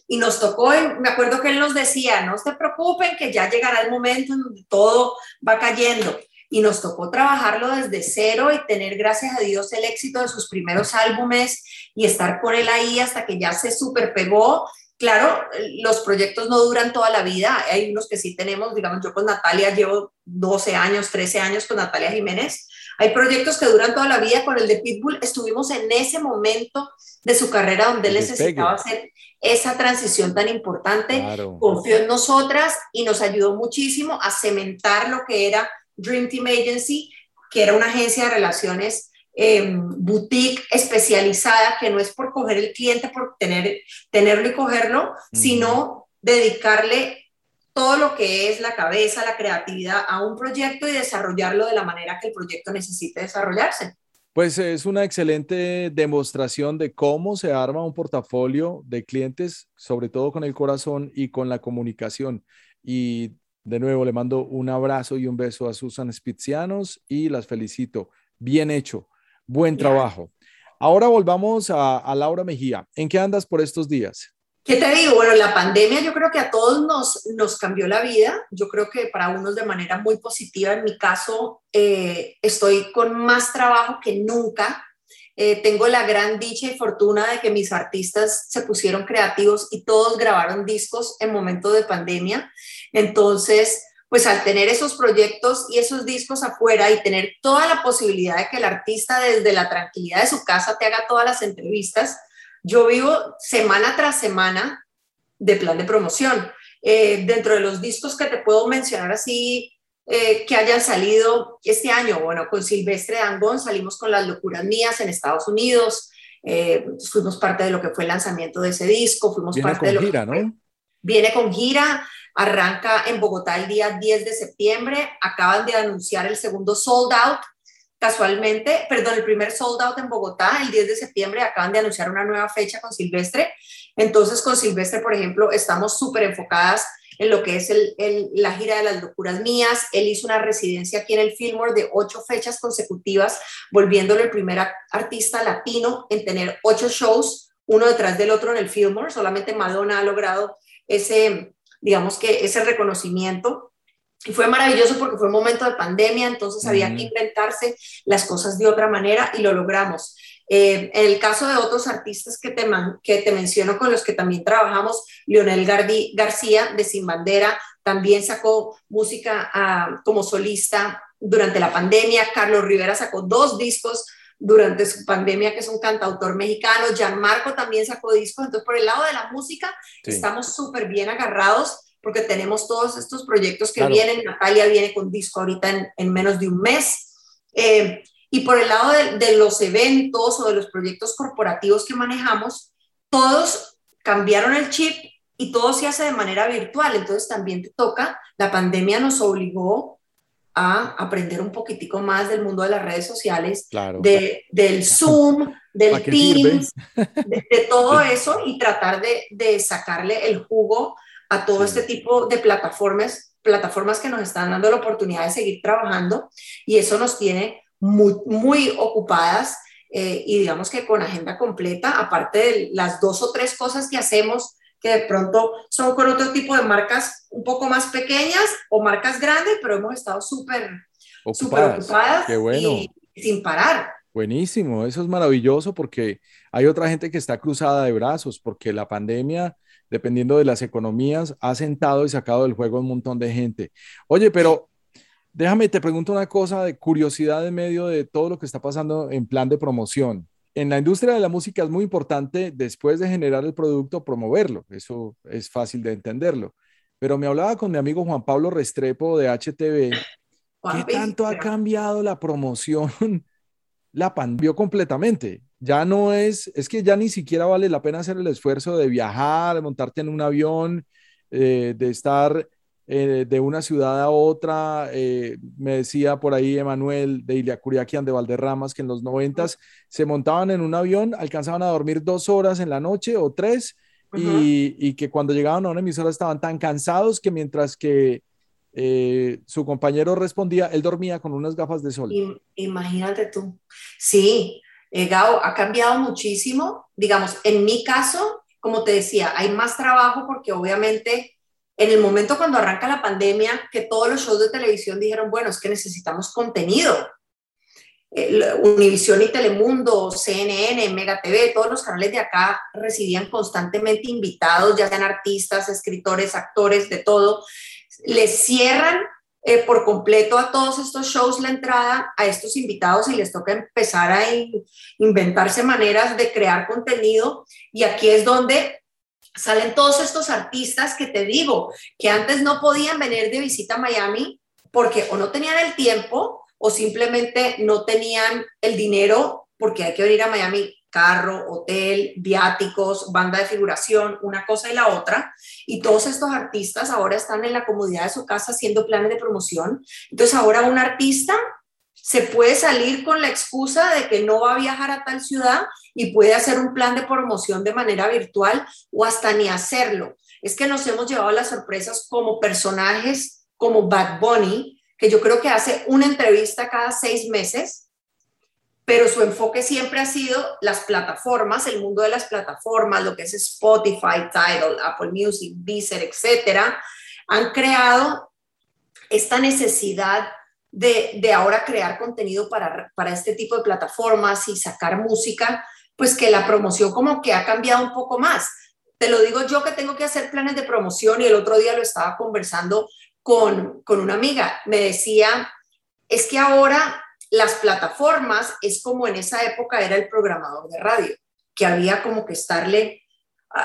Y 0.08 0.18
nos 0.18 0.40
tocó, 0.40 0.72
me 1.00 1.10
acuerdo 1.10 1.42
que 1.42 1.50
él 1.50 1.60
nos 1.60 1.74
decía, 1.74 2.26
no 2.26 2.38
se 2.38 2.54
preocupen, 2.54 3.18
que 3.18 3.32
ya 3.32 3.50
llegará 3.50 3.82
el 3.82 3.92
momento 3.92 4.34
en 4.34 4.42
donde 4.42 4.64
todo 4.70 5.16
va 5.48 5.60
cayendo 5.60 6.18
y 6.50 6.62
nos 6.62 6.82
tocó 6.82 7.10
trabajarlo 7.10 7.70
desde 7.76 8.02
cero 8.04 8.50
y 8.54 8.66
tener, 8.68 8.98
gracias 8.98 9.38
a 9.38 9.42
Dios, 9.42 9.72
el 9.74 9.84
éxito 9.84 10.22
de 10.22 10.28
sus 10.28 10.48
primeros 10.48 10.94
álbumes 10.96 11.64
y 11.94 12.06
estar 12.06 12.40
por 12.42 12.56
él 12.56 12.70
ahí 12.70 13.00
hasta 13.00 13.26
que 13.26 13.38
ya 13.38 13.52
se 13.54 13.72
super 13.72 14.14
pegó. 14.14 14.70
Claro, 14.98 15.44
los 15.84 16.00
proyectos 16.00 16.50
no 16.50 16.58
duran 16.58 16.92
toda 16.92 17.12
la 17.12 17.22
vida, 17.22 17.66
hay 17.70 17.92
unos 17.92 18.08
que 18.08 18.18
sí 18.18 18.36
tenemos, 18.36 18.74
digamos, 18.74 19.00
yo 19.04 19.14
con 19.14 19.26
Natalia 19.26 19.76
llevo 19.76 20.14
12 20.26 20.76
años, 20.76 21.12
13 21.12 21.40
años 21.40 21.68
con 21.68 21.78
Natalia 21.78 22.12
Jiménez, 22.12 22.68
hay 22.98 23.12
proyectos 23.12 23.58
que 23.58 23.68
duran 23.68 23.94
toda 23.94 24.08
la 24.08 24.18
vida, 24.18 24.44
con 24.44 24.58
el 24.58 24.68
de 24.68 24.78
Pitbull 24.78 25.20
estuvimos 25.22 25.70
en 25.70 25.92
ese 25.92 26.18
momento 26.20 26.90
de 27.24 27.36
su 27.36 27.52
carrera 27.52 27.92
donde 27.92 28.08
él 28.08 28.16
necesitaba 28.16 28.74
hacer 28.74 29.12
esa 29.40 29.78
transición 29.78 30.34
tan 30.34 30.50
importante, 30.50 31.24
confió 31.60 31.98
en 31.98 32.08
nosotras 32.08 32.76
y 32.92 33.04
nos 33.04 33.22
ayudó 33.22 33.56
muchísimo 33.56 34.20
a 34.20 34.32
cementar 34.32 35.10
lo 35.10 35.26
que 35.28 35.48
era 35.48 35.70
Dream 35.96 36.28
Team 36.28 36.48
Agency, 36.48 37.14
que 37.52 37.62
era 37.62 37.74
una 37.74 37.86
agencia 37.86 38.26
de 38.26 38.30
relaciones 38.32 39.12
em, 39.40 39.80
boutique 39.98 40.64
especializada, 40.72 41.78
que 41.80 41.92
no 41.92 42.00
es 42.00 42.14
por 42.14 42.34
coger 42.34 42.58
el 42.58 42.74
cliente, 42.74 43.10
por 43.10 43.36
tener, 43.40 43.82
tenerlo 44.10 44.50
y 44.50 44.54
cogerlo, 44.54 45.14
sino 45.32 46.08
dedicarle 46.22 47.26
todo 47.72 47.98
lo 47.98 48.16
que 48.16 48.50
es 48.50 48.60
la 48.60 48.76
cabeza, 48.76 49.24
la 49.24 49.38
creatividad 49.38 50.02
a 50.08 50.26
un 50.26 50.36
proyecto 50.36 50.88
y 50.88 50.92
desarrollarlo 50.92 51.68
de 51.68 51.76
la 51.76 51.84
manera 51.84 52.18
que 52.20 52.30
el 52.30 52.34
proyecto 52.34 52.72
necesite 52.72 53.22
desarrollarse. 53.22 53.94
Pues 54.34 54.58
es 54.58 54.88
una 54.88 55.04
excelente 55.04 55.92
demostración 55.94 56.80
de 56.80 56.96
cómo 56.96 57.36
se 57.38 57.54
arma 57.54 57.86
un 57.86 57.94
portafolio 57.94 58.82
de 58.86 59.06
clientes, 59.06 59.70
sobre 59.76 60.10
todo 60.10 60.32
con 60.32 60.44
el 60.44 60.56
corazón 60.56 61.12
y 61.14 61.30
con 61.30 61.50
la 61.50 61.60
comunicación. 61.60 62.44
Y 62.84 63.34
de 63.64 63.80
nuevo, 63.80 64.06
le 64.06 64.14
mando 64.14 64.46
un 64.46 64.70
abrazo 64.70 65.18
y 65.18 65.28
un 65.28 65.38
beso 65.38 65.68
a 65.68 65.74
Susan 65.74 66.12
Spitzianos 66.12 67.04
y 67.08 67.30
las 67.30 67.46
felicito. 67.46 68.10
Bien 68.40 68.72
hecho, 68.72 69.08
buen 69.48 69.78
trabajo. 69.78 70.30
Ahora 70.80 71.08
volvamos 71.08 71.72
a, 71.72 72.14
Laura 72.16 72.44
Mejía. 72.44 72.86
¿En 72.96 73.10
qué 73.10 73.18
andas 73.18 73.46
por 73.46 73.62
estos 73.62 73.90
días? 73.90 74.34
¿Qué 74.64 74.76
te 74.76 74.94
digo? 74.94 75.16
Bueno, 75.16 75.34
la 75.34 75.54
pandemia 75.54 76.02
yo 76.02 76.14
creo 76.14 76.30
que 76.30 76.40
a 76.40 76.52
todos 76.52 76.86
nos, 76.86 77.26
nos 77.36 77.58
cambió 77.58 77.88
la 77.88 78.02
vida. 78.02 78.46
Yo 78.52 78.68
creo 78.68 78.90
que 78.90 79.08
para 79.08 79.30
unos 79.30 79.56
de 79.56 79.66
manera 79.66 79.98
muy 79.98 80.18
positiva. 80.18 80.74
En 80.74 80.84
mi 80.84 80.98
caso, 80.98 81.64
eh, 81.72 82.36
estoy 82.42 82.92
con 82.92 83.16
más 83.16 83.54
trabajo 83.54 84.00
que 84.04 84.20
nunca. 84.20 84.84
Eh, 85.38 85.62
tengo 85.62 85.88
la 85.88 86.06
gran 86.06 86.40
dicha 86.40 86.68
y 86.68 86.78
fortuna 86.78 87.32
de 87.32 87.40
que 87.40 87.50
mis 87.50 87.72
artistas 87.72 88.48
se 88.50 88.62
pusieron 88.64 89.06
creativos 89.06 89.68
y 89.72 89.86
todos 89.86 90.18
grabaron 90.18 90.66
discos 90.66 91.16
en 91.20 91.32
momento 91.32 91.72
de 91.72 91.84
pandemia. 91.84 92.52
Entonces, 92.92 93.84
pues 94.10 94.26
al 94.26 94.44
tener 94.44 94.70
esos 94.70 94.96
proyectos 94.96 95.68
y 95.70 95.80
esos 95.80 96.06
discos 96.06 96.44
afuera 96.44 96.90
y 96.92 97.04
tener 97.04 97.34
toda 97.42 97.68
la 97.68 97.84
posibilidad 97.84 98.38
de 98.38 98.48
que 98.50 98.58
el 98.58 98.64
artista 98.64 99.20
desde 99.20 99.52
la 99.52 99.70
tranquilidad 99.70 100.22
de 100.22 100.30
su 100.30 100.44
casa 100.46 100.78
te 100.78 100.86
haga 100.86 101.06
todas 101.08 101.26
las 101.26 101.42
entrevistas, 101.42 102.18
yo 102.64 102.88
vivo 102.88 103.36
semana 103.40 103.96
tras 103.96 104.20
semana 104.20 104.86
de 105.40 105.56
plan 105.56 105.78
de 105.78 105.84
promoción. 105.84 106.52
Eh, 106.82 107.24
dentro 107.26 107.54
de 107.56 107.60
los 107.60 107.82
discos 107.82 108.16
que 108.16 108.26
te 108.26 108.38
puedo 108.38 108.68
mencionar 108.68 109.12
así, 109.12 109.74
eh, 110.06 110.46
que 110.46 110.56
hayan 110.56 110.80
salido 110.80 111.60
este 111.64 111.92
año, 111.92 112.22
bueno, 112.22 112.48
con 112.50 112.64
Silvestre 112.64 113.18
Dangón 113.18 113.60
salimos 113.60 113.98
con 113.98 114.10
Las 114.10 114.26
Locuras 114.26 114.64
Mías 114.64 115.02
en 115.02 115.10
Estados 115.10 115.50
Unidos, 115.50 116.12
eh, 116.44 116.86
fuimos 117.12 117.38
parte 117.38 117.66
de 117.66 117.72
lo 117.72 117.82
que 117.82 117.90
fue 117.90 118.06
el 118.06 118.10
lanzamiento 118.10 118.62
de 118.62 118.70
ese 118.70 118.86
disco, 118.86 119.34
fuimos 119.34 119.58
parte 119.60 119.88
de 119.88 119.94
lo 119.94 120.02
gira, 120.02 120.26
¿no? 120.26 120.54
Viene 121.02 121.34
con 121.34 121.54
gira, 121.54 122.08
Arranca 122.40 123.06
en 123.08 123.20
Bogotá 123.20 123.56
el 123.56 123.68
día 123.68 123.98
10 124.00 124.24
de 124.24 124.32
septiembre. 124.32 125.10
Acaban 125.22 125.66
de 125.66 125.74
anunciar 125.74 126.28
el 126.28 126.38
segundo 126.38 126.76
sold 126.76 127.12
out. 127.12 127.40
Casualmente, 127.98 128.86
perdón, 128.88 129.16
el 129.16 129.24
primer 129.24 129.52
sold 129.52 129.82
out 129.82 129.98
en 129.98 130.08
Bogotá 130.08 130.60
el 130.62 130.70
10 130.70 130.88
de 130.88 130.96
septiembre. 130.96 131.42
Acaban 131.42 131.72
de 131.72 131.80
anunciar 131.80 132.12
una 132.12 132.24
nueva 132.24 132.48
fecha 132.48 132.80
con 132.80 132.94
Silvestre. 132.94 133.52
Entonces, 133.96 134.44
con 134.44 134.56
Silvestre, 134.56 135.00
por 135.00 135.16
ejemplo, 135.16 135.52
estamos 135.52 135.98
súper 135.98 136.22
enfocadas 136.22 136.86
en 137.18 137.32
lo 137.32 137.42
que 137.42 137.56
es 137.56 137.72
el, 137.72 137.96
la 138.36 138.52
gira 138.52 138.78
de 138.78 138.84
las 138.84 139.02
locuras 139.02 139.42
mías. 139.42 139.88
Él 139.92 140.06
hizo 140.06 140.28
una 140.28 140.38
residencia 140.38 141.00
aquí 141.00 141.16
en 141.16 141.22
el 141.22 141.32
Fillmore 141.32 141.74
de 141.74 141.90
ocho 141.92 142.22
fechas 142.22 142.60
consecutivas, 142.60 143.40
volviéndolo 143.72 144.22
el 144.22 144.30
primer 144.30 144.60
artista 144.92 145.42
latino 145.42 146.06
en 146.12 146.24
tener 146.24 146.60
ocho 146.62 146.88
shows, 146.88 147.50
uno 147.66 147.88
detrás 147.88 148.20
del 148.20 148.30
otro 148.30 148.52
en 148.52 148.58
el 148.58 148.70
Fillmore. 148.70 149.10
Solamente 149.10 149.56
Madonna 149.56 149.98
ha 149.98 150.04
logrado 150.04 150.60
ese, 150.88 151.54
digamos 151.82 152.18
que 152.18 152.46
ese 152.46 152.64
reconocimiento. 152.64 153.74
Y 154.26 154.34
fue 154.34 154.48
maravilloso 154.48 154.98
porque 154.98 155.18
fue 155.18 155.28
un 155.28 155.34
momento 155.34 155.66
de 155.66 155.76
pandemia, 155.76 156.28
entonces 156.28 156.66
había 156.66 156.94
que 156.96 157.04
inventarse 157.04 157.78
las 158.06 158.26
cosas 158.26 158.58
de 158.58 158.68
otra 158.68 158.88
manera 158.88 159.32
y 159.38 159.42
lo 159.42 159.54
logramos. 159.54 160.16
Eh, 160.50 160.92
en 160.94 161.06
el 161.06 161.20
caso 161.20 161.48
de 161.48 161.58
otros 161.58 161.88
artistas 161.88 162.40
que 162.42 162.52
te, 162.52 162.66
que 163.04 163.22
te 163.22 163.32
menciono 163.32 163.78
con 163.78 163.92
los 163.92 164.04
que 164.04 164.14
también 164.14 164.44
trabajamos, 164.44 165.06
Lionel 165.26 165.66
García 166.16 166.74
de 166.76 166.84
Sin 166.84 167.06
Bandera 167.06 167.60
también 167.84 168.24
sacó 168.24 168.78
música 168.90 169.50
ah, 169.54 170.02
como 170.04 170.24
solista 170.24 171.04
durante 171.20 171.60
la 171.60 171.72
pandemia, 171.72 172.28
Carlos 172.34 172.64
Rivera 172.64 172.96
sacó 172.96 173.22
dos 173.22 173.58
discos 173.58 174.06
durante 174.40 174.86
su 174.86 175.06
pandemia, 175.06 175.54
que 175.54 175.60
es 175.60 175.68
un 175.68 175.80
cantautor 175.80 176.36
mexicano, 176.36 176.88
Gianmarco 176.96 177.54
también 177.54 177.86
sacó 177.86 178.14
discos, 178.14 178.46
entonces 178.46 178.66
por 178.66 178.78
el 178.78 178.86
lado 178.86 179.04
de 179.04 179.14
la 179.14 179.32
música 179.32 179.76
estamos 180.04 180.56
súper 180.56 180.88
bien 180.88 181.10
agarrados 181.10 181.88
porque 182.02 182.22
tenemos 182.22 182.68
todos 182.68 182.98
estos 182.98 183.26
proyectos 183.26 183.74
que 183.74 183.86
vienen, 183.88 184.24
Natalia 184.24 184.66
viene 184.68 184.94
con 184.94 185.12
disco 185.12 185.42
ahorita 185.42 185.92
en, 185.98 186.14
menos 186.14 186.40
de 186.40 186.48
un 186.48 186.62
mes. 186.62 187.14
Eh, 187.54 188.04
y 188.30 188.42
por 188.42 188.58
el 188.60 188.70
lado 188.70 188.94
de, 189.18 189.38
los 189.38 189.60
eventos 189.62 190.40
o 190.40 190.48
de 190.48 190.54
los 190.54 190.68
proyectos 190.68 191.16
corporativos 191.16 191.86
que 191.86 191.96
manejamos, 191.96 192.72
todos 193.10 193.78
cambiaron 194.04 194.56
el 194.56 194.70
chip 194.70 194.96
y 195.38 195.52
todo 195.52 195.74
se 195.74 195.88
hace 195.88 196.04
de 196.04 196.12
manera 196.12 196.48
virtual. 196.48 196.96
Entonces 196.96 197.28
también 197.28 197.62
te 197.62 197.72
toca, 197.72 198.20
la 198.38 198.52
pandemia 198.52 199.00
nos 199.00 199.20
obligó 199.22 199.97
a 200.60 200.96
aprender 200.98 201.40
un 201.40 201.52
poquitico 201.52 202.00
más 202.00 202.30
del 202.30 202.42
mundo 202.42 202.64
de 202.64 202.70
las 202.70 202.84
redes 202.84 203.06
sociales, 203.06 203.70
de, 204.02 204.44
del 204.50 204.84
Zoom, 204.84 205.54
del 205.72 206.02
Teams, 206.02 206.74
de, 206.96 207.68
todo 207.70 208.02
eso 208.02 208.42
y 208.44 208.58
tratar 208.58 209.00
de, 209.00 209.28
de, 209.30 209.60
sacarle 209.60 210.28
el 210.28 210.44
jugo 210.46 210.96
a 211.30 211.46
todo 211.46 211.64
este 211.64 211.84
tipo 211.84 212.26
de 212.26 212.40
plataformas, 212.40 213.36
plataformas 213.44 214.00
que 214.00 214.10
nos 214.10 214.22
están 214.22 214.50
dando 214.50 214.72
la 214.72 214.78
oportunidad 214.78 215.26
de 215.26 215.32
seguir 215.32 215.62
trabajando 215.62 216.28
y 216.66 216.78
eso 216.78 216.98
nos 216.98 217.20
tiene 217.20 217.62
muy, 217.80 218.16
muy 218.26 218.74
ocupadas 218.80 219.60
eh, 219.92 220.24
y 220.26 220.40
digamos 220.40 220.72
que 220.72 220.88
con 220.88 221.04
agenda 221.04 221.38
completa, 221.38 222.00
aparte 222.00 222.40
de 222.40 222.70
las 222.74 223.00
dos 223.00 223.22
o 223.22 223.32
tres 223.32 223.56
cosas 223.56 223.90
que 223.92 223.98
hacemos 223.98 224.58
que 224.80 224.90
de 224.90 225.00
pronto 225.08 225.52
son 225.70 225.96
con 225.96 226.08
otro 226.10 226.32
tipo 226.32 226.56
de 226.56 226.64
marcas 226.64 227.28
un 227.30 227.44
poco 227.44 227.68
más 227.68 227.88
pequeñas 227.88 228.46
o 228.70 228.82
marcas 228.82 229.20
grandes, 229.20 229.58
pero 229.62 229.78
hemos 229.78 229.94
estado 229.94 230.22
súper 230.22 230.70
ocupadas, 231.24 231.86
ocupadas 231.86 232.26
Qué 232.26 232.38
bueno. 232.38 232.70
y 232.70 232.92
sin 233.16 233.42
parar. 233.42 233.92
Buenísimo, 234.14 234.86
eso 234.86 235.02
es 235.02 235.08
maravilloso 235.08 235.74
porque 235.74 236.20
hay 236.52 236.66
otra 236.66 236.90
gente 236.90 237.12
que 237.12 237.18
está 237.18 237.40
cruzada 237.40 237.86
de 237.86 237.92
brazos 237.92 238.40
porque 238.40 238.74
la 238.74 238.88
pandemia, 238.88 239.56
dependiendo 239.90 240.38
de 240.38 240.46
las 240.46 240.62
economías, 240.62 241.36
ha 241.40 241.54
sentado 241.54 242.06
y 242.06 242.10
sacado 242.10 242.44
del 242.44 242.54
juego 242.54 242.80
un 242.80 242.88
montón 242.88 243.20
de 243.20 243.32
gente. 243.32 243.72
Oye, 244.08 244.32
pero 244.32 244.70
Déjame, 245.38 245.70
te 245.70 245.80
pregunto 245.80 246.14
una 246.14 246.28
cosa 246.28 246.64
de 246.64 246.80
curiosidad 246.80 247.46
en 247.46 247.54
medio 247.54 247.86
de 247.86 248.06
todo 248.06 248.28
lo 248.28 248.40
que 248.40 248.48
está 248.48 248.60
pasando 248.60 249.12
en 249.12 249.28
plan 249.28 249.48
de 249.48 249.60
promoción. 249.60 250.28
En 250.58 250.70
la 250.70 250.80
industria 250.80 251.14
de 251.14 251.20
la 251.20 251.30
música 251.30 251.62
es 251.62 251.70
muy 251.70 251.84
importante, 251.84 252.52
después 252.52 253.00
de 253.00 253.08
generar 253.08 253.46
el 253.46 253.54
producto, 253.54 254.04
promoverlo. 254.04 254.66
Eso 254.72 255.16
es 255.26 255.52
fácil 255.52 255.84
de 255.84 255.94
entenderlo. 255.94 256.56
Pero 256.98 257.20
me 257.20 257.28
hablaba 257.28 257.56
con 257.56 257.70
mi 257.70 257.78
amigo 257.78 258.04
Juan 258.04 258.26
Pablo 258.26 258.50
Restrepo 258.50 259.20
de 259.20 259.30
HTV. 259.30 259.92
¿Qué 259.92 260.92
tanto 260.92 261.28
ha 261.28 261.38
cambiado 261.38 262.02
la 262.02 262.20
promoción? 262.20 262.92
La 263.92 264.16
cambió 264.16 264.56
completamente. 264.56 265.44
Ya 265.60 265.86
no 265.86 266.12
es, 266.12 266.52
es 266.56 266.68
que 266.68 266.82
ya 266.82 266.96
ni 266.96 267.10
siquiera 267.10 267.46
vale 267.46 267.70
la 267.70 267.84
pena 267.84 268.00
hacer 268.00 268.18
el 268.18 268.26
esfuerzo 268.26 268.78
de 268.78 268.88
viajar, 268.88 269.58
de 269.58 269.62
montarte 269.62 270.02
en 270.02 270.10
un 270.10 270.22
avión, 270.22 270.88
eh, 271.30 271.76
de 271.78 271.90
estar 271.92 272.50
eh, 272.90 273.26
de 273.28 273.40
una 273.42 273.62
ciudad 273.62 274.02
a 274.02 274.10
otra. 274.10 274.90
Eh, 274.94 275.38
me 275.58 275.78
decía 275.78 276.22
por 276.22 276.34
ahí 276.34 276.58
Emanuel 276.58 277.26
de 277.26 277.36
Iliacuriaquian 277.36 278.06
de 278.06 278.14
Valderramas 278.14 278.74
que 278.74 278.82
en 278.82 278.88
los 278.88 279.04
noventas 279.04 279.60
se 279.90 280.06
montaban 280.06 280.52
en 280.52 280.62
un 280.62 280.74
avión, 280.74 281.14
alcanzaban 281.14 281.62
a 281.64 281.68
dormir 281.68 282.02
dos 282.02 282.30
horas 282.30 282.62
en 282.62 282.70
la 282.70 282.80
noche 282.80 283.18
o 283.18 283.34
tres 283.34 283.76
y, 284.14 284.94
que 284.94 285.10
cuando 285.10 285.34
llegaban 285.34 285.66
a 285.66 285.70
una 285.70 285.82
emisora 285.82 286.10
estaban 286.10 286.40
tan 286.40 286.58
cansados 286.58 287.20
que 287.20 287.30
mientras 287.30 287.76
que 287.76 288.24
eh, 288.72 289.42
su 289.46 289.66
compañero 289.66 290.16
respondía, 290.16 290.68
él 290.68 290.82
dormía 290.82 291.20
con 291.20 291.34
unas 291.34 291.58
gafas 291.58 291.84
de 291.84 291.92
sol. 291.92 292.40
Imagínate 292.56 293.26
tú. 293.26 293.60
Sí, 294.00 294.62
Gao, 294.92 295.44
ha 295.44 295.54
cambiado 295.54 296.00
muchísimo. 296.00 296.86
Digamos, 296.96 297.38
en 297.44 297.66
mi 297.66 297.84
caso, 297.84 298.44
como 298.62 298.86
te 298.86 298.94
decía, 298.94 299.34
hay 299.36 299.50
más 299.50 299.76
trabajo 299.76 300.26
porque 300.26 300.54
obviamente 300.54 301.37
en 301.78 301.92
el 301.92 302.00
momento 302.00 302.38
cuando 302.38 302.58
arranca 302.58 302.88
la 302.88 303.02
pandemia, 303.02 303.70
que 303.72 303.82
todos 303.82 304.10
los 304.10 304.22
shows 304.22 304.40
de 304.40 304.50
televisión 304.50 305.00
dijeron, 305.00 305.30
bueno, 305.30 305.50
es 305.50 305.60
que 305.60 305.70
necesitamos 305.70 306.34
contenido. 306.34 306.96
Univisión 308.10 309.22
y 309.22 309.28
Telemundo, 309.28 310.10
CNN, 310.10 310.90
Mega 310.90 311.22
TV, 311.22 311.52
todos 311.54 311.70
los 311.70 311.84
canales 311.84 312.12
de 312.12 312.20
acá 312.20 312.60
recibían 312.74 313.30
constantemente 313.30 314.10
invitados, 314.10 314.76
ya 314.78 314.88
sean 314.88 315.04
artistas, 315.04 315.70
escritores, 315.70 316.34
actores, 316.34 316.90
de 316.90 316.98
todo. 316.98 317.46
Les 318.06 318.40
cierran 318.40 319.02
eh, 319.44 319.60
por 319.60 319.86
completo 319.86 320.38
a 320.38 320.52
todos 320.52 320.80
estos 320.80 321.08
shows 321.08 321.40
la 321.42 321.50
entrada 321.50 322.12
a 322.18 322.26
estos 322.26 322.56
invitados 322.58 323.08
y 323.08 323.16
les 323.16 323.32
toca 323.32 323.52
empezar 323.52 324.12
a 324.12 324.24
inventarse 324.98 325.62
maneras 325.62 326.18
de 326.18 326.32
crear 326.32 326.66
contenido. 326.66 327.46
Y 327.72 327.84
aquí 327.84 328.10
es 328.10 328.26
donde 328.26 328.82
salen 329.38 329.76
todos 329.76 330.02
estos 330.02 330.30
artistas 330.30 330.96
que 330.96 331.08
te 331.08 331.26
digo, 331.26 331.74
que 331.98 332.10
antes 332.10 332.42
no 332.42 332.60
podían 332.60 333.00
venir 333.00 333.32
de 333.32 333.40
visita 333.40 333.76
a 333.76 333.80
Miami 333.80 334.40
porque 334.72 335.08
o 335.12 335.18
no 335.18 335.32
tenían 335.32 335.58
el 335.66 335.76
tiempo 335.76 336.46
o 336.58 336.70
simplemente 336.70 337.56
no 337.60 337.86
tenían 337.86 338.46
el 338.62 338.76
dinero 338.76 339.48
porque 339.58 339.84
hay 339.84 339.94
que 339.94 340.04
venir 340.04 340.24
a 340.24 340.28
Miami 340.28 340.74
carro, 340.90 341.46
hotel, 341.50 342.14
viáticos, 342.18 343.12
banda 343.12 343.40
de 343.40 343.46
figuración, 343.46 344.18
una 344.22 344.46
cosa 344.46 344.72
y 344.72 344.74
la 344.74 344.88
otra. 344.88 345.34
Y 345.66 345.82
todos 345.82 346.08
estos 346.08 346.32
artistas 346.32 346.90
ahora 346.90 347.16
están 347.16 347.46
en 347.46 347.54
la 347.54 347.66
comodidad 347.66 348.04
de 348.04 348.10
su 348.10 348.26
casa 348.26 348.52
haciendo 348.52 348.86
planes 348.86 349.10
de 349.10 349.18
promoción. 349.18 349.86
Entonces 350.10 350.36
ahora 350.36 350.64
un 350.64 350.78
artista 350.78 351.36
se 352.08 352.22
puede 352.22 352.56
salir 352.56 353.04
con 353.04 353.22
la 353.22 353.28
excusa 353.28 353.94
de 353.94 354.08
que 354.08 354.24
no 354.24 354.40
va 354.40 354.56
a 354.56 354.58
viajar 354.58 354.92
a 354.92 355.04
tal 355.04 355.20
ciudad 355.20 355.64
y 355.94 356.14
puede 356.14 356.34
hacer 356.34 356.58
un 356.58 356.74
plan 356.74 356.96
de 356.96 357.02
promoción 357.02 357.66
de 357.66 357.74
manera 357.74 358.08
virtual 358.08 358.66
o 358.94 359.04
hasta 359.04 359.34
ni 359.34 359.50
hacerlo. 359.50 360.16
Es 360.42 360.56
que 360.56 360.68
nos 360.68 360.88
hemos 360.88 361.10
llevado 361.10 361.32
las 361.32 361.50
sorpresas 361.50 362.08
como 362.10 362.40
personajes 362.40 363.50
como 363.58 363.90
Bad 363.90 364.22
Bunny, 364.22 364.82
que 364.98 365.10
yo 365.10 365.20
creo 365.20 365.42
que 365.42 365.50
hace 365.50 365.84
una 365.88 366.06
entrevista 366.06 366.70
cada 366.70 366.94
seis 366.94 367.28
meses, 367.28 367.90
pero 368.86 369.10
su 369.10 369.22
enfoque 369.22 369.62
siempre 369.62 370.00
ha 370.00 370.06
sido 370.06 370.42
las 370.62 370.86
plataformas, 370.86 371.68
el 371.68 371.82
mundo 371.82 372.04
de 372.04 372.10
las 372.10 372.24
plataformas, 372.28 373.04
lo 373.04 373.18
que 373.18 373.24
es 373.24 373.34
Spotify, 373.34 374.30
Tidal, 374.32 374.78
Apple 374.82 375.12
Music, 375.12 375.56
Deezer, 375.58 376.04
etcétera, 376.04 376.82
han 377.28 377.52
creado 377.52 378.32
esta 379.10 379.40
necesidad 379.40 380.30
de, 380.72 381.34
ahora 381.34 381.66
crear 381.66 381.98
contenido 381.98 382.50
para, 382.50 382.92
para 382.96 383.12
este 383.12 383.34
tipo 383.34 383.58
de 383.58 383.64
plataformas 383.64 384.48
y 384.48 384.58
sacar 384.58 385.02
música, 385.02 385.66
pues 385.96 386.16
que 386.16 386.30
la 386.30 386.46
promoción 386.46 386.92
como 386.92 387.22
que 387.22 387.34
ha 387.34 387.46
cambiado 387.46 387.84
un 387.84 387.94
poco 387.94 388.20
más. 388.20 388.50
Te 388.98 389.10
lo 389.10 389.20
digo 389.20 389.46
yo 389.46 389.64
que 389.64 389.72
tengo 389.72 389.96
que 389.96 390.04
hacer 390.04 390.32
planes 390.32 390.56
de 390.56 390.64
promoción 390.64 391.22
y 391.22 391.26
el 391.26 391.36
otro 391.36 391.58
día 391.58 391.76
lo 391.76 391.82
estaba 391.82 392.18
conversando 392.18 392.90
con, 393.22 393.82
con 393.84 394.00
una 394.00 394.16
amiga. 394.16 394.62
Me 394.66 394.80
decía, 394.80 395.52
es 396.08 396.28
que 396.28 396.38
ahora 396.38 397.04
las 397.30 397.56
plataformas 397.56 398.56
es 398.62 398.82
como 398.82 399.08
en 399.08 399.16
esa 399.16 399.44
época 399.44 399.82
era 399.82 399.96
el 399.96 400.08
programador 400.08 400.70
de 400.70 400.80
radio, 400.80 401.16
que 401.54 401.66
había 401.66 402.02
como 402.04 402.26
que 402.26 402.34
estarle 402.34 403.04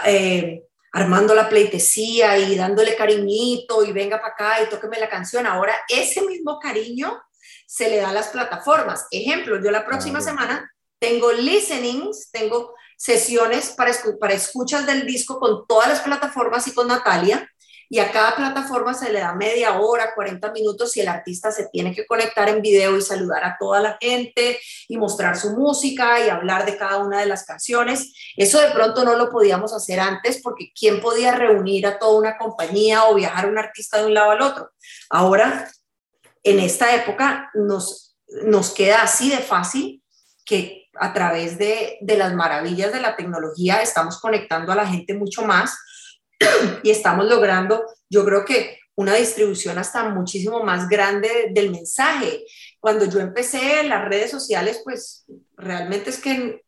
eh, 0.07 0.65
armando 0.93 1.35
la 1.35 1.49
pleitesía 1.49 2.39
y 2.39 2.55
dándole 2.55 2.95
cariñito 2.95 3.83
y 3.85 3.93
venga 3.93 4.21
para 4.21 4.35
acá 4.35 4.63
y 4.63 4.69
tóqueme 4.69 5.01
la 5.01 5.09
canción. 5.09 5.47
Ahora 5.47 5.75
ese 5.89 6.23
mismo 6.23 6.59
cariño 6.59 7.21
se 7.67 7.89
le 7.89 7.97
da 7.97 8.11
a 8.11 8.13
las 8.13 8.29
plataformas. 8.29 9.07
Ejemplo, 9.11 9.63
yo 9.63 9.71
la 9.71 9.87
próxima 9.87 10.21
semana 10.21 10.71
tengo 10.99 11.33
listenings, 11.33 12.31
tengo 12.31 12.75
sesiones 12.97 13.71
para, 13.71 13.93
para 14.21 14.35
escuchas 14.35 14.87
del 14.87 15.07
disco 15.07 15.41
con 15.41 15.67
todas 15.67 15.89
las 15.89 16.01
plataformas 16.01 16.69
y 16.69 16.75
con 16.75 16.89
Natalia 16.89 17.49
y 17.89 17.99
a 17.99 18.11
cada 18.11 18.35
plataforma 18.35 18.95
se 18.95 19.13
le 19.13 19.21
da 19.21 19.35
media 19.35 19.79
hora, 19.79 20.15
40 20.15 20.53
minutos 20.53 20.97
y 20.97 21.01
el 21.01 21.09
artista 21.09 21.53
se 21.53 21.69
tiene 21.69 21.95
que 21.95 22.07
conectar 22.07 22.49
en 22.49 22.63
video 22.63 22.97
y 22.97 23.03
saludar 23.03 23.45
a 23.45 23.57
toda 23.59 23.81
la 23.81 23.99
gente 24.01 24.59
y 24.89 24.97
mostrar 24.97 25.37
su 25.37 25.57
música 25.57 26.25
y 26.25 26.31
hablar 26.31 26.65
de 26.65 26.77
cada 26.77 26.99
una 26.99 27.21
de 27.21 27.27
las 27.27 27.45
canciones. 27.45 28.15
Eso 28.37 28.61
de 28.61 28.71
pronto 28.71 29.05
no 29.05 29.17
lo 29.17 29.31
podíamos 29.31 29.75
hacer 29.75 30.01
antes 30.01 30.41
porque 30.43 30.73
¿quién 30.79 31.01
podía 31.01 31.35
reunir 31.35 31.87
a 31.87 31.99
toda 31.99 32.19
una 32.19 32.39
compañía 32.39 33.05
o 33.05 33.15
viajar 33.15 33.49
un 33.49 33.59
artista 33.59 33.99
de 33.99 34.07
un 34.07 34.15
lado 34.15 34.31
al 34.31 34.43
otro? 34.43 34.71
Ahora, 35.11 35.71
en 36.43 36.59
esta 36.59 36.95
época 36.95 37.51
nos, 37.55 38.17
nos 38.45 38.71
queda 38.71 39.03
así 39.03 39.31
de 39.31 39.39
fácil 39.39 40.03
que 40.45 40.89
a 40.95 41.13
través 41.13 41.59
de, 41.59 41.99
de 42.01 42.17
las 42.17 42.35
maravillas 42.35 42.93
de 42.93 43.01
la 43.01 43.17
tecnología 43.17 43.81
estamos 43.83 44.21
conectando 44.21 44.73
a 44.73 44.77
la 44.77 44.87
gente 44.87 45.15
mucho 45.15 45.43
más 45.43 45.77
y 46.83 46.91
estamos 46.91 47.27
logrando, 47.27 47.85
yo 48.09 48.25
creo 48.25 48.45
que 48.45 48.79
una 48.95 49.15
distribución 49.15 49.79
hasta 49.79 50.09
muchísimo 50.11 50.63
más 50.63 50.89
grande 50.89 51.51
del 51.53 51.71
mensaje. 51.71 52.45
Cuando 52.79 53.05
yo 53.07 53.21
empecé 53.21 53.81
en 53.81 53.89
las 53.89 54.05
redes 54.07 54.31
sociales, 54.31 54.81
pues 54.85 55.25
realmente 55.57 56.11
es 56.11 56.19
que 56.19 56.63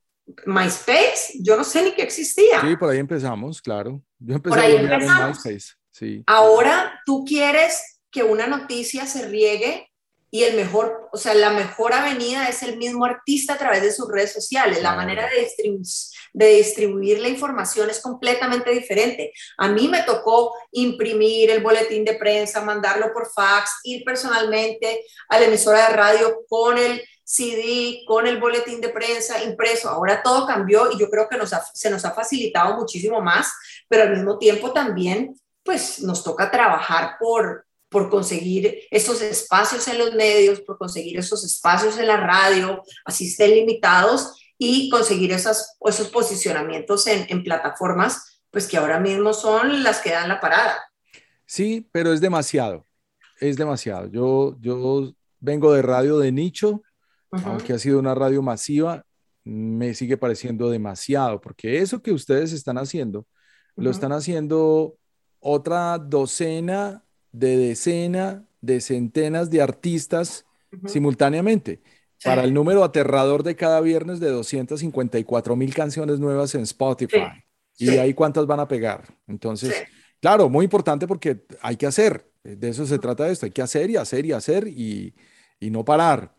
MySpace, 0.47 1.39
yo 1.41 1.57
no 1.57 1.65
sé 1.65 1.83
ni 1.83 1.93
qué 1.93 2.03
existía. 2.03 2.61
Sí, 2.61 2.77
por 2.77 2.91
ahí 2.91 2.99
empezamos, 2.99 3.61
claro. 3.61 4.03
Yo 4.19 4.37
empecé 4.37 4.55
por 4.57 4.65
ahí 4.65 4.77
empezamos. 4.77 5.45
MySpace, 5.45 5.75
sí. 5.91 6.25
Ahora 6.27 7.01
tú 7.05 7.25
quieres 7.25 8.01
que 8.11 8.23
una 8.23 8.47
noticia 8.47 9.07
se 9.07 9.29
riegue 9.29 9.91
y 10.35 10.43
el 10.43 10.57
mejor, 10.57 11.09
o 11.13 11.17
sea, 11.17 11.33
la 11.33 11.51
mejor 11.51 11.93
avenida 11.93 12.49
es 12.49 12.65
el 12.65 12.77
mismo 12.77 13.05
artista 13.05 13.55
a 13.55 13.57
través 13.57 13.83
de 13.83 13.93
sus 13.93 14.11
redes 14.11 14.33
sociales. 14.33 14.83
La 14.83 14.97
manera 14.97 15.31
de, 15.31 15.81
de 16.33 16.47
distribuir 16.57 17.21
la 17.21 17.29
información 17.29 17.89
es 17.89 18.01
completamente 18.01 18.73
diferente. 18.73 19.33
A 19.59 19.69
mí 19.69 19.87
me 19.87 20.03
tocó 20.03 20.53
imprimir 20.73 21.53
el 21.53 21.63
boletín 21.63 22.05
de 22.05 22.15
prensa, 22.15 22.65
mandarlo 22.65 23.13
por 23.13 23.31
fax, 23.31 23.79
ir 23.85 24.03
personalmente 24.03 25.05
a 25.29 25.39
la 25.39 25.47
emisora 25.47 25.89
de 25.89 25.95
radio 25.95 26.41
con 26.49 26.79
el 26.79 27.01
CD, 27.23 28.01
con 28.05 28.27
el 28.27 28.41
boletín 28.41 28.81
de 28.81 28.89
prensa 28.89 29.41
impreso. 29.45 29.89
Ahora 29.89 30.21
todo 30.21 30.49
cambió 30.49 30.91
y 30.91 30.99
yo 30.99 31.09
creo 31.11 31.29
que 31.29 31.37
nos 31.37 31.53
se 31.75 31.91
nos 31.91 32.05
ha 32.05 32.11
facilitado 32.11 32.77
muchísimo 32.77 33.21
más, 33.21 33.53
pero 33.89 34.03
al 34.03 34.17
mismo 34.17 34.37
tiempo 34.39 34.73
también, 34.73 35.41
pues 35.63 36.01
nos 36.01 36.25
toca 36.25 36.51
trabajar 36.51 37.19
por, 37.21 37.67
por 37.95 38.11
conseguir 38.11 38.81
esos 38.91 39.23
espacios 39.23 39.87
en 39.87 39.99
los 39.99 40.15
medios, 40.15 40.61
por 40.63 40.77
conseguir 40.77 41.17
esos 41.17 41.45
espacios 41.45 41.97
en 41.97 42.09
la 42.09 42.17
radio, 42.17 42.83
así 43.05 43.29
estén 43.29 43.53
limitados, 43.53 44.33
y 44.59 44.91
conseguir 44.91 45.31
esas, 45.31 45.77
esos 45.87 46.09
posicionamientos 46.09 47.07
en, 47.07 47.25
en 47.29 47.45
plataformas, 47.45 48.43
pues 48.51 48.67
que 48.67 48.79
ahora 48.79 48.99
mismo 48.99 49.33
son 49.33 49.85
las 49.85 50.01
que 50.01 50.11
dan 50.11 50.29
la 50.29 50.41
parada. 50.41 50.75
Sí, 51.47 51.89
pero 51.93 52.13
es 52.13 52.21
demasiado, 52.21 52.85
es 53.39 53.57
demasiado. 53.57 54.09
Yo, 54.09 54.57
yo 54.59 55.13
vengo 55.39 55.73
de 55.73 55.83
radio 55.83 56.19
de 56.19 56.33
nicho, 56.33 56.83
aunque 57.31 57.75
ha 57.75 57.79
sido 57.79 58.01
una 58.01 58.17
radio 58.17 58.43
masiva, 58.43 59.07
me 59.45 59.95
sigue 59.95 60.17
pareciendo 60.17 60.69
demasiado, 60.69 61.41
porque 61.41 61.79
eso 61.79 62.03
que 62.03 62.11
ustedes 62.11 62.53
están 62.53 62.77
haciendo, 62.77 63.25
lo 63.77 63.91
están 63.91 64.11
haciendo 64.11 64.97
otra 65.39 65.99
docena 65.99 67.04
de 67.35 67.57
decena, 67.57 68.47
de 68.61 68.81
centenas 68.81 69.51
de 69.51 69.61
artistas 69.61 70.47
simultáneamente. 70.87 71.83
Para 72.23 72.45
el 72.45 72.55
número 72.55 72.85
aterrador 72.85 73.43
de 73.43 73.55
cada 73.57 73.81
viernes 73.81 74.19
de 74.19 74.31
254 74.31 75.57
mil 75.57 75.75
canciones 75.75 76.21
nuevas 76.21 76.55
en 76.55 76.63
Spotify. 76.63 77.25
¿Y 77.77 77.87
de 77.87 78.01
ahí 78.01 78.15
cuántas 78.15 78.47
van 78.47 78.61
a 78.61 78.69
pegar? 78.69 79.05
Entonces, 79.27 79.75
claro, 80.21 80.49
muy 80.49 80.65
importante 80.65 81.07
porque 81.07 81.45
hay 81.61 81.77
que 81.77 81.87
hacer. 81.87 82.31
De 82.45 82.69
eso 82.69 82.87
se 82.87 82.99
trata 82.99 83.29
esto. 83.29 83.47
Hay 83.47 83.53
que 83.53 83.63
hacer 83.63 83.91
y 83.91 83.97
hacer 83.97 84.25
y 84.25 84.33
hacer 84.33 84.69
y, 84.69 85.15
y 85.61 85.71
no 85.71 85.85
parar. 85.85 86.35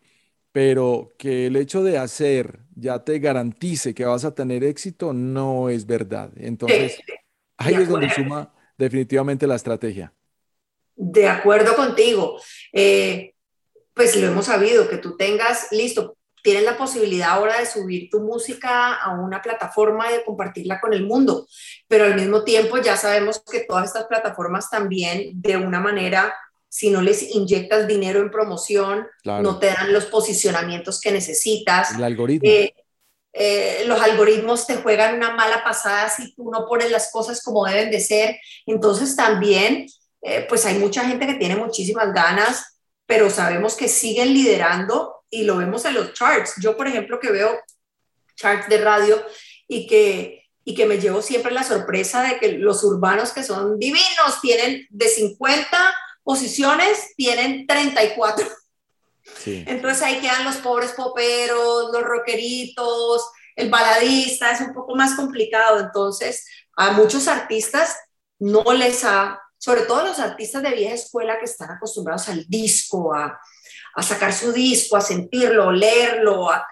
Pero 0.50 1.12
que 1.18 1.46
el 1.46 1.56
hecho 1.56 1.84
de 1.84 1.98
hacer 1.98 2.60
ya 2.74 3.04
te 3.04 3.18
garantice 3.18 3.94
que 3.94 4.06
vas 4.06 4.24
a 4.24 4.34
tener 4.34 4.64
éxito 4.64 5.12
no 5.12 5.68
es 5.68 5.86
verdad. 5.86 6.32
Entonces, 6.36 6.98
ahí 7.58 7.74
es 7.74 7.88
donde 7.88 8.10
suma 8.10 8.52
definitivamente 8.78 9.46
la 9.46 9.56
estrategia 9.56 10.15
de 10.96 11.28
acuerdo 11.28 11.76
contigo. 11.76 12.40
Eh, 12.72 13.34
pues 13.94 14.16
lo 14.16 14.26
hemos 14.26 14.46
sabido, 14.46 14.88
que 14.88 14.98
tú 14.98 15.16
tengas, 15.16 15.68
listo, 15.70 16.16
tienes 16.42 16.64
la 16.64 16.76
posibilidad 16.76 17.30
ahora 17.30 17.58
de 17.58 17.66
subir 17.66 18.08
tu 18.10 18.20
música 18.20 18.94
a 18.94 19.18
una 19.18 19.42
plataforma 19.42 20.10
y 20.10 20.14
de 20.14 20.24
compartirla 20.24 20.80
con 20.80 20.92
el 20.92 21.04
mundo, 21.04 21.46
pero 21.88 22.04
al 22.04 22.14
mismo 22.14 22.44
tiempo 22.44 22.78
ya 22.78 22.96
sabemos 22.96 23.42
que 23.50 23.60
todas 23.60 23.86
estas 23.86 24.04
plataformas 24.04 24.70
también 24.70 25.32
de 25.34 25.56
una 25.56 25.80
manera, 25.80 26.34
si 26.68 26.90
no 26.90 27.00
les 27.00 27.34
inyectas 27.34 27.88
dinero 27.88 28.20
en 28.20 28.30
promoción, 28.30 29.06
no 29.24 29.58
te 29.58 29.66
dan 29.68 29.92
los 29.92 30.06
posicionamientos 30.06 31.00
que 31.00 31.10
necesitas. 31.10 31.94
El 31.94 32.04
algoritmo. 32.04 32.48
Eh, 32.48 32.74
eh, 33.32 33.84
los 33.86 34.00
algoritmos 34.00 34.66
te 34.66 34.76
juegan 34.76 35.16
una 35.16 35.34
mala 35.34 35.64
pasada 35.64 36.08
si 36.08 36.34
tú 36.34 36.50
no 36.50 36.66
pones 36.66 36.90
las 36.90 37.10
cosas 37.10 37.42
como 37.42 37.66
deben 37.66 37.90
de 37.90 38.00
ser. 38.00 38.36
Entonces 38.66 39.16
también 39.16 39.86
eh, 40.28 40.44
pues 40.48 40.66
hay 40.66 40.76
mucha 40.78 41.04
gente 41.04 41.24
que 41.24 41.34
tiene 41.34 41.54
muchísimas 41.54 42.12
ganas, 42.12 42.80
pero 43.06 43.30
sabemos 43.30 43.76
que 43.76 43.86
siguen 43.86 44.34
liderando 44.34 45.22
y 45.30 45.44
lo 45.44 45.58
vemos 45.58 45.84
en 45.84 45.94
los 45.94 46.14
charts. 46.14 46.54
Yo, 46.60 46.76
por 46.76 46.88
ejemplo, 46.88 47.20
que 47.20 47.30
veo 47.30 47.56
charts 48.34 48.68
de 48.68 48.78
radio 48.78 49.24
y 49.68 49.86
que, 49.86 50.42
y 50.64 50.74
que 50.74 50.84
me 50.84 50.98
llevo 50.98 51.22
siempre 51.22 51.52
la 51.52 51.62
sorpresa 51.62 52.24
de 52.24 52.40
que 52.40 52.54
los 52.54 52.82
urbanos 52.82 53.30
que 53.30 53.44
son 53.44 53.78
divinos 53.78 54.40
tienen 54.42 54.84
de 54.90 55.06
50 55.06 55.94
posiciones, 56.24 57.14
tienen 57.16 57.64
34. 57.64 58.48
Entonces 59.44 60.02
ahí 60.02 60.18
quedan 60.20 60.44
los 60.44 60.56
pobres 60.56 60.90
poperos, 60.90 61.92
los 61.92 62.02
rockeritos, 62.02 63.30
el 63.54 63.70
baladista, 63.70 64.50
es 64.50 64.60
un 64.60 64.74
poco 64.74 64.96
más 64.96 65.14
complicado. 65.14 65.78
Entonces, 65.78 66.44
a 66.76 66.90
muchos 66.92 67.28
artistas 67.28 67.96
no 68.40 68.64
les 68.72 69.04
ha 69.04 69.40
sobre 69.66 69.80
todo 69.80 70.04
los 70.04 70.20
artistas 70.20 70.62
de 70.62 70.70
vieja 70.70 70.94
escuela 70.94 71.40
que 71.40 71.46
están 71.46 71.68
acostumbrados 71.72 72.28
al 72.28 72.46
disco, 72.46 73.12
a, 73.12 73.36
sacar 74.00 74.32
su 74.32 74.52
disco, 74.52 74.96
a 74.96 75.00
sentirlo, 75.00 75.72
leerlo, 75.72 76.48
a, 76.52 76.64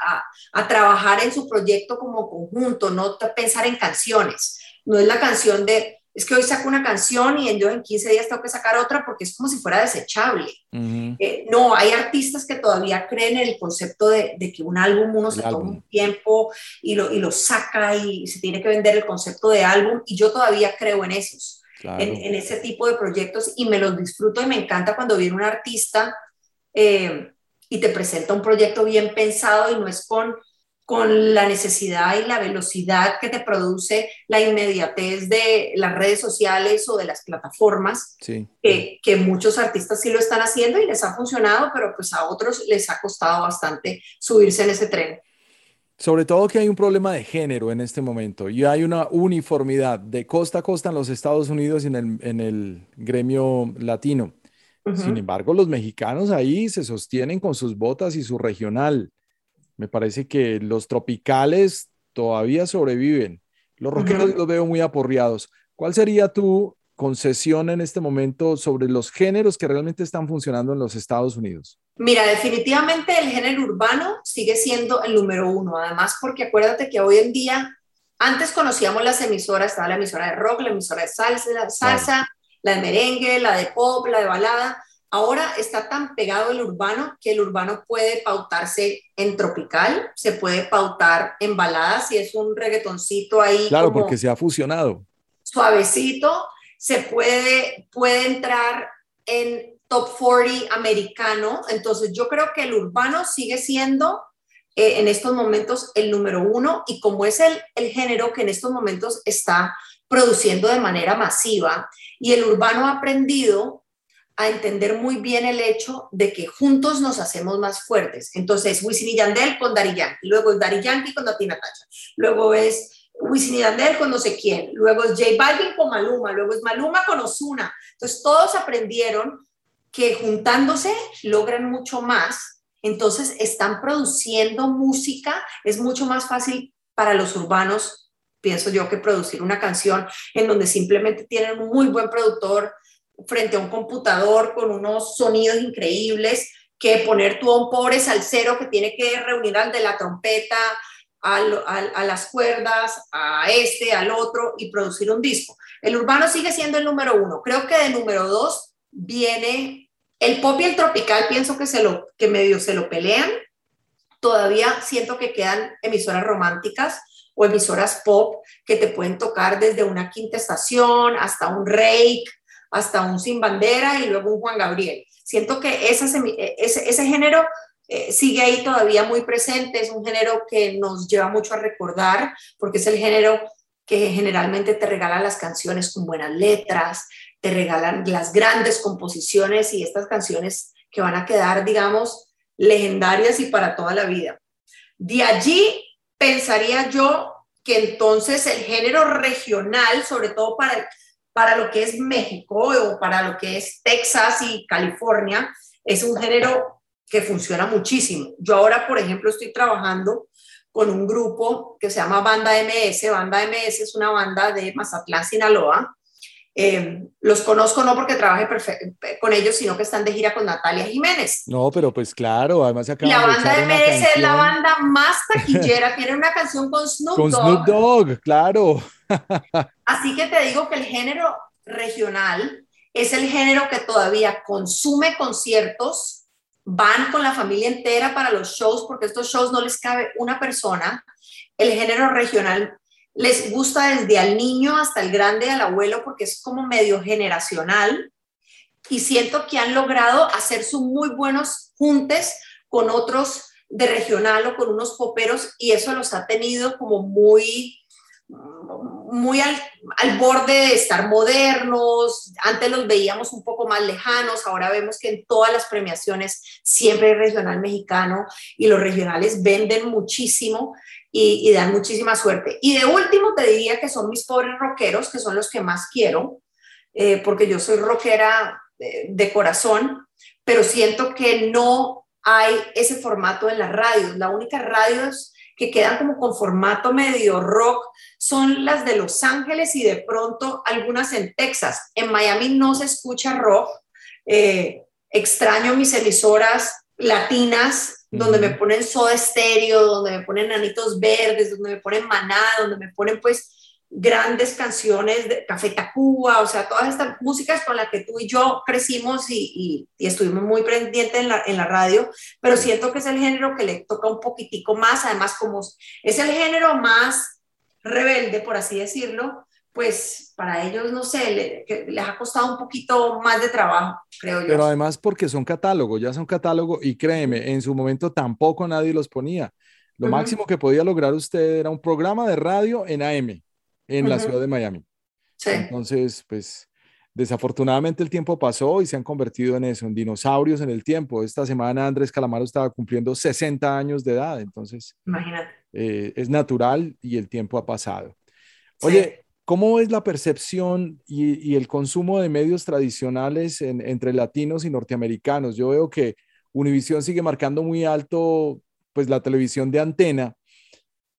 a, 0.53 0.69
trabajar 0.69 1.21
en 1.25 1.33
su 1.33 1.49
proyecto 1.49 1.99
como 1.99 2.31
conjunto, 2.31 2.91
no 2.91 3.19
pensar 3.35 3.67
en 3.67 3.75
canciones. 3.75 4.61
No 4.85 4.97
es 4.97 5.09
la 5.09 5.19
canción 5.19 5.67
de, 5.67 6.03
es 6.15 6.25
que 6.25 6.37
hoy 6.37 6.45
saco 6.45 6.69
una 6.69 6.85
canción 6.85 7.37
y 7.37 7.49
en 7.49 7.59
yo 7.59 7.69
en 7.69 7.83
15 7.83 8.11
días 8.11 8.29
tengo 8.29 8.41
que 8.41 8.49
sacar 8.49 8.79
otra 8.79 9.03
porque 9.05 9.25
es 9.25 9.37
como 9.37 9.49
si 9.49 9.57
fuera 9.57 9.81
desechable. 9.81 10.53
Eh, 10.71 11.47
no, 11.51 11.75
hay 11.75 11.91
artistas 11.91 12.47
que 12.47 12.55
todavía 12.55 13.09
creen 13.09 13.39
en 13.39 13.49
el 13.49 13.59
concepto 13.59 14.09
de, 14.09 14.37
de 14.39 14.53
que 14.53 14.63
un 14.63 14.79
álbum 14.79 15.17
uno 15.17 15.33
se 15.33 15.43
toma 15.43 15.69
un 15.69 15.83
tiempo 15.89 16.53
y 16.81 16.95
lo, 16.95 17.13
y 17.13 17.19
lo 17.19 17.33
saca 17.33 17.97
y 17.97 18.29
se 18.29 18.39
tiene 18.39 18.63
que 18.63 18.69
vender 18.69 18.97
el 18.97 19.05
concepto 19.05 19.49
de 19.49 19.65
álbum 19.65 20.03
y 20.07 20.17
yo 20.17 20.31
todavía 20.31 20.77
creo 20.79 21.05
en 21.05 21.11
esos 21.11 21.64
en, 21.85 22.35
ese 22.35 22.57
tipo 22.57 22.87
de 22.87 22.97
proyectos 22.97 23.53
y 23.57 23.69
me 23.69 23.79
los 23.79 23.97
disfruto 23.97 24.43
y 24.43 24.47
me 24.47 24.57
encanta 24.57 24.97
cuando 24.97 25.17
viene 25.17 25.37
un 25.37 25.43
artista 25.43 26.17
eh, 26.73 27.33
y 27.69 27.79
te 27.79 27.89
presenta 27.91 28.33
un 28.35 28.43
proyecto 28.43 28.85
bien 28.85 29.15
pensado 29.15 29.71
y 29.71 29.79
no 29.79 29.87
es 29.87 30.07
con, 30.07 30.35
con 30.85 31.35
la 31.35 31.49
necesidad 31.49 32.19
y 32.19 32.27
la 32.27 32.39
velocidad 32.39 33.15
que 33.21 33.29
te 33.29 33.41
produce 33.41 34.11
la 34.29 34.41
inmediatez 34.41 35.29
de 35.29 35.73
las 35.77 35.95
redes 35.95 36.21
sociales 36.21 36.89
o 36.89 36.97
de 36.97 37.05
las 37.05 37.25
plataformas, 37.25 38.17
que, 38.19 38.99
que, 39.03 39.17
muchos 39.17 39.59
artistas 39.59 40.01
sí 40.01 40.11
lo 40.11 40.19
están 40.19 40.41
haciendo 40.41 40.79
y 40.79 40.87
les 40.87 41.05
ha 41.05 41.15
funcionado, 41.15 41.71
pero 41.73 41.95
pues 41.97 42.13
a 42.13 42.29
otros 42.29 42.65
les 42.67 42.89
ha 42.91 43.01
costado 43.01 43.43
bastante 43.43 44.03
subirse 44.19 44.65
en 44.65 44.71
ese 44.71 44.87
tren. 44.87 45.21
Sobre 46.05 46.27
todo 46.27 46.49
que 46.49 46.59
hay 46.59 46.69
un 46.69 46.77
problema 46.77 47.15
de 47.15 47.25
género 47.25 47.73
en 47.73 47.81
este 47.81 48.03
momento 48.03 48.51
y 48.51 48.63
hay 48.63 48.85
una 48.85 49.09
uniformidad 49.11 49.99
de 49.99 50.27
costa 50.27 50.59
a 50.59 50.63
costa 50.63 50.91
en 50.91 50.97
los 50.97 51.09
Estados 51.09 51.49
Unidos 51.49 51.85
y 51.85 51.87
en 51.87 51.95
el, 51.95 52.19
en 52.21 52.41
el 52.41 52.87
gremio 52.95 53.73
latino. 53.79 54.35
Sin 54.95 55.17
embargo, 55.17 55.55
los 55.55 55.67
mexicanos 55.67 56.31
ahí 56.31 56.69
se 56.69 56.85
sostienen 56.85 57.41
con 57.41 57.55
sus 57.55 57.79
botas 57.79 58.17
y 58.17 58.23
su 58.23 58.37
regional. 58.37 59.13
Me 59.79 59.89
parece 59.89 60.29
que 60.29 60.61
los 60.61 60.89
tropicales 60.89 61.89
todavía 62.13 62.67
sobreviven. 62.67 63.41
Los 63.79 63.95
rockeros 63.95 64.35
los 64.35 64.47
veo 64.47 64.67
muy 64.67 64.81
aporreados. 64.81 65.49
¿Cuál 65.75 65.95
sería 65.95 66.29
tu 66.29 66.77
concesión 66.95 67.71
en 67.71 67.81
este 67.81 68.01
momento 68.01 68.57
sobre 68.57 68.89
los 68.89 69.11
géneros 69.11 69.59
que 69.59 69.69
realmente 69.69 70.03
están 70.03 70.29
funcionando 70.29 70.73
en 70.73 70.79
los 70.79 70.95
Estados 70.95 71.37
Unidos? 71.37 71.79
Mira, 71.97 72.27
definitivamente 72.27 73.17
el 73.19 73.31
género 73.31 73.63
urbano 73.63 74.17
sigue 74.25 74.57
siendo 74.57 75.03
el 75.03 75.15
número 75.15 75.51
uno, 75.51 75.77
además 75.77 76.17
porque 76.21 76.45
acuérdate 76.45 76.89
que 76.89 77.01
hoy 77.01 77.19
en 77.19 77.33
día, 77.33 77.77
antes 78.19 78.53
conocíamos 78.53 79.03
las 79.05 79.21
emisoras, 79.21 79.73
estaba 79.73 79.89
la 79.89 79.97
emisora 79.97 80.31
de 80.31 80.37
rock, 80.37 80.63
la 80.63 80.71
emisora 80.71 81.03
de 81.03 81.09
salsa, 81.09 81.51
la, 81.53 81.71
salsa, 81.71 82.29
la 82.63 82.75
de 82.75 82.81
merengue, 82.81 83.39
la 83.41 83.57
de 83.57 83.67
pop, 83.67 84.07
la 84.07 84.21
de 84.21 84.27
balada. 84.27 84.83
Ahora 85.11 85.53
está 85.57 85.89
tan 85.89 86.17
pegado 86.17 86.51
el 86.51 86.61
urbano 86.61 87.17
que 87.21 87.33
el 87.33 87.41
urbano 87.41 87.85
puede 87.87 88.23
pautarse 88.25 89.03
en 89.17 89.37
tropical, 89.37 90.11
se 90.17 90.33
puede 90.33 90.65
pautar 90.65 91.35
en 91.39 91.57
balada 91.57 92.01
si 92.01 92.17
es 92.17 92.35
un 92.35 92.57
reggaetoncito 92.57 93.41
ahí. 93.41 93.69
Claro, 93.69 93.93
porque 93.93 94.17
se 94.17 94.29
ha 94.29 94.35
fusionado. 94.35 95.05
Suavecito, 95.45 96.47
se 96.85 96.99
puede, 96.99 97.89
puede 97.91 98.27
entrar 98.27 98.91
en 99.25 99.81
top 99.89 100.19
40 100.19 100.75
americano. 100.75 101.63
Entonces 101.71 102.11
yo 102.13 102.29
creo 102.29 102.49
que 102.55 102.65
el 102.65 102.75
urbano 102.75 103.25
sigue 103.25 103.57
siendo 103.57 104.21
eh, 104.77 105.01
en 105.01 105.09
estos 105.09 105.33
momentos 105.33 105.93
el 105.95 106.11
número 106.11 106.43
uno 106.43 106.85
y 106.87 107.01
como 107.01 107.25
es 107.25 107.41
el, 107.41 107.59
el 107.75 107.89
género 107.89 108.35
que 108.35 108.43
en 108.43 108.51
estos 108.51 108.71
momentos 108.71 109.23
está 109.25 109.75
produciendo 110.09 110.69
de 110.69 110.79
manera 110.79 111.15
masiva 111.15 111.89
y 112.21 112.35
el 112.35 112.45
urbano 112.45 112.85
ha 112.85 112.99
aprendido 112.99 113.83
a 114.37 114.51
entender 114.51 114.99
muy 114.99 115.17
bien 115.17 115.47
el 115.47 115.61
hecho 115.61 116.11
de 116.13 116.35
que 116.35 116.49
juntos 116.49 117.01
nos 117.01 117.19
hacemos 117.19 117.59
más 117.59 117.85
fuertes. 117.87 118.31
Entonces, 118.35 118.83
Wisin 118.83 119.09
y 119.09 119.17
Yandel 119.17 119.59
con 119.59 119.73
Dari 119.73 119.95
Yankee, 119.95 120.29
luego 120.29 120.55
Dari 120.59 120.83
Yankee 120.83 121.15
con 121.15 121.25
Nati 121.25 121.47
Natasha, 121.47 121.87
luego 122.17 122.53
es 122.53 123.04
Wisin 123.21 123.55
y 123.55 123.59
Yandel 123.59 123.99
con 123.99 124.11
no 124.11 124.19
sé 124.19 124.37
quién, 124.37 124.71
luego 124.75 125.05
es 125.05 125.11
J 125.11 125.31
Balvin 125.39 125.75
con 125.77 125.89
Maluma, 125.89 126.33
luego 126.33 126.53
es 126.53 126.63
Maluma 126.63 127.05
con 127.07 127.21
Osuna. 127.21 127.75
Entonces 127.93 128.23
todos 128.23 128.55
aprendieron 128.55 129.47
que 129.91 130.15
juntándose 130.15 130.93
logran 131.23 131.71
mucho 131.71 132.03
más. 132.03 132.63
Entonces 132.83 133.37
están 133.39 133.81
produciendo 133.81 134.69
música, 134.69 135.43
es 135.63 135.79
mucho 135.79 136.05
más 136.05 136.27
fácil 136.27 136.75
para 136.95 137.15
los 137.15 137.35
urbanos, 137.37 138.13
pienso 138.41 138.71
yo, 138.71 138.89
que 138.89 138.99
producir 138.99 139.41
una 139.41 139.59
canción 139.59 140.07
en 140.35 140.49
donde 140.49 140.67
simplemente 140.67 141.25
tienen 141.25 141.61
un 141.61 141.69
muy 141.69 141.87
buen 141.87 142.11
productor 142.11 142.75
frente 143.27 143.57
a 143.57 143.61
un 143.61 143.69
computador 143.69 144.53
con 144.55 144.71
unos 144.71 145.17
sonidos 145.17 145.57
increíbles, 145.59 146.53
que 146.79 146.99
poner 146.99 147.39
tú 147.39 147.51
a 147.51 147.65
un 147.65 147.71
pobre 147.71 148.01
salsero 148.01 148.59
que 148.59 148.67
tiene 148.67 148.95
que 148.97 149.19
reunir 149.21 149.57
al 149.57 149.73
de 149.73 149.81
la 149.81 149.97
trompeta, 149.97 150.59
a, 151.25 152.05
las 152.05 152.27
cuerdas, 152.27 153.03
a 153.11 153.51
este, 153.51 153.93
al 153.93 154.11
otro 154.11 154.55
y 154.59 154.71
producir 154.71 155.11
un 155.11 155.23
disco. 155.23 155.57
El 155.81 155.97
urbano 155.97 156.29
sigue 156.29 156.53
siendo 156.53 156.77
el 156.77 156.85
número 156.85 157.15
uno. 157.15 157.41
Creo 157.43 157.67
que 157.67 157.79
de 157.79 157.89
número 157.91 158.29
dos 158.29 158.75
viene 158.91 159.91
el 160.21 160.41
pop 160.41 160.61
y 160.61 160.65
el 160.65 160.77
tropical, 160.77 161.25
pienso 161.29 161.57
que, 161.57 161.67
se 161.67 161.83
lo, 161.83 162.09
que 162.19 162.29
medio 162.29 162.61
se 162.61 162.75
lo 162.75 162.91
pelean. 162.91 163.31
Todavía 164.21 164.81
siento 164.83 165.19
que 165.19 165.33
quedan 165.33 165.73
emisoras 165.83 166.25
románticas 166.25 167.01
o 167.35 167.47
emisoras 167.47 168.03
pop 168.05 168.45
que 168.67 168.77
te 168.77 168.89
pueden 168.89 169.17
tocar 169.17 169.59
desde 169.59 169.83
una 169.83 170.11
quinta 170.11 170.37
estación 170.37 171.17
hasta 171.19 171.49
un 171.49 171.67
rake, 171.67 172.25
hasta 172.71 173.03
un 173.03 173.19
sin 173.19 173.41
bandera 173.41 173.99
y 174.01 174.07
luego 174.07 174.35
un 174.35 174.41
Juan 174.41 174.59
Gabriel. 174.59 175.05
Siento 175.25 175.59
que 175.59 175.89
ese, 175.89 176.07
ese 176.59 177.07
género 177.07 177.45
eh, 177.89 178.13
sigue 178.13 178.43
ahí 178.43 178.65
todavía 178.65 179.05
muy 179.05 179.23
presente, 179.23 179.81
es 179.81 179.91
un 179.91 180.05
género 180.05 180.43
que 180.49 180.79
nos 180.79 181.07
lleva 181.07 181.29
mucho 181.29 181.55
a 181.55 181.59
recordar, 181.59 182.35
porque 182.59 182.79
es 182.79 182.87
el 182.87 182.97
género 182.97 183.41
que 183.87 184.11
generalmente 184.11 184.75
te 184.75 184.87
regala 184.87 185.21
las 185.21 185.37
canciones 185.37 185.93
con 185.93 186.07
buenas 186.07 186.31
letras, 186.31 187.07
te 187.41 187.51
regalan 187.51 188.05
las 188.07 188.33
grandes 188.33 188.81
composiciones 188.81 189.75
y 189.75 189.83
estas 189.83 190.07
canciones 190.07 190.73
que 190.91 191.03
van 191.03 191.15
a 191.15 191.27
quedar, 191.27 191.65
digamos, 191.65 192.33
legendarias 192.57 193.41
y 193.41 193.47
para 193.47 193.77
toda 193.77 193.95
la 193.95 194.05
vida. 194.05 194.41
De 194.97 195.23
allí 195.23 195.85
pensaría 196.17 196.89
yo 196.89 197.35
que 197.63 197.91
entonces 197.91 198.47
el 198.47 198.63
género 198.63 199.05
regional, 199.05 200.05
sobre 200.05 200.31
todo 200.31 200.57
para, 200.57 200.89
para 201.33 201.57
lo 201.57 201.71
que 201.71 201.83
es 201.83 201.99
México 201.99 202.69
o 202.69 202.99
para 202.99 203.29
lo 203.29 203.37
que 203.37 203.59
es 203.59 203.83
Texas 203.83 204.41
y 204.43 204.67
California, 204.67 205.55
es 205.85 206.03
un 206.03 206.17
género 206.17 206.74
que 207.09 207.23
funciona 207.23 207.67
muchísimo. 207.67 208.31
Yo 208.39 208.57
ahora, 208.57 208.87
por 208.87 208.99
ejemplo, 208.99 209.31
estoy 209.31 209.53
trabajando 209.53 210.29
con 210.73 210.91
un 210.91 211.07
grupo 211.07 211.77
que 211.79 211.91
se 211.91 212.01
llama 212.01 212.21
Banda 212.21 212.53
MS. 212.63 213.11
Banda 213.11 213.47
MS 213.47 213.81
es 213.81 213.95
una 213.95 214.11
banda 214.11 214.53
de 214.53 214.73
Mazatlán, 214.75 215.25
Sinaloa. 215.25 215.95
Eh, 216.57 217.03
los 217.21 217.41
conozco 217.43 217.83
no 217.83 217.97
porque 217.97 218.15
trabaje 218.15 218.49
con 219.21 219.33
ellos, 219.33 219.57
sino 219.57 219.77
que 219.77 219.83
están 219.83 220.05
de 220.05 220.13
gira 220.13 220.33
con 220.33 220.47
Natalia 220.47 220.85
Jiménez. 220.85 221.45
No, 221.47 221.71
pero 221.71 221.93
pues 221.93 222.15
claro, 222.15 222.65
además 222.65 222.87
se 222.87 222.97
La 223.01 223.27
banda 223.27 223.57
MS 223.67 224.07
es 224.15 224.23
la 224.23 224.35
banda 224.35 224.79
más 224.81 225.17
taquillera, 225.33 225.97
tiene 225.97 226.15
una 226.15 226.33
canción 226.33 226.71
con 226.71 226.89
Snoop 226.89 227.17
Dogg. 227.17 227.33
Con 227.33 227.33
Snoop 227.33 227.67
Dogg, 227.67 228.21
claro. 228.21 228.83
Así 229.85 230.15
que 230.15 230.27
te 230.29 230.45
digo 230.45 230.69
que 230.69 230.77
el 230.77 230.85
género 230.85 231.37
regional 231.65 232.65
es 232.93 233.13
el 233.13 233.29
género 233.29 233.69
que 233.69 233.81
todavía 233.81 234.45
consume 234.47 235.17
conciertos, 235.17 236.24
van 236.65 237.13
con 237.13 237.23
la 237.23 237.33
familia 237.33 237.69
entera 237.69 238.15
para 238.15 238.31
los 238.31 238.57
shows, 238.57 238.85
porque 238.87 239.07
estos 239.07 239.29
shows 239.29 239.53
no 239.53 239.61
les 239.61 239.79
cabe 239.79 240.13
una 240.17 240.41
persona. 240.41 241.05
El 241.59 241.73
género 241.73 242.09
regional 242.11 242.79
les 243.15 243.51
gusta 243.51 243.97
desde 243.97 244.19
al 244.19 244.37
niño 244.37 244.77
hasta 244.77 245.01
el 245.01 245.13
grande, 245.13 245.51
al 245.51 245.61
abuelo, 245.61 246.03
porque 246.05 246.25
es 246.25 246.41
como 246.43 246.67
medio 246.67 247.03
generacional. 247.03 248.13
Y 248.89 249.01
siento 249.01 249.47
que 249.47 249.59
han 249.59 249.75
logrado 249.75 250.25
hacer 250.35 250.65
sus 250.65 250.83
muy 250.83 251.11
buenos 251.11 251.73
juntes 251.77 252.39
con 252.69 252.91
otros 252.91 253.45
de 253.69 253.87
regional 253.87 254.47
o 254.47 254.57
con 254.57 254.69
unos 254.69 254.97
poperos 254.97 255.55
y 255.59 255.73
eso 255.73 255.95
los 255.95 256.15
ha 256.15 256.27
tenido 256.27 256.79
como 256.79 257.03
muy 257.03 257.84
muy 258.29 259.41
al, 259.41 260.19
borde 260.19 260.53
de 260.53 260.75
estar 260.75 261.09
modernos, 261.09 262.33
antes 262.43 262.71
los 262.71 262.87
veíamos 262.87 263.33
un 263.33 263.45
poco 263.45 263.69
más 263.69 263.83
lejanos, 263.83 264.47
ahora 264.47 264.71
vemos 264.71 264.99
que 264.99 265.11
en 265.11 265.25
todas 265.27 265.53
las 265.53 265.67
premiaciones 265.67 266.43
siempre 266.63 267.09
hay 267.09 267.15
regional 267.15 267.61
mexicano 267.61 268.27
y 268.57 268.67
los 268.67 268.81
regionales 268.81 269.43
venden 269.43 269.89
muchísimo 269.89 270.75
y, 271.13 271.53
dan 271.53 271.73
muchísima 271.73 272.17
suerte. 272.17 272.59
Y 272.61 272.79
de 272.79 272.87
último 272.87 273.35
te 273.35 273.47
diría 273.47 273.79
que 273.79 273.89
son 273.89 274.09
mis 274.09 274.25
pobres 274.25 274.59
rockeros, 274.59 275.11
que 275.11 275.21
son 275.21 275.37
los 275.37 275.51
que 275.51 275.61
más 275.61 275.89
quiero, 275.93 276.41
eh, 276.93 277.19
porque 277.19 277.47
yo 277.47 277.61
soy 277.61 277.77
rockera 277.77 278.61
de, 278.79 279.07
de 279.11 279.33
corazón, 279.33 280.07
pero 280.45 280.65
siento 280.65 281.15
que 281.15 281.51
no 281.51 282.07
hay 282.23 282.57
ese 282.75 282.97
formato 282.97 283.49
en 283.49 283.59
las 283.59 283.71
radios. 283.71 284.17
La 284.17 284.31
única 284.31 284.59
radio 284.59 285.05
es 285.05 285.34
que 285.57 285.71
quedan 285.71 285.99
como 285.99 286.19
con 286.19 286.37
formato 286.37 286.93
medio 286.93 287.41
rock 287.41 287.85
son 288.19 288.65
las 288.65 288.85
de 288.85 288.97
Los 288.97 289.23
Ángeles 289.23 289.75
y 289.77 289.85
de 289.85 290.05
pronto 290.07 290.63
algunas 290.65 291.13
en 291.13 291.35
Texas. 291.35 291.91
En 291.95 292.11
Miami 292.11 292.51
no 292.51 292.75
se 292.75 292.87
escucha 292.87 293.39
rock. 293.39 293.69
Eh, 294.27 294.83
extraño 295.11 295.77
mis 295.77 295.95
emisoras 295.95 296.85
latinas 296.97 298.07
donde 298.11 298.39
me 298.39 298.51
ponen 298.51 298.85
soda 298.85 299.13
estéreo, 299.13 299.85
donde 299.87 300.19
me 300.19 300.25
ponen 300.25 300.53
anitos 300.53 301.01
verdes, 301.01 301.51
donde 301.51 301.75
me 301.75 301.81
ponen 301.81 302.07
maná, 302.07 302.41
donde 302.59 302.77
me 302.77 302.93
ponen 302.93 303.21
pues 303.21 303.64
grandes 303.91 304.55
canciones 304.55 305.29
de 305.29 305.47
Café 305.47 305.71
Tacuba, 305.71 306.41
o 306.41 306.47
sea, 306.47 306.69
todas 306.69 306.89
estas 306.89 307.17
músicas 307.21 307.65
con 307.65 307.77
las 307.77 307.91
que 307.91 308.01
tú 308.01 308.19
y 308.19 308.27
yo 308.27 308.63
crecimos 308.67 309.31
y, 309.31 309.89
estuvimos 309.99 310.43
muy 310.43 310.63
pendientes 310.63 311.21
en 311.21 311.29
la, 311.29 311.43
en 311.47 311.57
la, 311.57 311.67
radio, 311.67 312.11
pero 312.41 312.57
siento 312.57 312.93
que 312.93 312.99
es 312.99 313.07
el 313.07 313.19
género 313.19 313.55
que 313.57 313.65
le 313.65 313.85
toca 313.89 314.09
un 314.09 314.21
poquitico 314.21 314.75
más, 314.75 315.05
además 315.05 315.37
como 315.39 315.61
es 315.61 316.19
el 316.19 316.31
género 316.31 316.75
más 316.77 317.41
rebelde, 317.83 318.41
por 318.41 318.57
así 318.57 318.79
decirlo, 318.79 319.47
pues 319.73 320.33
para 320.37 320.67
ellos, 320.67 320.93
no 320.93 321.05
sé, 321.05 321.65
les 321.87 322.09
ha 322.09 322.17
costado 322.17 322.53
un 322.53 322.59
poquito 322.59 323.21
más 323.21 323.41
de 323.41 323.49
trabajo, 323.49 324.01
creo 324.21 324.41
yo. 324.41 324.47
Pero 324.49 324.65
además 324.65 324.99
porque 324.99 325.29
son 325.29 325.45
catálogo, 325.45 325.99
ya 325.99 326.13
son 326.13 326.27
catálogo 326.27 326.79
y 326.83 326.97
créeme, 326.97 327.53
en 327.53 327.63
su 327.63 327.75
momento 327.75 328.13
tampoco 328.13 328.67
nadie 328.67 328.93
los 328.93 329.09
ponía. 329.09 329.53
Lo 329.99 330.09
máximo 330.09 330.45
que 330.45 330.59
podía 330.59 330.83
lograr 330.83 331.13
usted 331.13 331.61
era 331.61 331.71
un 331.71 331.81
programa 331.81 332.29
de 332.29 332.35
radio 332.35 332.85
en 332.87 333.03
AM 333.03 333.44
en 333.89 334.09
la 334.09 334.19
ciudad 334.19 334.41
de 334.41 334.47
Miami. 334.47 334.85
Entonces, 335.45 336.25
pues 336.29 336.69
desafortunadamente 337.13 338.03
el 338.03 338.11
tiempo 338.11 338.39
pasó 338.39 338.83
y 338.83 338.87
se 338.87 338.97
han 338.97 339.05
convertido 339.05 339.57
en 339.57 339.65
eso, 339.65 339.87
en 339.87 339.95
dinosaurios 339.95 340.61
en 340.61 340.71
el 340.71 340.83
tiempo. 340.83 341.23
Esta 341.23 341.47
semana 341.47 341.87
Andrés 341.87 342.11
Calamaro 342.11 342.45
estaba 342.45 342.71
cumpliendo 342.71 343.15
60 343.15 343.79
años 343.79 344.03
de 344.03 344.13
edad, 344.13 344.41
entonces 344.41 344.97
Imagínate. 345.07 345.51
Eh, 345.73 346.13
es 346.17 346.29
natural 346.29 346.97
y 347.01 347.17
el 347.17 347.29
tiempo 347.29 347.59
ha 347.59 347.67
pasado. 347.67 348.17
Oye, 348.83 349.25
¿cómo 349.45 349.81
es 349.81 349.91
la 349.91 350.05
percepción 350.05 351.01
y, 351.07 351.55
el 351.55 351.67
consumo 351.69 352.21
de 352.21 352.29
medios 352.29 352.65
tradicionales 352.65 353.61
entre 353.61 354.13
latinos 354.13 354.65
y 354.65 354.71
norteamericanos? 354.71 355.57
Yo 355.57 355.71
veo 355.71 355.91
que 355.91 356.17
Univision 356.53 357.03
sigue 357.03 357.23
marcando 357.23 357.63
muy 357.63 357.85
alto 357.85 358.61
pues 358.93 359.09
la 359.09 359.21
televisión 359.21 359.71
de 359.71 359.81
antena 359.81 360.37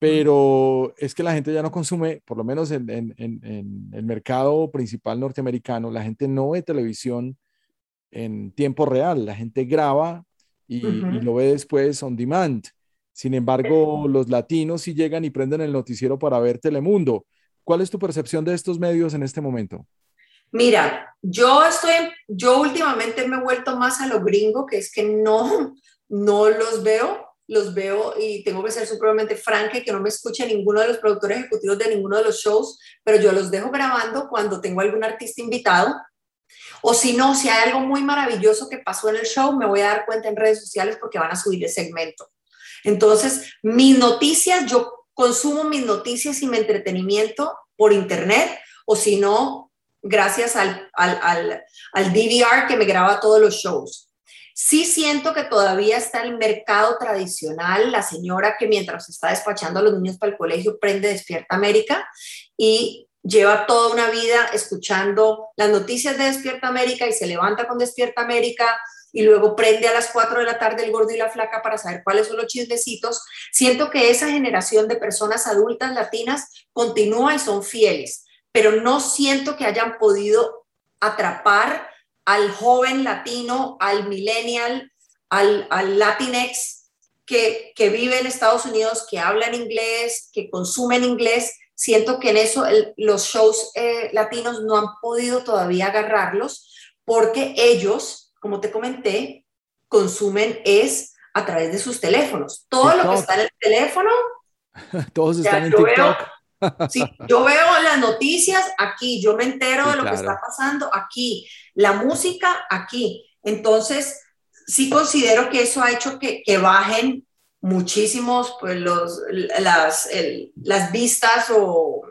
pero 0.05 0.93
es 0.97 1.15
que 1.15 1.23
la 1.23 1.33
gente 1.33 1.51
ya 1.51 1.63
no 1.63 1.71
consume, 1.71 2.21
por 2.25 2.37
lo 2.37 2.43
menos 2.43 2.69
en, 2.69 2.89
el 3.17 4.03
mercado 4.03 4.69
principal 4.71 5.19
norteamericano, 5.19 5.89
la 5.89 6.03
gente 6.03 6.27
no 6.27 6.51
ve 6.51 6.61
televisión 6.61 7.37
en 8.11 8.51
tiempo 8.51 8.85
real, 8.85 9.25
la 9.25 9.35
gente 9.35 9.65
graba 9.65 10.23
y, 10.67 10.81
lo 10.81 11.35
ve 11.35 11.45
después 11.47 12.01
on 12.03 12.15
demand. 12.15 12.65
Sin 13.13 13.33
embargo, 13.33 14.07
los 14.07 14.29
latinos 14.29 14.83
sí 14.83 14.93
llegan 14.93 15.25
y 15.25 15.31
prenden 15.31 15.61
el 15.61 15.71
noticiero 15.71 16.19
para 16.19 16.39
ver 16.39 16.59
Telemundo. 16.59 17.25
¿Cuál 17.63 17.81
es 17.81 17.89
tu 17.89 17.97
percepción 17.97 18.45
de 18.45 18.53
estos 18.53 18.77
medios 18.77 19.15
en 19.15 19.23
este 19.23 19.41
momento? 19.41 19.87
Mira, 20.51 21.15
yo 21.21 21.65
estoy, 21.65 22.11
yo 22.27 22.61
últimamente 22.61 23.27
me 23.27 23.37
he 23.37 23.41
vuelto 23.41 23.75
más 23.75 24.01
a 24.01 24.07
lo 24.07 24.23
gringo, 24.23 24.67
que 24.67 24.77
es 24.77 24.91
que 24.91 25.03
no, 25.03 25.73
no 26.09 26.49
los 26.49 26.83
veo 26.83 27.24
los 27.47 27.73
veo 27.73 28.15
y 28.19 28.43
tengo 28.43 28.63
que 28.63 28.71
ser 28.71 28.87
supremamente 28.87 29.35
franca 29.35 29.77
y 29.77 29.83
que 29.83 29.91
no 29.91 29.99
me 29.99 30.09
escuche 30.09 30.45
ninguno 30.47 30.81
de 30.81 30.87
los 30.87 30.97
productores 30.97 31.39
ejecutivos 31.39 31.77
de 31.77 31.95
ninguno 31.95 32.17
de 32.17 32.23
los 32.23 32.37
shows, 32.37 32.79
pero 33.03 33.21
yo 33.21 33.31
los 33.31 33.51
dejo 33.51 33.69
grabando 33.69 34.27
cuando 34.29 34.61
tengo 34.61 34.81
algún 34.81 35.03
artista 35.03 35.41
invitado. 35.41 35.95
O 36.81 36.93
si 36.93 37.13
no, 37.13 37.35
si 37.35 37.49
hay 37.49 37.69
algo 37.69 37.81
muy 37.81 38.03
maravilloso 38.03 38.69
que 38.69 38.77
pasó 38.79 39.09
en 39.09 39.17
el 39.17 39.25
show, 39.25 39.55
me 39.55 39.65
voy 39.65 39.81
a 39.81 39.87
dar 39.87 40.05
cuenta 40.05 40.27
en 40.27 40.35
redes 40.35 40.61
sociales 40.61 40.97
porque 40.99 41.19
van 41.19 41.31
a 41.31 41.35
subir 41.35 41.63
el 41.63 41.69
segmento. 41.69 42.29
Entonces, 42.83 43.53
mis 43.63 43.97
noticias, 43.97 44.65
yo 44.69 45.07
consumo 45.13 45.63
mis 45.63 45.85
noticias 45.85 46.41
y 46.41 46.47
mi 46.47 46.57
entretenimiento 46.57 47.57
por 47.75 47.93
internet, 47.93 48.59
o 48.85 48.95
si 48.95 49.17
no, 49.17 49.71
gracias 50.01 50.55
al, 50.55 50.89
al, 50.93 51.19
al, 51.21 51.63
al 51.93 52.13
DVR 52.13 52.67
que 52.67 52.77
me 52.77 52.85
graba 52.85 53.19
todos 53.19 53.41
los 53.41 53.55
shows. 53.55 54.09
Sí 54.57 54.85
siento 54.85 55.33
que 55.33 55.43
todavía 55.43 55.97
está 55.97 56.23
el 56.23 56.37
mercado 56.37 56.97
tradicional, 56.97 57.91
la 57.91 58.01
señora 58.01 58.55
que 58.57 58.67
mientras 58.67 59.09
está 59.09 59.31
despachando 59.31 59.81
a 59.81 59.83
los 59.83 59.95
niños 59.95 60.17
para 60.17 60.31
el 60.31 60.37
colegio 60.37 60.79
prende 60.79 61.09
Despierta 61.09 61.57
América 61.57 62.09
y 62.55 63.09
lleva 63.21 63.65
toda 63.65 63.91
una 63.91 64.09
vida 64.11 64.45
escuchando 64.53 65.49
las 65.57 65.69
noticias 65.71 66.17
de 66.17 66.23
Despierta 66.23 66.69
América 66.69 67.05
y 67.05 67.11
se 67.11 67.27
levanta 67.27 67.67
con 67.67 67.77
Despierta 67.77 68.21
América 68.21 68.79
y 69.11 69.23
luego 69.23 69.57
prende 69.57 69.89
a 69.89 69.93
las 69.93 70.07
4 70.13 70.39
de 70.39 70.45
la 70.45 70.57
tarde 70.57 70.85
el 70.85 70.91
gordo 70.93 71.11
y 71.11 71.17
la 71.17 71.29
flaca 71.29 71.61
para 71.61 71.77
saber 71.77 72.01
cuáles 72.05 72.27
son 72.27 72.37
los 72.37 72.47
chismecitos. 72.47 73.25
Siento 73.51 73.89
que 73.89 74.09
esa 74.09 74.29
generación 74.29 74.87
de 74.87 74.95
personas 74.95 75.47
adultas 75.47 75.93
latinas 75.93 76.65
continúa 76.71 77.35
y 77.35 77.39
son 77.39 77.61
fieles, 77.61 78.23
pero 78.53 78.71
no 78.71 79.01
siento 79.01 79.57
que 79.57 79.65
hayan 79.65 79.97
podido 79.97 80.65
atrapar 81.01 81.89
al 82.25 82.51
joven 82.51 83.03
latino, 83.03 83.77
al 83.79 84.07
millennial, 84.07 84.91
al, 85.29 85.67
al 85.69 85.99
latinex 85.99 86.91
que, 87.25 87.73
que, 87.75 87.89
vive 87.89 88.19
en 88.19 88.27
Estados 88.27 88.65
Unidos, 88.65 89.07
que 89.09 89.19
habla 89.19 89.47
en 89.47 89.55
inglés, 89.55 90.29
que 90.33 90.49
consume 90.49 90.97
en 90.97 91.03
inglés. 91.05 91.57
Siento 91.75 92.19
que 92.19 92.29
en 92.29 92.37
eso 92.37 92.65
los 92.97 93.25
shows 93.25 93.71
eh, 93.75 94.09
latinos 94.13 94.61
no 94.61 94.77
han 94.77 94.87
podido 95.01 95.43
todavía 95.43 95.87
agarrarlos 95.87 96.71
porque 97.03 97.53
ellos, 97.57 98.33
como 98.39 98.59
te 98.59 98.71
comenté, 98.71 99.45
consumen 99.87 100.61
es 100.65 101.13
a 101.33 101.45
través 101.45 101.71
de 101.71 101.79
sus 101.79 101.99
teléfonos. 101.99 102.65
Todo 102.69 102.95
lo 102.95 103.11
que 103.11 103.15
está 103.17 103.35
en 103.35 103.41
el 103.41 103.51
teléfono. 103.59 104.09
Todos 105.13 105.37
están 105.37 105.65
en 105.65 105.73
TikTok. 105.73 106.17
Sí, 106.89 107.03
yo 107.27 107.43
veo 107.43 107.81
las 107.83 107.99
noticias 107.99 108.63
aquí, 108.77 109.21
yo 109.21 109.35
me 109.35 109.43
entero 109.43 109.89
de 109.89 109.97
lo 109.97 110.03
que 110.03 110.15
está 110.15 110.39
pasando 110.39 110.89
aquí, 110.93 111.47
la 111.73 111.93
música 111.93 112.65
aquí. 112.69 113.25
Entonces, 113.43 114.21
sí 114.65 114.89
considero 114.89 115.49
que 115.49 115.61
eso 115.61 115.81
ha 115.81 115.91
hecho 115.91 116.19
que, 116.19 116.41
que 116.43 116.57
bajen 116.57 117.25
muchísimos 117.61 118.55
pues, 118.59 118.79
los, 118.79 119.21
las, 119.59 120.09
las 120.55 120.91
vistas 120.91 121.49
o, 121.49 122.01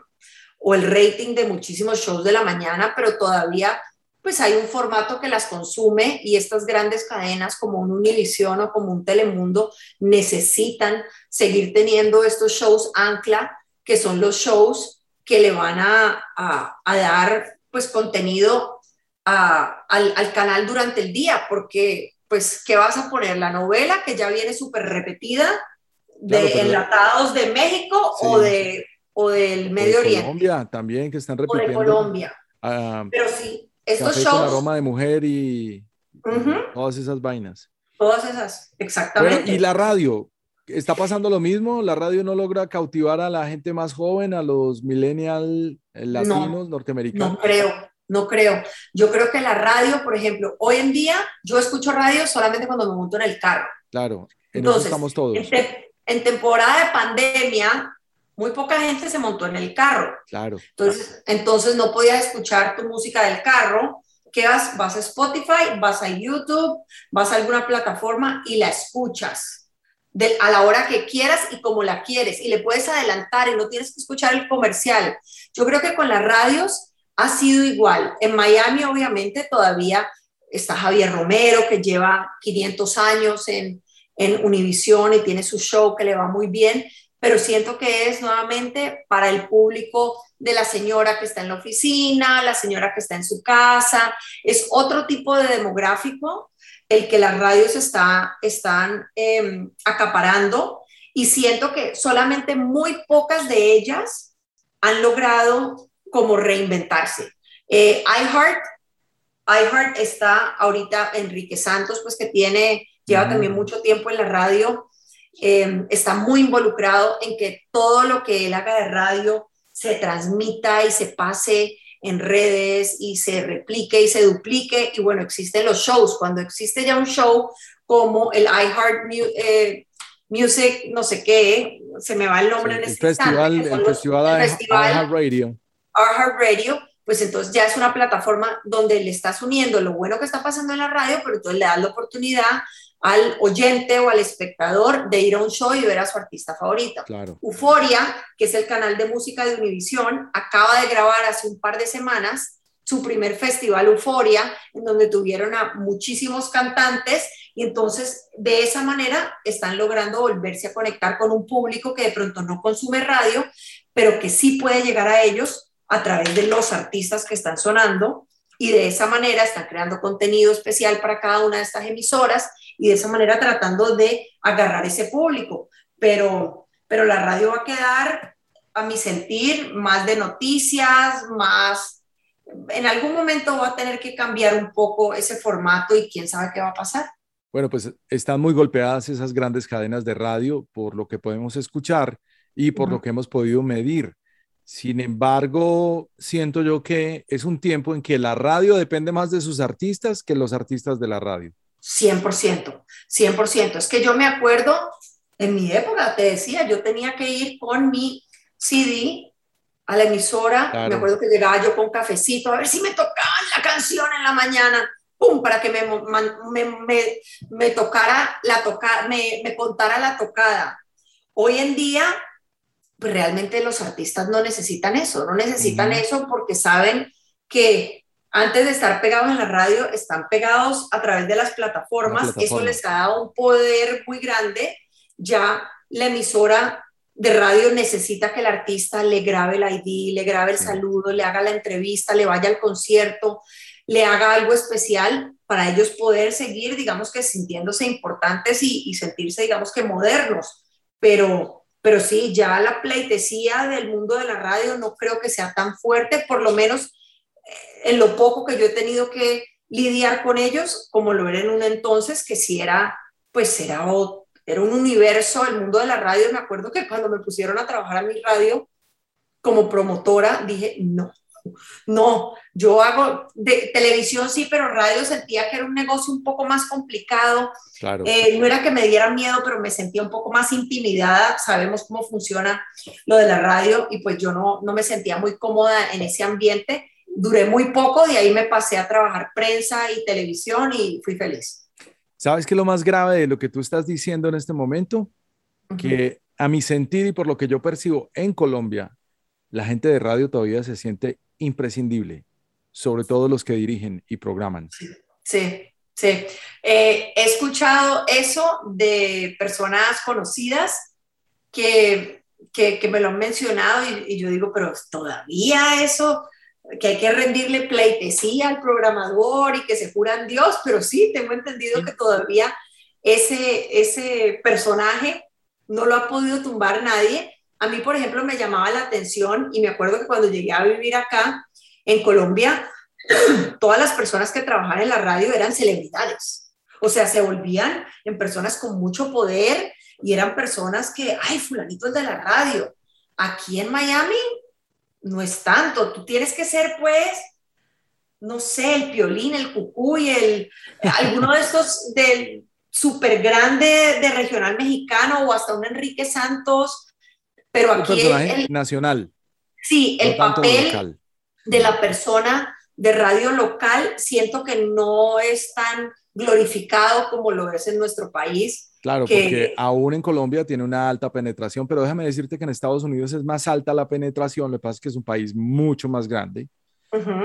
o, 0.59 0.75
el 0.75 0.83
rating 0.83 1.33
de 1.33 1.47
muchísimos 1.47 1.99
shows 1.99 2.23
de 2.23 2.31
la 2.31 2.43
mañana, 2.43 2.93
pero 2.95 3.17
todavía 3.17 3.81
pues 4.21 4.41
hay 4.41 4.53
un 4.53 4.67
formato 4.67 5.19
que 5.19 5.29
las 5.29 5.45
consume 5.45 6.19
y 6.23 6.35
estas 6.35 6.65
grandes 6.65 7.05
cadenas 7.07 7.57
como 7.57 7.79
un 7.79 7.91
Univision 7.91 8.59
o 8.59 8.71
como 8.71 8.91
un 8.91 9.05
Telemundo 9.05 9.71
necesitan 9.99 11.03
seguir 11.29 11.73
teniendo 11.73 12.23
estos 12.23 12.53
shows 12.53 12.89
ancla 12.95 13.55
que 13.85 13.97
son 13.97 14.19
los 14.19 14.35
shows 14.37 15.03
que 15.23 15.39
le 15.39 15.51
van 15.51 15.79
a, 15.79 16.23
dar 16.85 17.57
pues 17.71 17.87
contenido 17.87 18.81
al, 19.23 20.33
canal 20.33 20.67
durante 20.67 21.01
el 21.01 21.13
día, 21.13 21.43
porque 21.47 22.13
pues, 22.27 22.63
¿qué 22.65 22.75
vas 22.75 22.97
a 22.97 23.09
poner? 23.09 23.37
La 23.37 23.51
novela 23.51 24.03
que 24.05 24.15
ya 24.15 24.29
viene 24.29 24.53
súper 24.53 24.83
repetida 24.83 25.47
de 26.19 26.61
enlatados 26.61 27.33
de 27.33 27.51
México 27.51 28.15
o, 28.21 28.39
de, 28.39 28.85
o 29.13 29.29
del 29.29 29.69
Medio 29.71 29.99
Oriente. 29.99 30.21
Colombia 30.21 30.67
también, 30.69 31.11
que 31.11 31.17
están 31.17 31.37
repitiendo. 31.37 31.79
O 31.79 31.81
de 31.81 31.85
Colombia. 31.85 32.35
Ah, 32.61 33.05
Pero 33.11 33.29
sí, 33.29 33.69
estos 33.85 34.17
shows... 34.17 34.35
Con 34.35 34.47
aroma 34.47 34.75
de 34.75 34.81
mujer 34.81 35.23
y 35.23 35.85
todas 36.73 36.97
esas 36.97 37.21
vainas. 37.21 37.69
Todas 37.97 38.25
esas, 38.25 38.73
exactamente. 38.77 39.51
y 39.51 39.59
la 39.59 39.73
radio, 39.73 40.29
¿Está 40.67 40.95
pasando 40.95 41.29
lo 41.29 41.39
mismo? 41.39 41.83
¿La 41.83 41.93
radio 41.93 42.23
no 42.23 42.33
logra 42.33 42.67
cautivar 42.67 43.21
a 43.21 43.29
la 43.29 43.47
gente 43.47 43.71
más 43.71 43.93
joven, 43.93 44.33
a 44.33 44.41
los 44.41 44.83
millennial 44.83 45.79
eh, 45.93 46.05
latinos, 46.05 46.69
norteamericanos? 46.69 47.33
No 47.33 47.37
creo, 47.37 47.71
no 48.07 48.27
creo. 48.27 48.63
Yo 48.93 49.11
creo 49.11 49.31
que 49.31 49.41
la 49.41 49.53
radio, 49.53 50.03
por 50.03 50.15
ejemplo, 50.15 50.55
hoy 50.59 50.77
en 50.77 50.91
día 50.91 51.17
yo 51.43 51.59
escucho 51.59 51.91
radio 51.91 52.25
solamente 52.25 52.65
cuando 52.65 52.89
me 52.89 52.95
monto 52.95 53.17
en 53.17 53.23
el 53.23 53.39
carro. 53.39 53.67
Claro, 53.91 54.27
entonces 54.51 54.85
estamos 54.85 55.13
todos. 55.13 55.37
En, 56.07 56.23
temporada 56.23 56.85
de 56.85 56.91
pandemia, 56.91 57.95
muy 58.35 58.51
poca 58.51 58.79
gente 58.79 59.09
se 59.09 59.19
montó 59.19 59.45
en 59.45 59.57
el 59.57 59.73
carro. 59.75 60.15
Claro. 60.27 60.57
Entonces, 60.71 61.23
entonces 61.27 61.75
no 61.75 61.91
podías 61.91 62.25
escuchar 62.25 62.75
tu 62.75 62.87
música 62.87 63.23
del 63.23 63.43
carro. 63.43 64.01
¿Qué 64.31 64.47
vas? 64.47 64.75
Vas 64.77 64.95
a 64.95 64.99
Spotify, 64.99 65.79
vas 65.79 66.01
a 66.01 66.09
YouTube, 66.09 66.79
vas 67.11 67.31
a 67.31 67.35
alguna 67.35 67.65
plataforma 67.67 68.43
y 68.45 68.57
la 68.57 68.69
escuchas 68.69 69.64
a 70.39 70.51
la 70.51 70.61
hora 70.61 70.87
que 70.87 71.05
quieras 71.05 71.41
y 71.51 71.61
como 71.61 71.83
la 71.83 72.03
quieres 72.03 72.39
y 72.39 72.47
le 72.47 72.59
puedes 72.59 72.87
adelantar 72.87 73.49
y 73.49 73.55
no 73.55 73.67
tienes 73.67 73.93
que 73.93 73.99
escuchar 73.99 74.33
el 74.33 74.47
comercial. 74.47 75.17
Yo 75.53 75.65
creo 75.65 75.81
que 75.81 75.95
con 75.95 76.07
las 76.07 76.23
radios 76.23 76.93
ha 77.17 77.29
sido 77.29 77.63
igual. 77.63 78.13
En 78.21 78.35
Miami 78.35 78.83
obviamente 78.83 79.47
todavía 79.49 80.07
está 80.49 80.75
Javier 80.75 81.11
Romero 81.11 81.67
que 81.67 81.81
lleva 81.81 82.31
500 82.41 82.97
años 82.97 83.47
en, 83.49 83.83
en 84.15 84.45
Univision 84.45 85.13
y 85.13 85.19
tiene 85.19 85.43
su 85.43 85.59
show 85.59 85.95
que 85.95 86.05
le 86.05 86.15
va 86.15 86.27
muy 86.27 86.47
bien, 86.47 86.85
pero 87.19 87.37
siento 87.37 87.77
que 87.77 88.07
es 88.07 88.21
nuevamente 88.21 89.05
para 89.09 89.29
el 89.29 89.47
público 89.47 90.21
de 90.37 90.53
la 90.53 90.63
señora 90.63 91.19
que 91.19 91.25
está 91.25 91.41
en 91.41 91.49
la 91.49 91.55
oficina, 91.55 92.41
la 92.43 92.53
señora 92.53 92.93
que 92.93 92.99
está 92.99 93.15
en 93.15 93.23
su 93.23 93.41
casa, 93.41 94.15
es 94.43 94.67
otro 94.69 95.05
tipo 95.05 95.35
de 95.35 95.47
demográfico 95.47 96.51
el 96.89 97.07
que 97.07 97.19
las 97.19 97.39
radios 97.39 97.75
está, 97.75 98.37
están 98.41 99.07
em, 99.15 99.71
acaparando 99.85 100.81
y 101.13 101.25
siento 101.25 101.73
que 101.73 101.95
solamente 101.95 102.55
muy 102.55 103.03
pocas 103.07 103.47
de 103.49 103.73
ellas 103.73 104.35
han 104.81 105.01
logrado 105.01 105.89
como 106.11 106.37
reinventarse. 106.37 107.31
Eh, 107.67 108.03
iHeart, 108.05 108.63
iHeart 109.47 109.97
está 109.97 110.55
ahorita 110.55 111.11
Enrique 111.15 111.57
Santos, 111.57 112.01
pues 112.03 112.15
que 112.17 112.27
tiene, 112.27 112.87
lleva 113.05 113.27
también 113.27 113.53
mucho 113.53 113.81
tiempo 113.81 114.09
en 114.09 114.17
la 114.17 114.25
radio, 114.25 114.89
em, 115.41 115.87
está 115.89 116.13
muy 116.13 116.41
involucrado 116.41 117.17
en 117.21 117.37
que 117.37 117.63
todo 117.71 118.03
lo 118.03 118.23
que 118.23 118.45
él 118.45 118.53
haga 118.53 118.75
de 118.75 118.89
radio 118.89 119.49
se 119.71 119.95
transmita 119.95 120.85
y 120.85 120.91
se 120.91 121.07
pase 121.07 121.77
en 122.01 122.19
redes 122.19 122.97
y 122.99 123.17
se 123.17 123.41
replique 123.41 124.01
y 124.01 124.07
se 124.07 124.23
duplique. 124.23 124.91
Y 124.95 125.01
bueno, 125.01 125.21
existen 125.21 125.65
los 125.65 125.79
shows. 125.79 126.17
Cuando 126.17 126.41
existe 126.41 126.83
ya 126.83 126.97
un 126.97 127.05
show 127.05 127.49
como 127.85 128.31
el 128.31 128.43
iHeart 128.43 129.11
eh, 129.13 129.87
Music, 130.29 130.85
no 130.91 131.03
sé 131.03 131.23
qué, 131.23 131.79
se 131.99 132.15
me 132.15 132.27
va 132.27 132.41
el 132.41 132.49
nombre 132.49 132.73
en 132.73 132.83
el 132.83 132.89
este 132.89 133.07
festival, 133.07 133.53
el 133.53 133.85
festival, 133.85 134.41
el 134.41 134.49
iHeart 134.49 135.11
Radio. 135.11 135.57
iHeart 135.95 136.39
Radio, 136.39 136.79
pues 137.03 137.21
entonces 137.21 137.53
ya 137.53 137.65
es 137.65 137.77
una 137.77 137.93
plataforma 137.93 138.59
donde 138.63 138.99
le 138.99 139.11
estás 139.11 139.41
uniendo 139.43 139.79
lo 139.81 139.93
bueno 139.93 140.17
que 140.17 140.25
está 140.25 140.41
pasando 140.41 140.73
en 140.73 140.79
la 140.79 140.87
radio, 140.87 141.19
pero 141.23 141.37
entonces 141.37 141.59
le 141.59 141.65
das 141.65 141.77
la 141.79 141.87
oportunidad 141.87 142.63
al 143.01 143.37
oyente 143.39 143.99
o 143.99 144.09
al 144.09 144.19
espectador 144.19 145.09
de 145.09 145.19
ir 145.19 145.35
a 145.35 145.43
un 145.43 145.49
show 145.49 145.73
y 145.73 145.81
ver 145.81 145.99
a 145.99 146.05
su 146.05 146.17
artista 146.17 146.55
favorito. 146.55 147.03
Claro. 147.05 147.37
Euforia, 147.41 148.15
que 148.37 148.45
es 148.45 148.53
el 148.53 148.65
canal 148.65 148.97
de 148.97 149.05
música 149.05 149.45
de 149.45 149.55
Univision, 149.55 150.29
acaba 150.33 150.81
de 150.81 150.87
grabar 150.87 151.23
hace 151.25 151.47
un 151.47 151.59
par 151.59 151.77
de 151.77 151.87
semanas 151.87 152.59
su 152.83 153.01
primer 153.01 153.35
festival 153.35 153.87
Euforia, 153.87 154.53
en 154.73 154.83
donde 154.83 155.07
tuvieron 155.07 155.55
a 155.55 155.73
muchísimos 155.75 156.49
cantantes 156.49 157.27
y 157.55 157.63
entonces 157.63 158.27
de 158.37 158.63
esa 158.63 158.83
manera 158.83 159.37
están 159.43 159.77
logrando 159.77 160.21
volverse 160.21 160.67
a 160.67 160.73
conectar 160.73 161.17
con 161.17 161.31
un 161.31 161.47
público 161.47 161.93
que 161.93 162.03
de 162.03 162.11
pronto 162.11 162.41
no 162.43 162.61
consume 162.61 163.03
radio, 163.03 163.45
pero 163.93 164.19
que 164.19 164.29
sí 164.29 164.59
puede 164.59 164.83
llegar 164.83 165.07
a 165.07 165.23
ellos 165.23 165.71
a 165.87 166.03
través 166.03 166.35
de 166.35 166.43
los 166.43 166.73
artistas 166.73 167.25
que 167.25 167.33
están 167.33 167.57
sonando 167.57 168.27
y 168.57 168.71
de 168.71 168.87
esa 168.87 169.07
manera 169.07 169.43
están 169.43 169.67
creando 169.67 169.99
contenido 169.99 170.51
especial 170.51 170.99
para 170.99 171.19
cada 171.19 171.45
una 171.45 171.57
de 171.57 171.63
estas 171.63 171.85
emisoras 171.85 172.49
y 172.77 172.89
de 172.89 172.95
esa 172.95 173.07
manera 173.07 173.39
tratando 173.39 173.95
de 173.95 174.27
agarrar 174.41 174.85
ese 174.85 175.05
público. 175.05 175.69
Pero, 175.99 176.67
pero 176.87 177.05
la 177.05 177.23
radio 177.23 177.49
va 177.49 177.61
a 177.61 177.63
quedar, 177.63 178.35
a 178.73 178.85
mi 178.85 178.97
sentir, 178.97 179.73
más 179.73 180.05
de 180.05 180.17
noticias, 180.17 181.23
más... 181.35 182.03
En 182.69 182.85
algún 182.85 183.13
momento 183.13 183.57
va 183.57 183.69
a 183.69 183.75
tener 183.75 183.99
que 183.99 184.13
cambiar 184.13 184.55
un 184.55 184.71
poco 184.71 185.13
ese 185.13 185.35
formato 185.37 185.95
y 185.95 186.09
quién 186.09 186.27
sabe 186.27 186.51
qué 186.53 186.61
va 186.61 186.69
a 186.69 186.73
pasar. 186.73 187.09
Bueno, 187.51 187.69
pues 187.69 187.91
están 188.09 188.41
muy 188.41 188.53
golpeadas 188.53 189.07
esas 189.09 189.33
grandes 189.33 189.67
cadenas 189.67 190.03
de 190.03 190.13
radio 190.13 190.67
por 190.73 190.93
lo 190.93 191.07
que 191.07 191.17
podemos 191.17 191.55
escuchar 191.55 192.19
y 192.53 192.71
por 192.71 192.89
lo 192.89 193.01
que 193.01 193.09
hemos 193.09 193.27
podido 193.27 193.63
medir. 193.63 194.13
Sin 194.65 194.99
embargo, 194.99 196.09
siento 196.17 196.63
yo 196.63 196.83
que 196.83 197.23
es 197.27 197.45
un 197.45 197.59
tiempo 197.59 197.95
en 197.95 198.01
que 198.01 198.19
la 198.19 198.35
radio 198.35 198.75
depende 198.75 199.11
más 199.11 199.31
de 199.31 199.39
sus 199.39 199.59
artistas 199.59 200.21
que 200.21 200.35
los 200.35 200.53
artistas 200.53 200.99
de 200.99 201.07
la 201.07 201.19
radio. 201.19 201.53
100%, 201.85 202.83
100%. 203.07 203.75
Es 203.77 203.87
que 203.87 204.03
yo 204.03 204.15
me 204.15 204.25
acuerdo, 204.25 204.91
en 205.37 205.53
mi 205.53 205.71
época, 205.71 206.15
te 206.15 206.23
decía, 206.23 206.67
yo 206.67 206.81
tenía 206.81 207.15
que 207.15 207.29
ir 207.29 207.59
con 207.59 207.91
mi 207.91 208.23
CD 208.57 209.31
a 209.85 209.95
la 209.95 210.05
emisora, 210.05 210.87
me 210.89 210.95
acuerdo 210.95 211.19
que 211.19 211.27
llegaba 211.27 211.61
yo 211.61 211.75
con 211.75 211.91
cafecito, 211.91 212.51
a 212.51 212.57
ver 212.57 212.67
si 212.67 212.81
me 212.81 212.89
tocaban 212.89 213.45
la 213.55 213.61
canción 213.61 214.07
en 214.17 214.23
la 214.23 214.31
mañana, 214.31 214.89
¡pum!, 215.15 215.43
para 215.43 215.61
que 215.61 215.69
me, 215.69 215.83
me, 216.51 217.19
me, 217.51 217.69
tocara 217.69 218.39
la 218.43 218.63
toca, 218.63 219.07
me, 219.07 219.41
me 219.43 219.55
contara 219.55 219.99
la 219.99 220.17
tocada. 220.17 220.79
Hoy 221.33 221.59
en 221.59 221.75
día, 221.75 222.03
pues 222.97 223.13
realmente 223.13 223.63
los 223.63 223.79
artistas 223.81 224.27
no 224.29 224.41
necesitan 224.41 224.95
eso, 224.95 225.23
no 225.25 225.35
necesitan 225.35 225.91
eso 225.91 226.25
porque 226.27 226.55
saben 226.55 227.11
que 227.47 228.04
antes 228.37 228.65
de 228.65 228.71
estar 228.71 228.99
pegados 228.99 229.31
en 229.31 229.37
la 229.37 229.45
radio, 229.45 229.89
están 229.93 230.27
pegados 230.29 230.89
a 230.91 231.01
través 231.01 231.25
de 231.25 231.37
las 231.37 231.53
plataformas. 231.53 232.33
Eso 232.35 232.59
les 232.59 232.83
ha 232.83 232.91
dado 232.91 233.23
un 233.23 233.33
poder 233.33 234.03
muy 234.05 234.19
grande. 234.19 234.77
Ya 235.15 235.63
la 235.87 236.07
emisora 236.07 236.83
de 237.13 237.33
radio 237.33 237.71
necesita 237.71 238.33
que 238.33 238.41
el 238.41 238.47
artista 238.47 239.03
le 239.03 239.21
grabe 239.21 239.55
el 239.55 239.63
ID, 239.63 240.13
le 240.13 240.25
grabe 240.25 240.51
el 240.51 240.57
saludo, 240.57 241.13
le 241.13 241.23
haga 241.23 241.41
la 241.41 241.51
entrevista, 241.51 242.13
le 242.13 242.25
vaya 242.25 242.49
al 242.49 242.59
concierto, 242.59 243.41
le 243.87 244.03
haga 244.03 244.33
algo 244.33 244.51
especial 244.51 245.31
para 245.45 245.69
ellos 245.69 245.91
poder 245.91 246.33
seguir, 246.33 246.75
digamos 246.75 247.13
que 247.13 247.23
sintiéndose 247.23 247.85
importantes 247.85 248.61
y, 248.61 248.93
sentirse, 248.95 249.43
digamos 249.43 249.71
que 249.71 249.83
modernos. 249.83 250.61
Pero, 250.99 251.63
pero 251.81 252.01
sí, 252.01 252.33
ya 252.35 252.59
la 252.59 252.81
pleitesía 252.81 253.69
del 253.69 253.87
mundo 253.91 254.17
de 254.17 254.25
la 254.25 254.35
radio 254.35 254.77
no 254.77 254.93
creo 254.95 255.21
que 255.21 255.29
sea 255.29 255.53
tan 255.53 255.77
fuerte, 255.77 256.25
por 256.27 256.41
lo 256.41 256.51
menos 256.51 256.91
en 257.85 257.99
lo 257.99 258.15
poco 258.15 258.43
que 258.45 258.57
yo 258.57 258.65
he 258.65 258.69
tenido 258.69 259.11
que 259.11 259.45
lidiar 259.69 260.23
con 260.23 260.39
ellos, 260.39 260.89
como 260.91 261.13
lo 261.13 261.29
era 261.29 261.39
en 261.39 261.51
un 261.51 261.61
entonces, 261.61 262.25
que 262.25 262.35
sí 262.35 262.59
era, 262.59 262.97
pues 263.31 263.59
era 263.59 263.85
era 264.47 264.61
un 264.61 264.73
universo, 264.73 265.45
el 265.45 265.59
mundo 265.61 265.79
de 265.79 265.85
la 265.85 265.97
radio. 265.97 266.31
Me 266.31 266.39
acuerdo 266.39 266.71
que 266.71 266.87
cuando 266.87 267.09
me 267.09 267.19
pusieron 267.19 267.57
a 267.59 267.67
trabajar 267.67 267.97
a 267.97 268.07
mi 268.07 268.21
radio 268.21 268.67
como 269.41 269.69
promotora, 269.69 270.43
dije, 270.47 270.77
no, 270.79 271.11
no, 271.85 272.33
yo 272.55 272.81
hago 272.81 273.27
de 273.35 273.69
televisión 273.71 274.29
sí, 274.29 274.47
pero 274.49 274.67
radio 274.67 275.05
sentía 275.05 275.49
que 275.49 275.57
era 275.57 275.65
un 275.65 275.75
negocio 275.75 276.11
un 276.11 276.23
poco 276.23 276.45
más 276.45 276.67
complicado. 276.67 277.51
Claro. 277.79 278.03
Eh, 278.07 278.37
no 278.39 278.47
era 278.47 278.63
que 278.63 278.71
me 278.71 278.87
diera 278.87 279.11
miedo, 279.11 279.37
pero 279.43 279.59
me 279.59 279.69
sentía 279.69 280.01
un 280.01 280.09
poco 280.09 280.31
más 280.31 280.51
intimidada. 280.51 281.37
Sabemos 281.37 281.85
cómo 281.87 282.03
funciona 282.03 282.65
lo 283.05 283.17
de 283.17 283.27
la 283.27 283.39
radio 283.39 283.87
y 283.91 283.99
pues 283.99 284.17
yo 284.17 284.31
no, 284.31 284.61
no 284.63 284.73
me 284.73 284.81
sentía 284.81 285.17
muy 285.17 285.37
cómoda 285.37 285.91
en 285.91 286.01
ese 286.01 286.23
ambiente. 286.23 286.89
Duré 287.15 287.45
muy 287.45 287.71
poco, 287.71 288.05
de 288.05 288.17
ahí 288.17 288.33
me 288.33 288.43
pasé 288.43 288.77
a 288.77 288.87
trabajar 288.87 289.29
prensa 289.33 289.89
y 289.91 290.03
televisión 290.03 290.71
y 290.73 291.01
fui 291.03 291.15
feliz. 291.15 291.69
¿Sabes 292.17 292.45
qué 292.45 292.53
es 292.53 292.57
lo 292.57 292.65
más 292.65 292.83
grave 292.83 293.19
de 293.19 293.27
lo 293.27 293.39
que 293.39 293.49
tú 293.49 293.59
estás 293.59 293.85
diciendo 293.87 294.27
en 294.27 294.35
este 294.35 294.51
momento? 294.51 295.09
Que 295.77 296.21
a 296.37 296.47
mi 296.47 296.61
sentir 296.61 297.05
y 297.07 297.11
por 297.11 297.27
lo 297.27 297.37
que 297.37 297.47
yo 297.47 297.61
percibo 297.61 298.11
en 298.13 298.33
Colombia, 298.33 298.97
la 299.49 299.65
gente 299.65 299.87
de 299.87 299.99
radio 299.99 300.29
todavía 300.29 300.63
se 300.63 300.75
siente 300.75 301.19
imprescindible, 301.37 302.25
sobre 302.71 303.03
todo 303.03 303.27
los 303.29 303.43
que 303.43 303.53
dirigen 303.53 304.03
y 304.07 304.17
programan. 304.17 304.69
Sí, 305.23 305.71
sí. 305.93 306.25
Eh, 306.61 307.13
he 307.15 307.23
escuchado 307.23 308.03
eso 308.07 308.59
de 308.73 309.35
personas 309.39 310.01
conocidas 310.05 310.95
que, 311.51 312.23
que, 312.51 312.87
me 312.89 312.99
lo 312.99 313.09
han 313.09 313.17
mencionado 313.17 313.85
y, 313.89 314.13
y, 314.13 314.19
yo 314.19 314.29
digo, 314.29 314.51
pero 314.53 314.73
todavía 314.91 315.83
eso 315.83 316.27
que 316.79 316.87
hay 316.87 316.97
que 316.97 317.11
rendirle 317.11 317.67
pleitesía 317.67 318.49
al 318.49 318.61
programador 318.61 319.55
y 319.55 319.65
que 319.65 319.75
se 319.75 319.91
juran 319.91 320.27
Dios, 320.27 320.59
pero 320.63 320.81
sí, 320.81 321.11
tengo 321.13 321.33
entendido 321.33 321.83
que 321.83 321.93
todavía 321.93 322.53
ese, 323.01 323.79
ese 323.79 324.39
personaje 324.43 325.23
no 325.67 325.85
lo 325.85 325.95
ha 325.95 326.07
podido 326.07 326.41
tumbar 326.41 326.83
nadie. 326.83 327.33
A 327.59 327.67
mí, 327.67 327.77
por 327.77 327.95
ejemplo, 327.95 328.23
me 328.23 328.37
llamaba 328.37 328.71
la 328.71 328.81
atención 328.81 329.49
y 329.53 329.61
me 329.61 329.69
acuerdo 329.69 329.99
que 329.99 330.07
cuando 330.07 330.29
llegué 330.29 330.51
a 330.51 330.63
vivir 330.63 330.95
acá 330.95 331.47
en 331.85 332.03
Colombia, 332.03 332.69
todas 333.59 333.79
las 333.79 333.93
personas 333.93 334.31
que 334.31 334.41
trabajaban 334.41 334.81
en 334.81 334.89
la 334.89 334.97
radio 334.97 335.33
eran 335.33 335.53
celebridades. 335.53 336.51
O 336.81 336.89
sea, 336.89 337.07
se 337.07 337.21
volvían 337.21 337.85
en 338.03 338.17
personas 338.17 338.57
con 338.57 338.79
mucho 338.79 339.11
poder 339.11 339.73
y 340.01 340.13
eran 340.13 340.35
personas 340.35 340.93
que, 340.93 341.17
ay, 341.21 341.39
fulanito 341.39 341.87
es 341.87 341.93
de 341.93 342.03
la 342.03 342.17
radio. 342.17 342.75
Aquí 343.17 343.59
en 343.59 343.71
Miami 343.71 344.17
no 345.05 345.21
es 345.21 345.43
tanto. 345.43 345.93
Tú 345.93 346.03
tienes 346.03 346.33
que 346.33 346.43
ser, 346.43 346.77
pues, 346.79 347.21
no 348.19 348.39
sé, 348.39 348.75
el 348.75 348.91
piolín, 348.91 349.35
el 349.35 349.53
cucuy, 349.53 350.09
el, 350.09 350.49
alguno 350.81 351.31
de 351.33 351.41
estos 351.41 351.93
del 351.93 352.43
súper 352.69 353.21
grande 353.21 353.99
de 354.01 354.09
regional 354.09 354.57
mexicano 354.57 355.27
o 355.27 355.33
hasta 355.33 355.53
un 355.53 355.65
Enrique 355.65 356.05
Santos. 356.05 356.87
Pero 357.51 357.71
aquí. 357.73 358.01
El 358.01 358.47
nacional. 358.49 359.11
Sí, 359.61 359.97
el 360.01 360.17
papel 360.17 360.99
de 361.45 361.59
la 361.59 361.79
persona 361.79 362.57
de 362.75 362.91
radio 362.91 363.31
local 363.31 363.93
siento 363.97 364.43
que 364.43 364.65
no 364.65 365.19
es 365.19 365.53
tan 365.53 365.91
glorificado 366.13 367.09
como 367.09 367.31
lo 367.31 367.51
es 367.51 367.67
en 367.67 367.77
nuestro 367.77 368.11
país. 368.11 368.74
Claro, 368.85 369.05
porque 369.05 369.51
aún 369.57 369.95
en 369.95 370.01
Colombia 370.03 370.45
tiene 370.45 370.63
una 370.63 370.87
alta 370.87 371.11
penetración, 371.11 371.67
pero 371.67 371.81
déjame 371.81 372.05
decirte 372.05 372.37
que 372.37 372.43
en 372.43 372.51
Estados 372.51 372.83
Unidos 372.83 373.13
es 373.13 373.23
más 373.23 373.47
alta 373.47 373.73
la 373.73 373.87
penetración, 373.87 374.51
lo 374.51 374.59
que 374.59 374.61
pasa 374.61 374.75
es 374.75 374.79
que 374.79 374.89
es 374.89 374.95
un 374.95 375.01
país 375.01 375.33
mucho 375.33 375.89
más 375.89 376.07
grande 376.07 376.47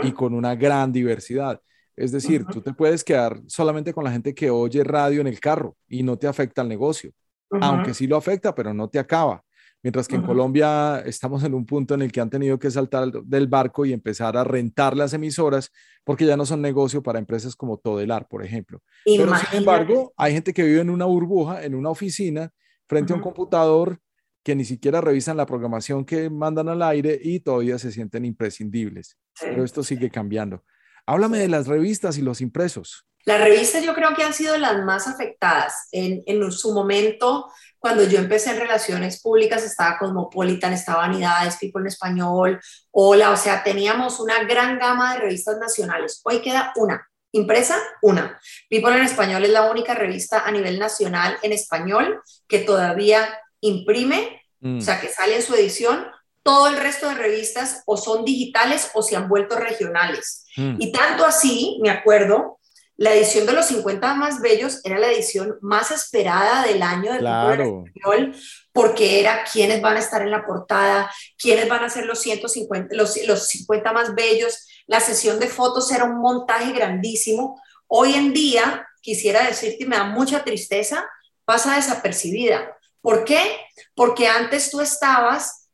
y 0.03 0.11
con 0.13 0.33
una 0.33 0.55
gran 0.55 0.91
diversidad. 0.91 1.61
Es 1.95 2.13
decir, 2.13 2.47
tú 2.47 2.63
te 2.63 2.73
puedes 2.73 3.05
quedar 3.05 3.43
solamente 3.47 3.93
con 3.93 4.05
la 4.05 4.11
gente 4.11 4.35
que 4.35 4.49
oye 4.49 4.83
radio 4.85 5.21
en 5.21 5.27
el 5.27 5.39
carro 5.39 5.77
y 5.87 6.03
no 6.03 6.17
te 6.17 6.27
afecta 6.27 6.63
el 6.63 6.69
negocio, 6.69 7.13
aunque 7.51 7.93
sí 7.93 8.07
lo 8.07 8.17
afecta, 8.17 8.55
pero 8.55 8.73
no 8.73 8.89
te 8.89 8.99
acaba. 8.99 9.45
Mientras 9.83 10.07
que 10.07 10.17
en 10.17 10.23
Colombia 10.23 11.01
estamos 11.07 11.43
en 11.43 11.55
un 11.55 11.65
punto 11.65 11.95
en 11.95 12.03
el 12.03 12.13
que 12.13 12.21
han 12.21 12.29
tenido 12.29 12.59
que 12.59 12.71
saltar 12.71 13.11
del 13.11 13.47
barco 13.47 13.87
y 13.87 13.95
empezar 13.95 14.37
a 14.37 14.45
rentar 14.45 14.95
las 14.95 15.15
emisoras 15.15 15.71
porque 16.05 16.27
ya 16.27 16.37
no 16.37 16.45
son 16.45 16.61
negocio 16.61 17.03
para 17.03 17.19
empresas 17.19 17.57
como 17.57 17.79
Todelar, 17.79 18.29
por 18.29 18.45
ejemplo. 18.45 18.83
Pero 19.05 19.35
sin 19.37 19.59
embargo, 19.59 20.13
hay 20.19 20.35
gente 20.35 20.53
que 20.53 20.65
vive 20.65 20.81
en 20.81 20.91
una 20.91 21.07
burbuja, 21.07 21.65
en 21.65 21.75
una 21.75 21.89
oficina, 21.89 22.51
frente 22.87 23.15
a 23.15 23.17
un 23.17 23.23
computador 23.23 23.99
que 24.43 24.55
ni 24.55 24.65
siquiera 24.65 25.01
revisan 25.01 25.37
la 25.37 25.47
programación 25.47 26.05
que 26.05 26.29
mandan 26.29 26.69
al 26.69 26.83
aire 26.83 27.19
y 27.23 27.41
todavía 27.41 27.79
se 27.79 27.91
sienten 27.91 28.25
imprescindibles. 28.25 29.17
Pero 29.41 29.65
esto 29.65 29.83
sigue 29.83 30.11
cambiando. 30.11 30.63
Háblame 31.07 31.39
de 31.39 31.49
las 31.49 31.67
revistas 31.67 32.19
y 32.19 32.23
los 32.23 32.41
impresos. 32.41 33.07
Las 33.25 33.41
revistas 33.41 33.83
yo 33.83 33.95
creo 33.95 34.15
que 34.15 34.25
han 34.25 34.35
sido 34.35 34.57
las 34.57 34.83
más 34.85 35.07
afectadas. 35.07 35.89
En, 35.93 36.23
en 36.27 36.51
su 36.53 36.73
momento, 36.73 37.51
cuando 37.79 38.05
yo 38.05 38.19
empecé 38.19 38.51
en 38.51 38.61
relaciones 38.61 39.21
públicas, 39.23 39.65
estaba 39.65 39.99
Cosmopolitan, 39.99 40.73
estaba 40.73 41.01
Vanidades, 41.01 41.57
People 41.57 41.81
en 41.81 41.89
Español, 41.89 42.61
Hola, 42.91 43.31
o 43.31 43.37
sea, 43.37 43.63
teníamos 43.63 44.21
una 44.21 44.45
gran 44.45 44.79
gama 44.79 45.15
de 45.15 45.21
revistas 45.21 45.59
nacionales. 45.59 46.21
Hoy 46.25 46.41
queda 46.41 46.73
una, 46.77 47.09
impresa, 47.33 47.79
una. 48.03 48.41
People 48.69 48.95
en 48.95 49.03
Español 49.03 49.45
es 49.45 49.51
la 49.51 49.71
única 49.71 49.95
revista 49.95 50.45
a 50.45 50.51
nivel 50.51 50.79
nacional 50.79 51.39
en 51.43 51.53
español 51.53 52.23
que 52.49 52.61
todavía 52.61 53.29
imprime, 53.61 54.43
mm. 54.61 54.79
o 54.79 54.81
sea, 54.81 55.01
que 55.01 55.09
sale 55.09 55.37
en 55.37 55.43
su 55.43 55.55
edición. 55.55 56.07
Todo 56.43 56.69
el 56.69 56.79
resto 56.79 57.09
de 57.09 57.17
revistas 57.17 57.83
o 57.87 57.97
son 57.97 58.25
digitales 58.25 58.91
o 58.95 59.03
se 59.03 59.15
han 59.15 59.29
vuelto 59.29 59.57
regionales. 59.57 60.47
Mm. 60.57 60.77
Y 60.79 60.91
tanto 60.91 61.25
así, 61.25 61.79
me 61.83 61.91
acuerdo, 61.91 62.60
la 63.01 63.15
edición 63.15 63.47
de 63.47 63.55
los 63.55 63.65
50 63.65 64.15
más 64.17 64.43
bellos 64.43 64.83
era 64.85 64.99
la 64.99 65.11
edición 65.11 65.57
más 65.63 65.91
esperada 65.91 66.67
del 66.67 66.83
año 66.83 67.11
del 67.11 67.21
claro. 67.21 67.85
español, 67.87 68.37
porque 68.75 69.21
era 69.21 69.43
quiénes 69.51 69.81
van 69.81 69.97
a 69.97 70.01
estar 70.01 70.21
en 70.21 70.31
la 70.31 70.45
portada, 70.45 71.11
quiénes 71.39 71.67
van 71.67 71.83
a 71.83 71.89
ser 71.89 72.05
los 72.05 72.19
150, 72.21 72.95
los, 72.95 73.17
los 73.27 73.49
50 73.49 73.93
más 73.95 74.15
bellos. 74.15 74.69
La 74.87 75.01
sesión 75.01 75.41
de 75.41 75.49
fotos 75.49 75.91
era 75.91 76.05
un 76.05 76.21
montaje 76.21 76.73
grandísimo. 76.73 77.59
Hoy 77.87 78.13
en 78.13 78.35
día, 78.35 78.87
quisiera 79.01 79.47
decir 79.47 79.79
que 79.79 79.87
me 79.87 79.97
da 79.97 80.05
mucha 80.05 80.45
tristeza, 80.45 81.09
pasa 81.47 81.77
desapercibida. 81.77 82.77
¿Por 83.01 83.25
qué? 83.25 83.41
Porque 83.95 84.29
antes 84.29 84.71
tú 84.71 84.83
estabas 84.83 85.71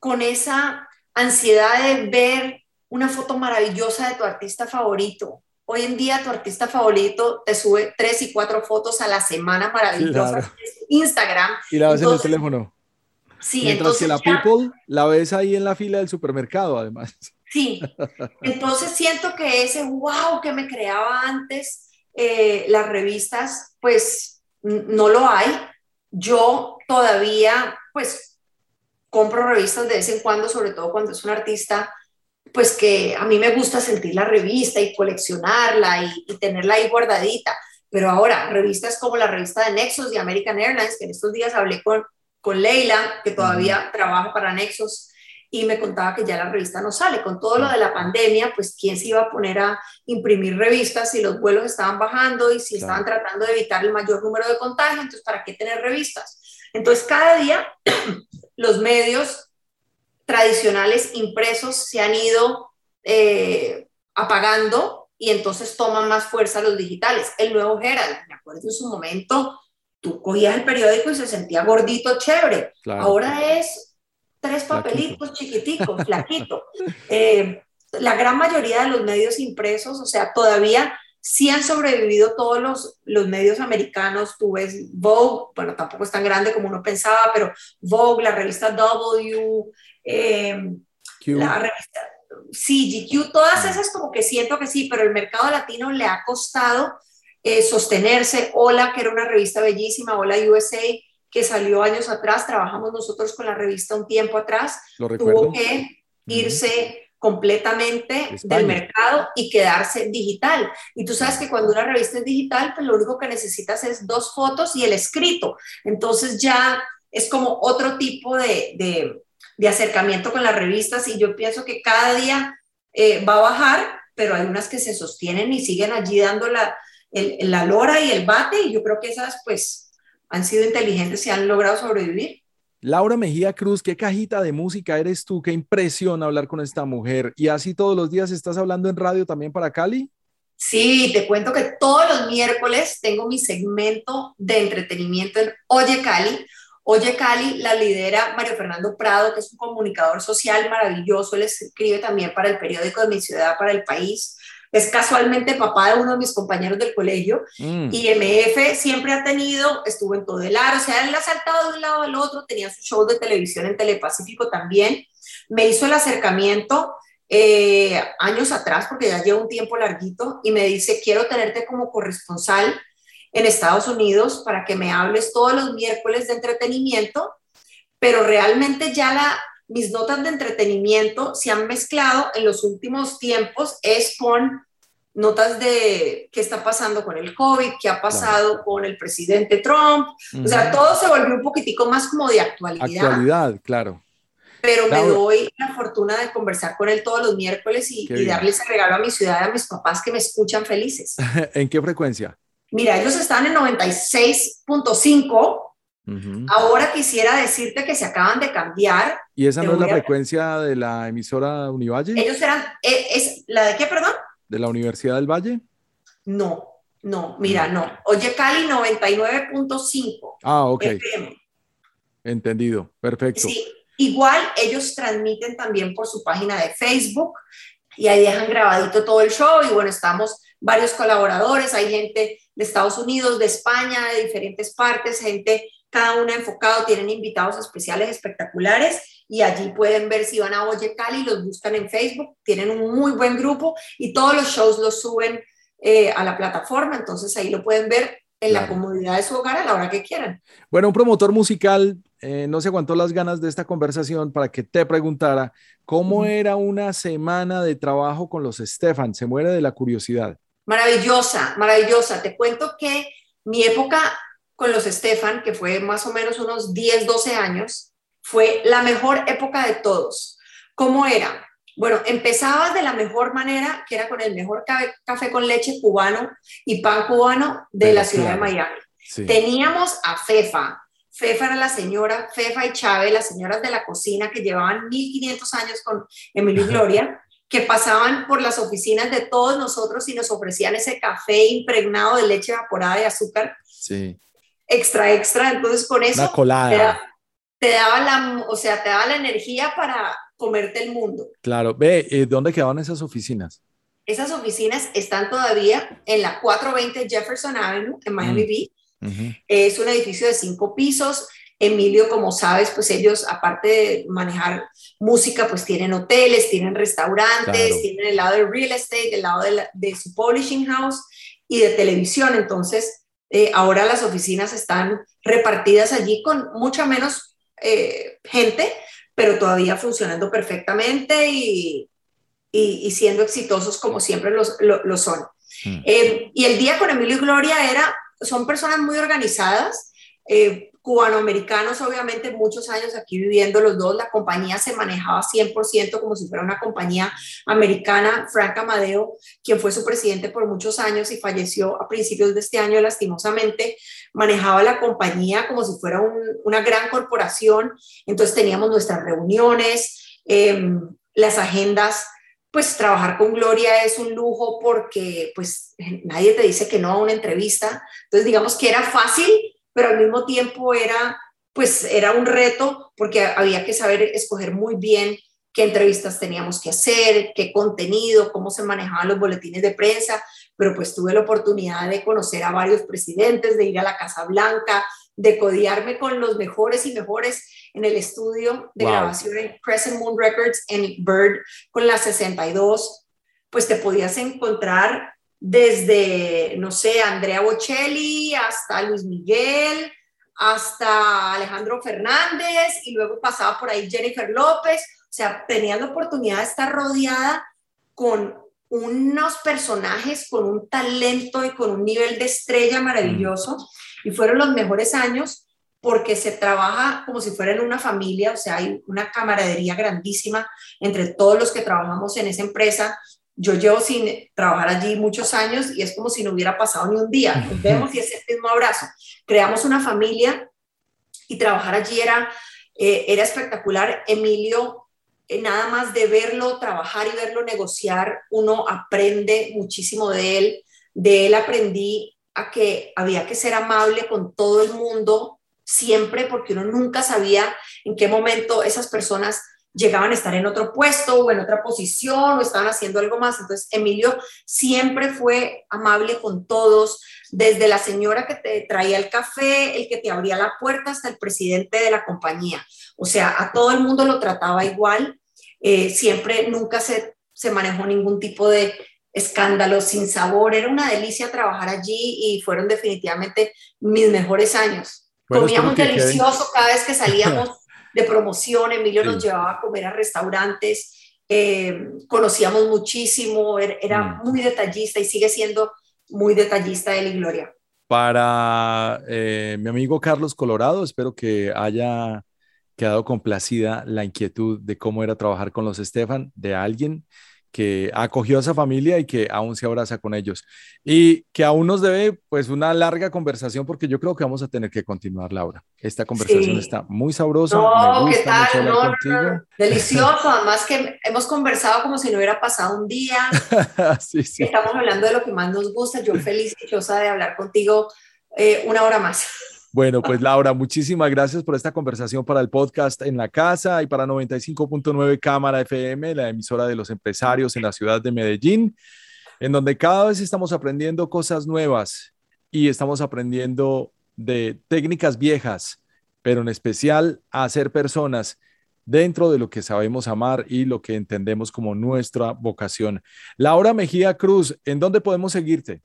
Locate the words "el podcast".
522.40-523.02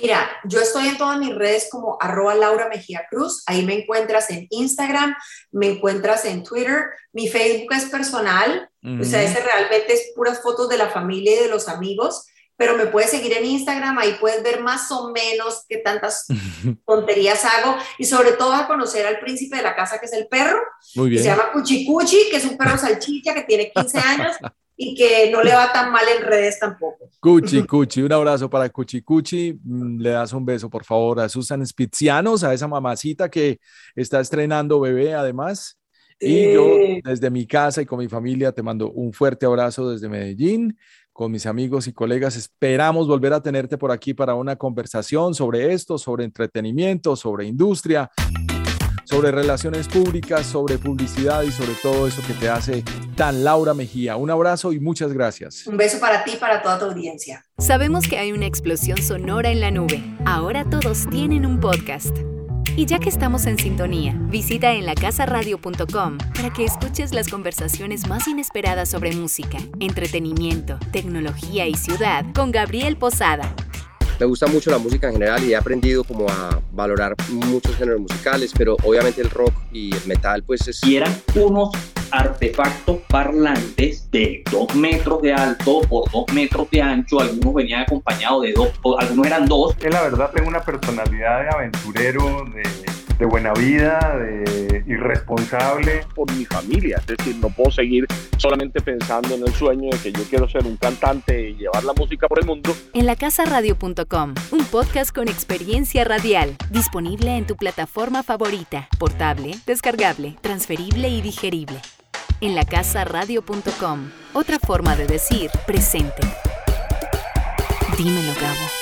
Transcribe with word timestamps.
Mira, 0.00 0.30
yo 0.44 0.60
estoy 0.60 0.88
en 0.88 0.98
todas 0.98 1.18
mis 1.18 1.34
redes 1.34 1.68
como 1.70 1.98
arroba 2.00 2.34
Laura 2.34 2.68
Mejía 2.68 3.06
Cruz, 3.10 3.42
ahí 3.46 3.64
me 3.64 3.74
encuentras 3.74 4.30
en 4.30 4.46
Instagram, 4.50 5.14
me 5.50 5.68
encuentras 5.68 6.24
en 6.24 6.42
Twitter, 6.42 6.86
mi 7.12 7.28
Facebook 7.28 7.72
es 7.74 7.86
personal, 7.86 8.70
o 8.82 9.04
sea, 9.04 9.22
ese 9.22 9.40
realmente 9.40 9.92
es 9.92 10.12
puras 10.14 10.40
fotos 10.42 10.68
de 10.68 10.78
la 10.78 10.88
familia 10.88 11.34
y 11.34 11.42
de 11.42 11.48
los 11.48 11.68
amigos, 11.68 12.26
pero 12.56 12.76
me 12.76 12.86
puedes 12.86 13.10
seguir 13.10 13.32
en 13.32 13.46
Instagram, 13.46 13.98
ahí 13.98 14.16
puedes 14.20 14.42
ver 14.42 14.60
más 14.60 14.90
o 14.90 15.10
menos 15.12 15.64
qué 15.68 15.78
tantas 15.78 16.26
tonterías 16.86 17.44
hago 17.44 17.76
y 17.98 18.04
sobre 18.04 18.32
todo 18.32 18.52
a 18.52 18.66
conocer 18.66 19.06
al 19.06 19.18
príncipe 19.18 19.56
de 19.56 19.62
la 19.62 19.74
casa 19.74 19.98
que 19.98 20.06
es 20.06 20.12
el 20.12 20.28
perro, 20.28 20.60
Muy 20.94 21.10
bien. 21.10 21.22
se 21.22 21.28
llama 21.28 21.52
Cuchicuchi, 21.52 22.28
que 22.30 22.36
es 22.36 22.44
un 22.44 22.56
perro 22.56 22.76
salchicha 22.76 23.34
que 23.34 23.42
tiene 23.42 23.72
15 23.72 23.98
años 23.98 24.36
y 24.82 24.94
que 24.94 25.30
no 25.30 25.42
le 25.42 25.52
va 25.52 25.70
tan 25.70 25.92
mal 25.92 26.04
en 26.08 26.24
redes 26.24 26.58
tampoco. 26.58 27.10
Cuchi, 27.20 27.64
Cuchi, 27.64 28.00
un 28.00 28.12
abrazo 28.14 28.48
para 28.48 28.66
Cuchi 28.70 29.02
Cuchi. 29.02 29.52
Mm, 29.62 30.00
le 30.00 30.08
das 30.08 30.32
un 30.32 30.42
beso, 30.42 30.70
por 30.70 30.84
favor, 30.84 31.20
a 31.20 31.28
Susan 31.28 31.64
Spitzianos, 31.66 32.42
a 32.44 32.54
esa 32.54 32.66
mamacita 32.66 33.28
que 33.28 33.58
está 33.94 34.20
estrenando 34.20 34.80
bebé 34.80 35.12
además. 35.12 35.78
Y 36.18 36.54
yo 36.54 36.66
desde 37.04 37.28
mi 37.28 37.46
casa 37.46 37.82
y 37.82 37.86
con 37.86 37.98
mi 37.98 38.08
familia 38.08 38.52
te 38.52 38.62
mando 38.62 38.90
un 38.90 39.12
fuerte 39.12 39.44
abrazo 39.44 39.90
desde 39.90 40.08
Medellín. 40.08 40.78
Con 41.12 41.30
mis 41.30 41.44
amigos 41.44 41.86
y 41.86 41.92
colegas 41.92 42.36
esperamos 42.36 43.06
volver 43.06 43.34
a 43.34 43.42
tenerte 43.42 43.76
por 43.76 43.90
aquí 43.90 44.14
para 44.14 44.34
una 44.34 44.56
conversación 44.56 45.34
sobre 45.34 45.74
esto, 45.74 45.98
sobre 45.98 46.24
entretenimiento, 46.24 47.16
sobre 47.16 47.44
industria 47.44 48.10
sobre 49.10 49.32
relaciones 49.32 49.88
públicas, 49.88 50.46
sobre 50.46 50.78
publicidad 50.78 51.42
y 51.42 51.50
sobre 51.50 51.74
todo 51.82 52.06
eso 52.06 52.22
que 52.24 52.32
te 52.32 52.48
hace 52.48 52.84
tan 53.16 53.42
Laura 53.42 53.74
Mejía. 53.74 54.16
Un 54.16 54.30
abrazo 54.30 54.72
y 54.72 54.78
muchas 54.78 55.12
gracias. 55.12 55.66
Un 55.66 55.76
beso 55.76 55.98
para 55.98 56.22
ti 56.22 56.32
y 56.34 56.36
para 56.36 56.62
toda 56.62 56.78
tu 56.78 56.84
audiencia. 56.84 57.44
Sabemos 57.58 58.06
que 58.06 58.18
hay 58.18 58.30
una 58.30 58.46
explosión 58.46 59.02
sonora 59.02 59.50
en 59.50 59.60
la 59.60 59.72
nube. 59.72 60.00
Ahora 60.24 60.64
todos 60.64 61.10
tienen 61.10 61.44
un 61.44 61.58
podcast. 61.58 62.16
Y 62.76 62.86
ya 62.86 63.00
que 63.00 63.08
estamos 63.08 63.46
en 63.46 63.58
sintonía, 63.58 64.14
visita 64.28 64.72
en 64.72 64.86
lacasaradio.com 64.86 66.18
para 66.34 66.52
que 66.52 66.64
escuches 66.64 67.12
las 67.12 67.28
conversaciones 67.28 68.06
más 68.06 68.28
inesperadas 68.28 68.88
sobre 68.88 69.12
música, 69.12 69.58
entretenimiento, 69.80 70.78
tecnología 70.92 71.66
y 71.66 71.74
ciudad 71.74 72.24
con 72.32 72.52
Gabriel 72.52 72.96
Posada 72.96 73.54
me 74.20 74.26
gusta 74.26 74.46
mucho 74.46 74.70
la 74.70 74.76
música 74.76 75.06
en 75.06 75.14
general 75.14 75.42
y 75.42 75.52
he 75.52 75.56
aprendido 75.56 76.04
como 76.04 76.28
a 76.28 76.60
valorar 76.72 77.14
muchos 77.30 77.74
géneros 77.76 78.00
musicales, 78.00 78.52
pero 78.56 78.76
obviamente 78.84 79.22
el 79.22 79.30
rock 79.30 79.54
y 79.72 79.94
el 79.94 80.06
metal 80.06 80.42
pues 80.42 80.68
es... 80.68 80.84
Y 80.84 80.96
eran 80.96 81.10
unos 81.34 81.70
artefactos 82.10 82.98
parlantes 83.08 84.10
de 84.10 84.42
dos 84.50 84.74
metros 84.74 85.22
de 85.22 85.32
alto 85.32 85.80
por 85.88 86.10
dos 86.10 86.24
metros 86.34 86.68
de 86.70 86.82
ancho, 86.82 87.20
algunos 87.20 87.54
venían 87.54 87.82
acompañados 87.82 88.42
de 88.42 88.52
dos, 88.52 88.68
algunos 88.98 89.26
eran 89.26 89.46
dos. 89.46 89.74
Que 89.76 89.88
la 89.88 90.02
verdad 90.02 90.30
tengo 90.34 90.48
una 90.48 90.60
personalidad 90.60 91.42
de 91.42 91.48
aventurero, 91.48 92.44
de 92.54 92.62
de 93.20 93.26
buena 93.26 93.52
vida, 93.52 94.16
de 94.18 94.82
irresponsable. 94.86 96.04
Por 96.14 96.32
mi 96.34 96.44
familia, 96.46 96.96
es 96.96 97.06
decir, 97.06 97.36
no 97.36 97.50
puedo 97.50 97.70
seguir 97.70 98.06
solamente 98.38 98.80
pensando 98.80 99.34
en 99.34 99.42
el 99.42 99.52
sueño 99.52 99.90
de 99.90 99.98
que 99.98 100.12
yo 100.12 100.24
quiero 100.24 100.48
ser 100.48 100.66
un 100.66 100.76
cantante 100.76 101.50
y 101.50 101.54
llevar 101.54 101.84
la 101.84 101.92
música 101.92 102.26
por 102.26 102.40
el 102.40 102.46
mundo. 102.46 102.74
En 102.94 103.06
la 103.06 103.14
radio.com 103.14 104.34
un 104.50 104.64
podcast 104.64 105.14
con 105.14 105.28
experiencia 105.28 106.04
radial, 106.04 106.56
disponible 106.70 107.36
en 107.36 107.46
tu 107.46 107.56
plataforma 107.56 108.22
favorita, 108.22 108.88
portable, 108.98 109.52
descargable, 109.66 110.36
transferible 110.40 111.08
y 111.08 111.20
digerible. 111.20 111.80
en 112.40 112.54
lacasaradio.com. 112.54 114.10
Otra 114.32 114.58
forma 114.58 114.96
de 114.96 115.06
decir 115.06 115.50
presente. 115.66 116.22
Dímelo, 117.98 118.32
Gabo. 118.40 118.79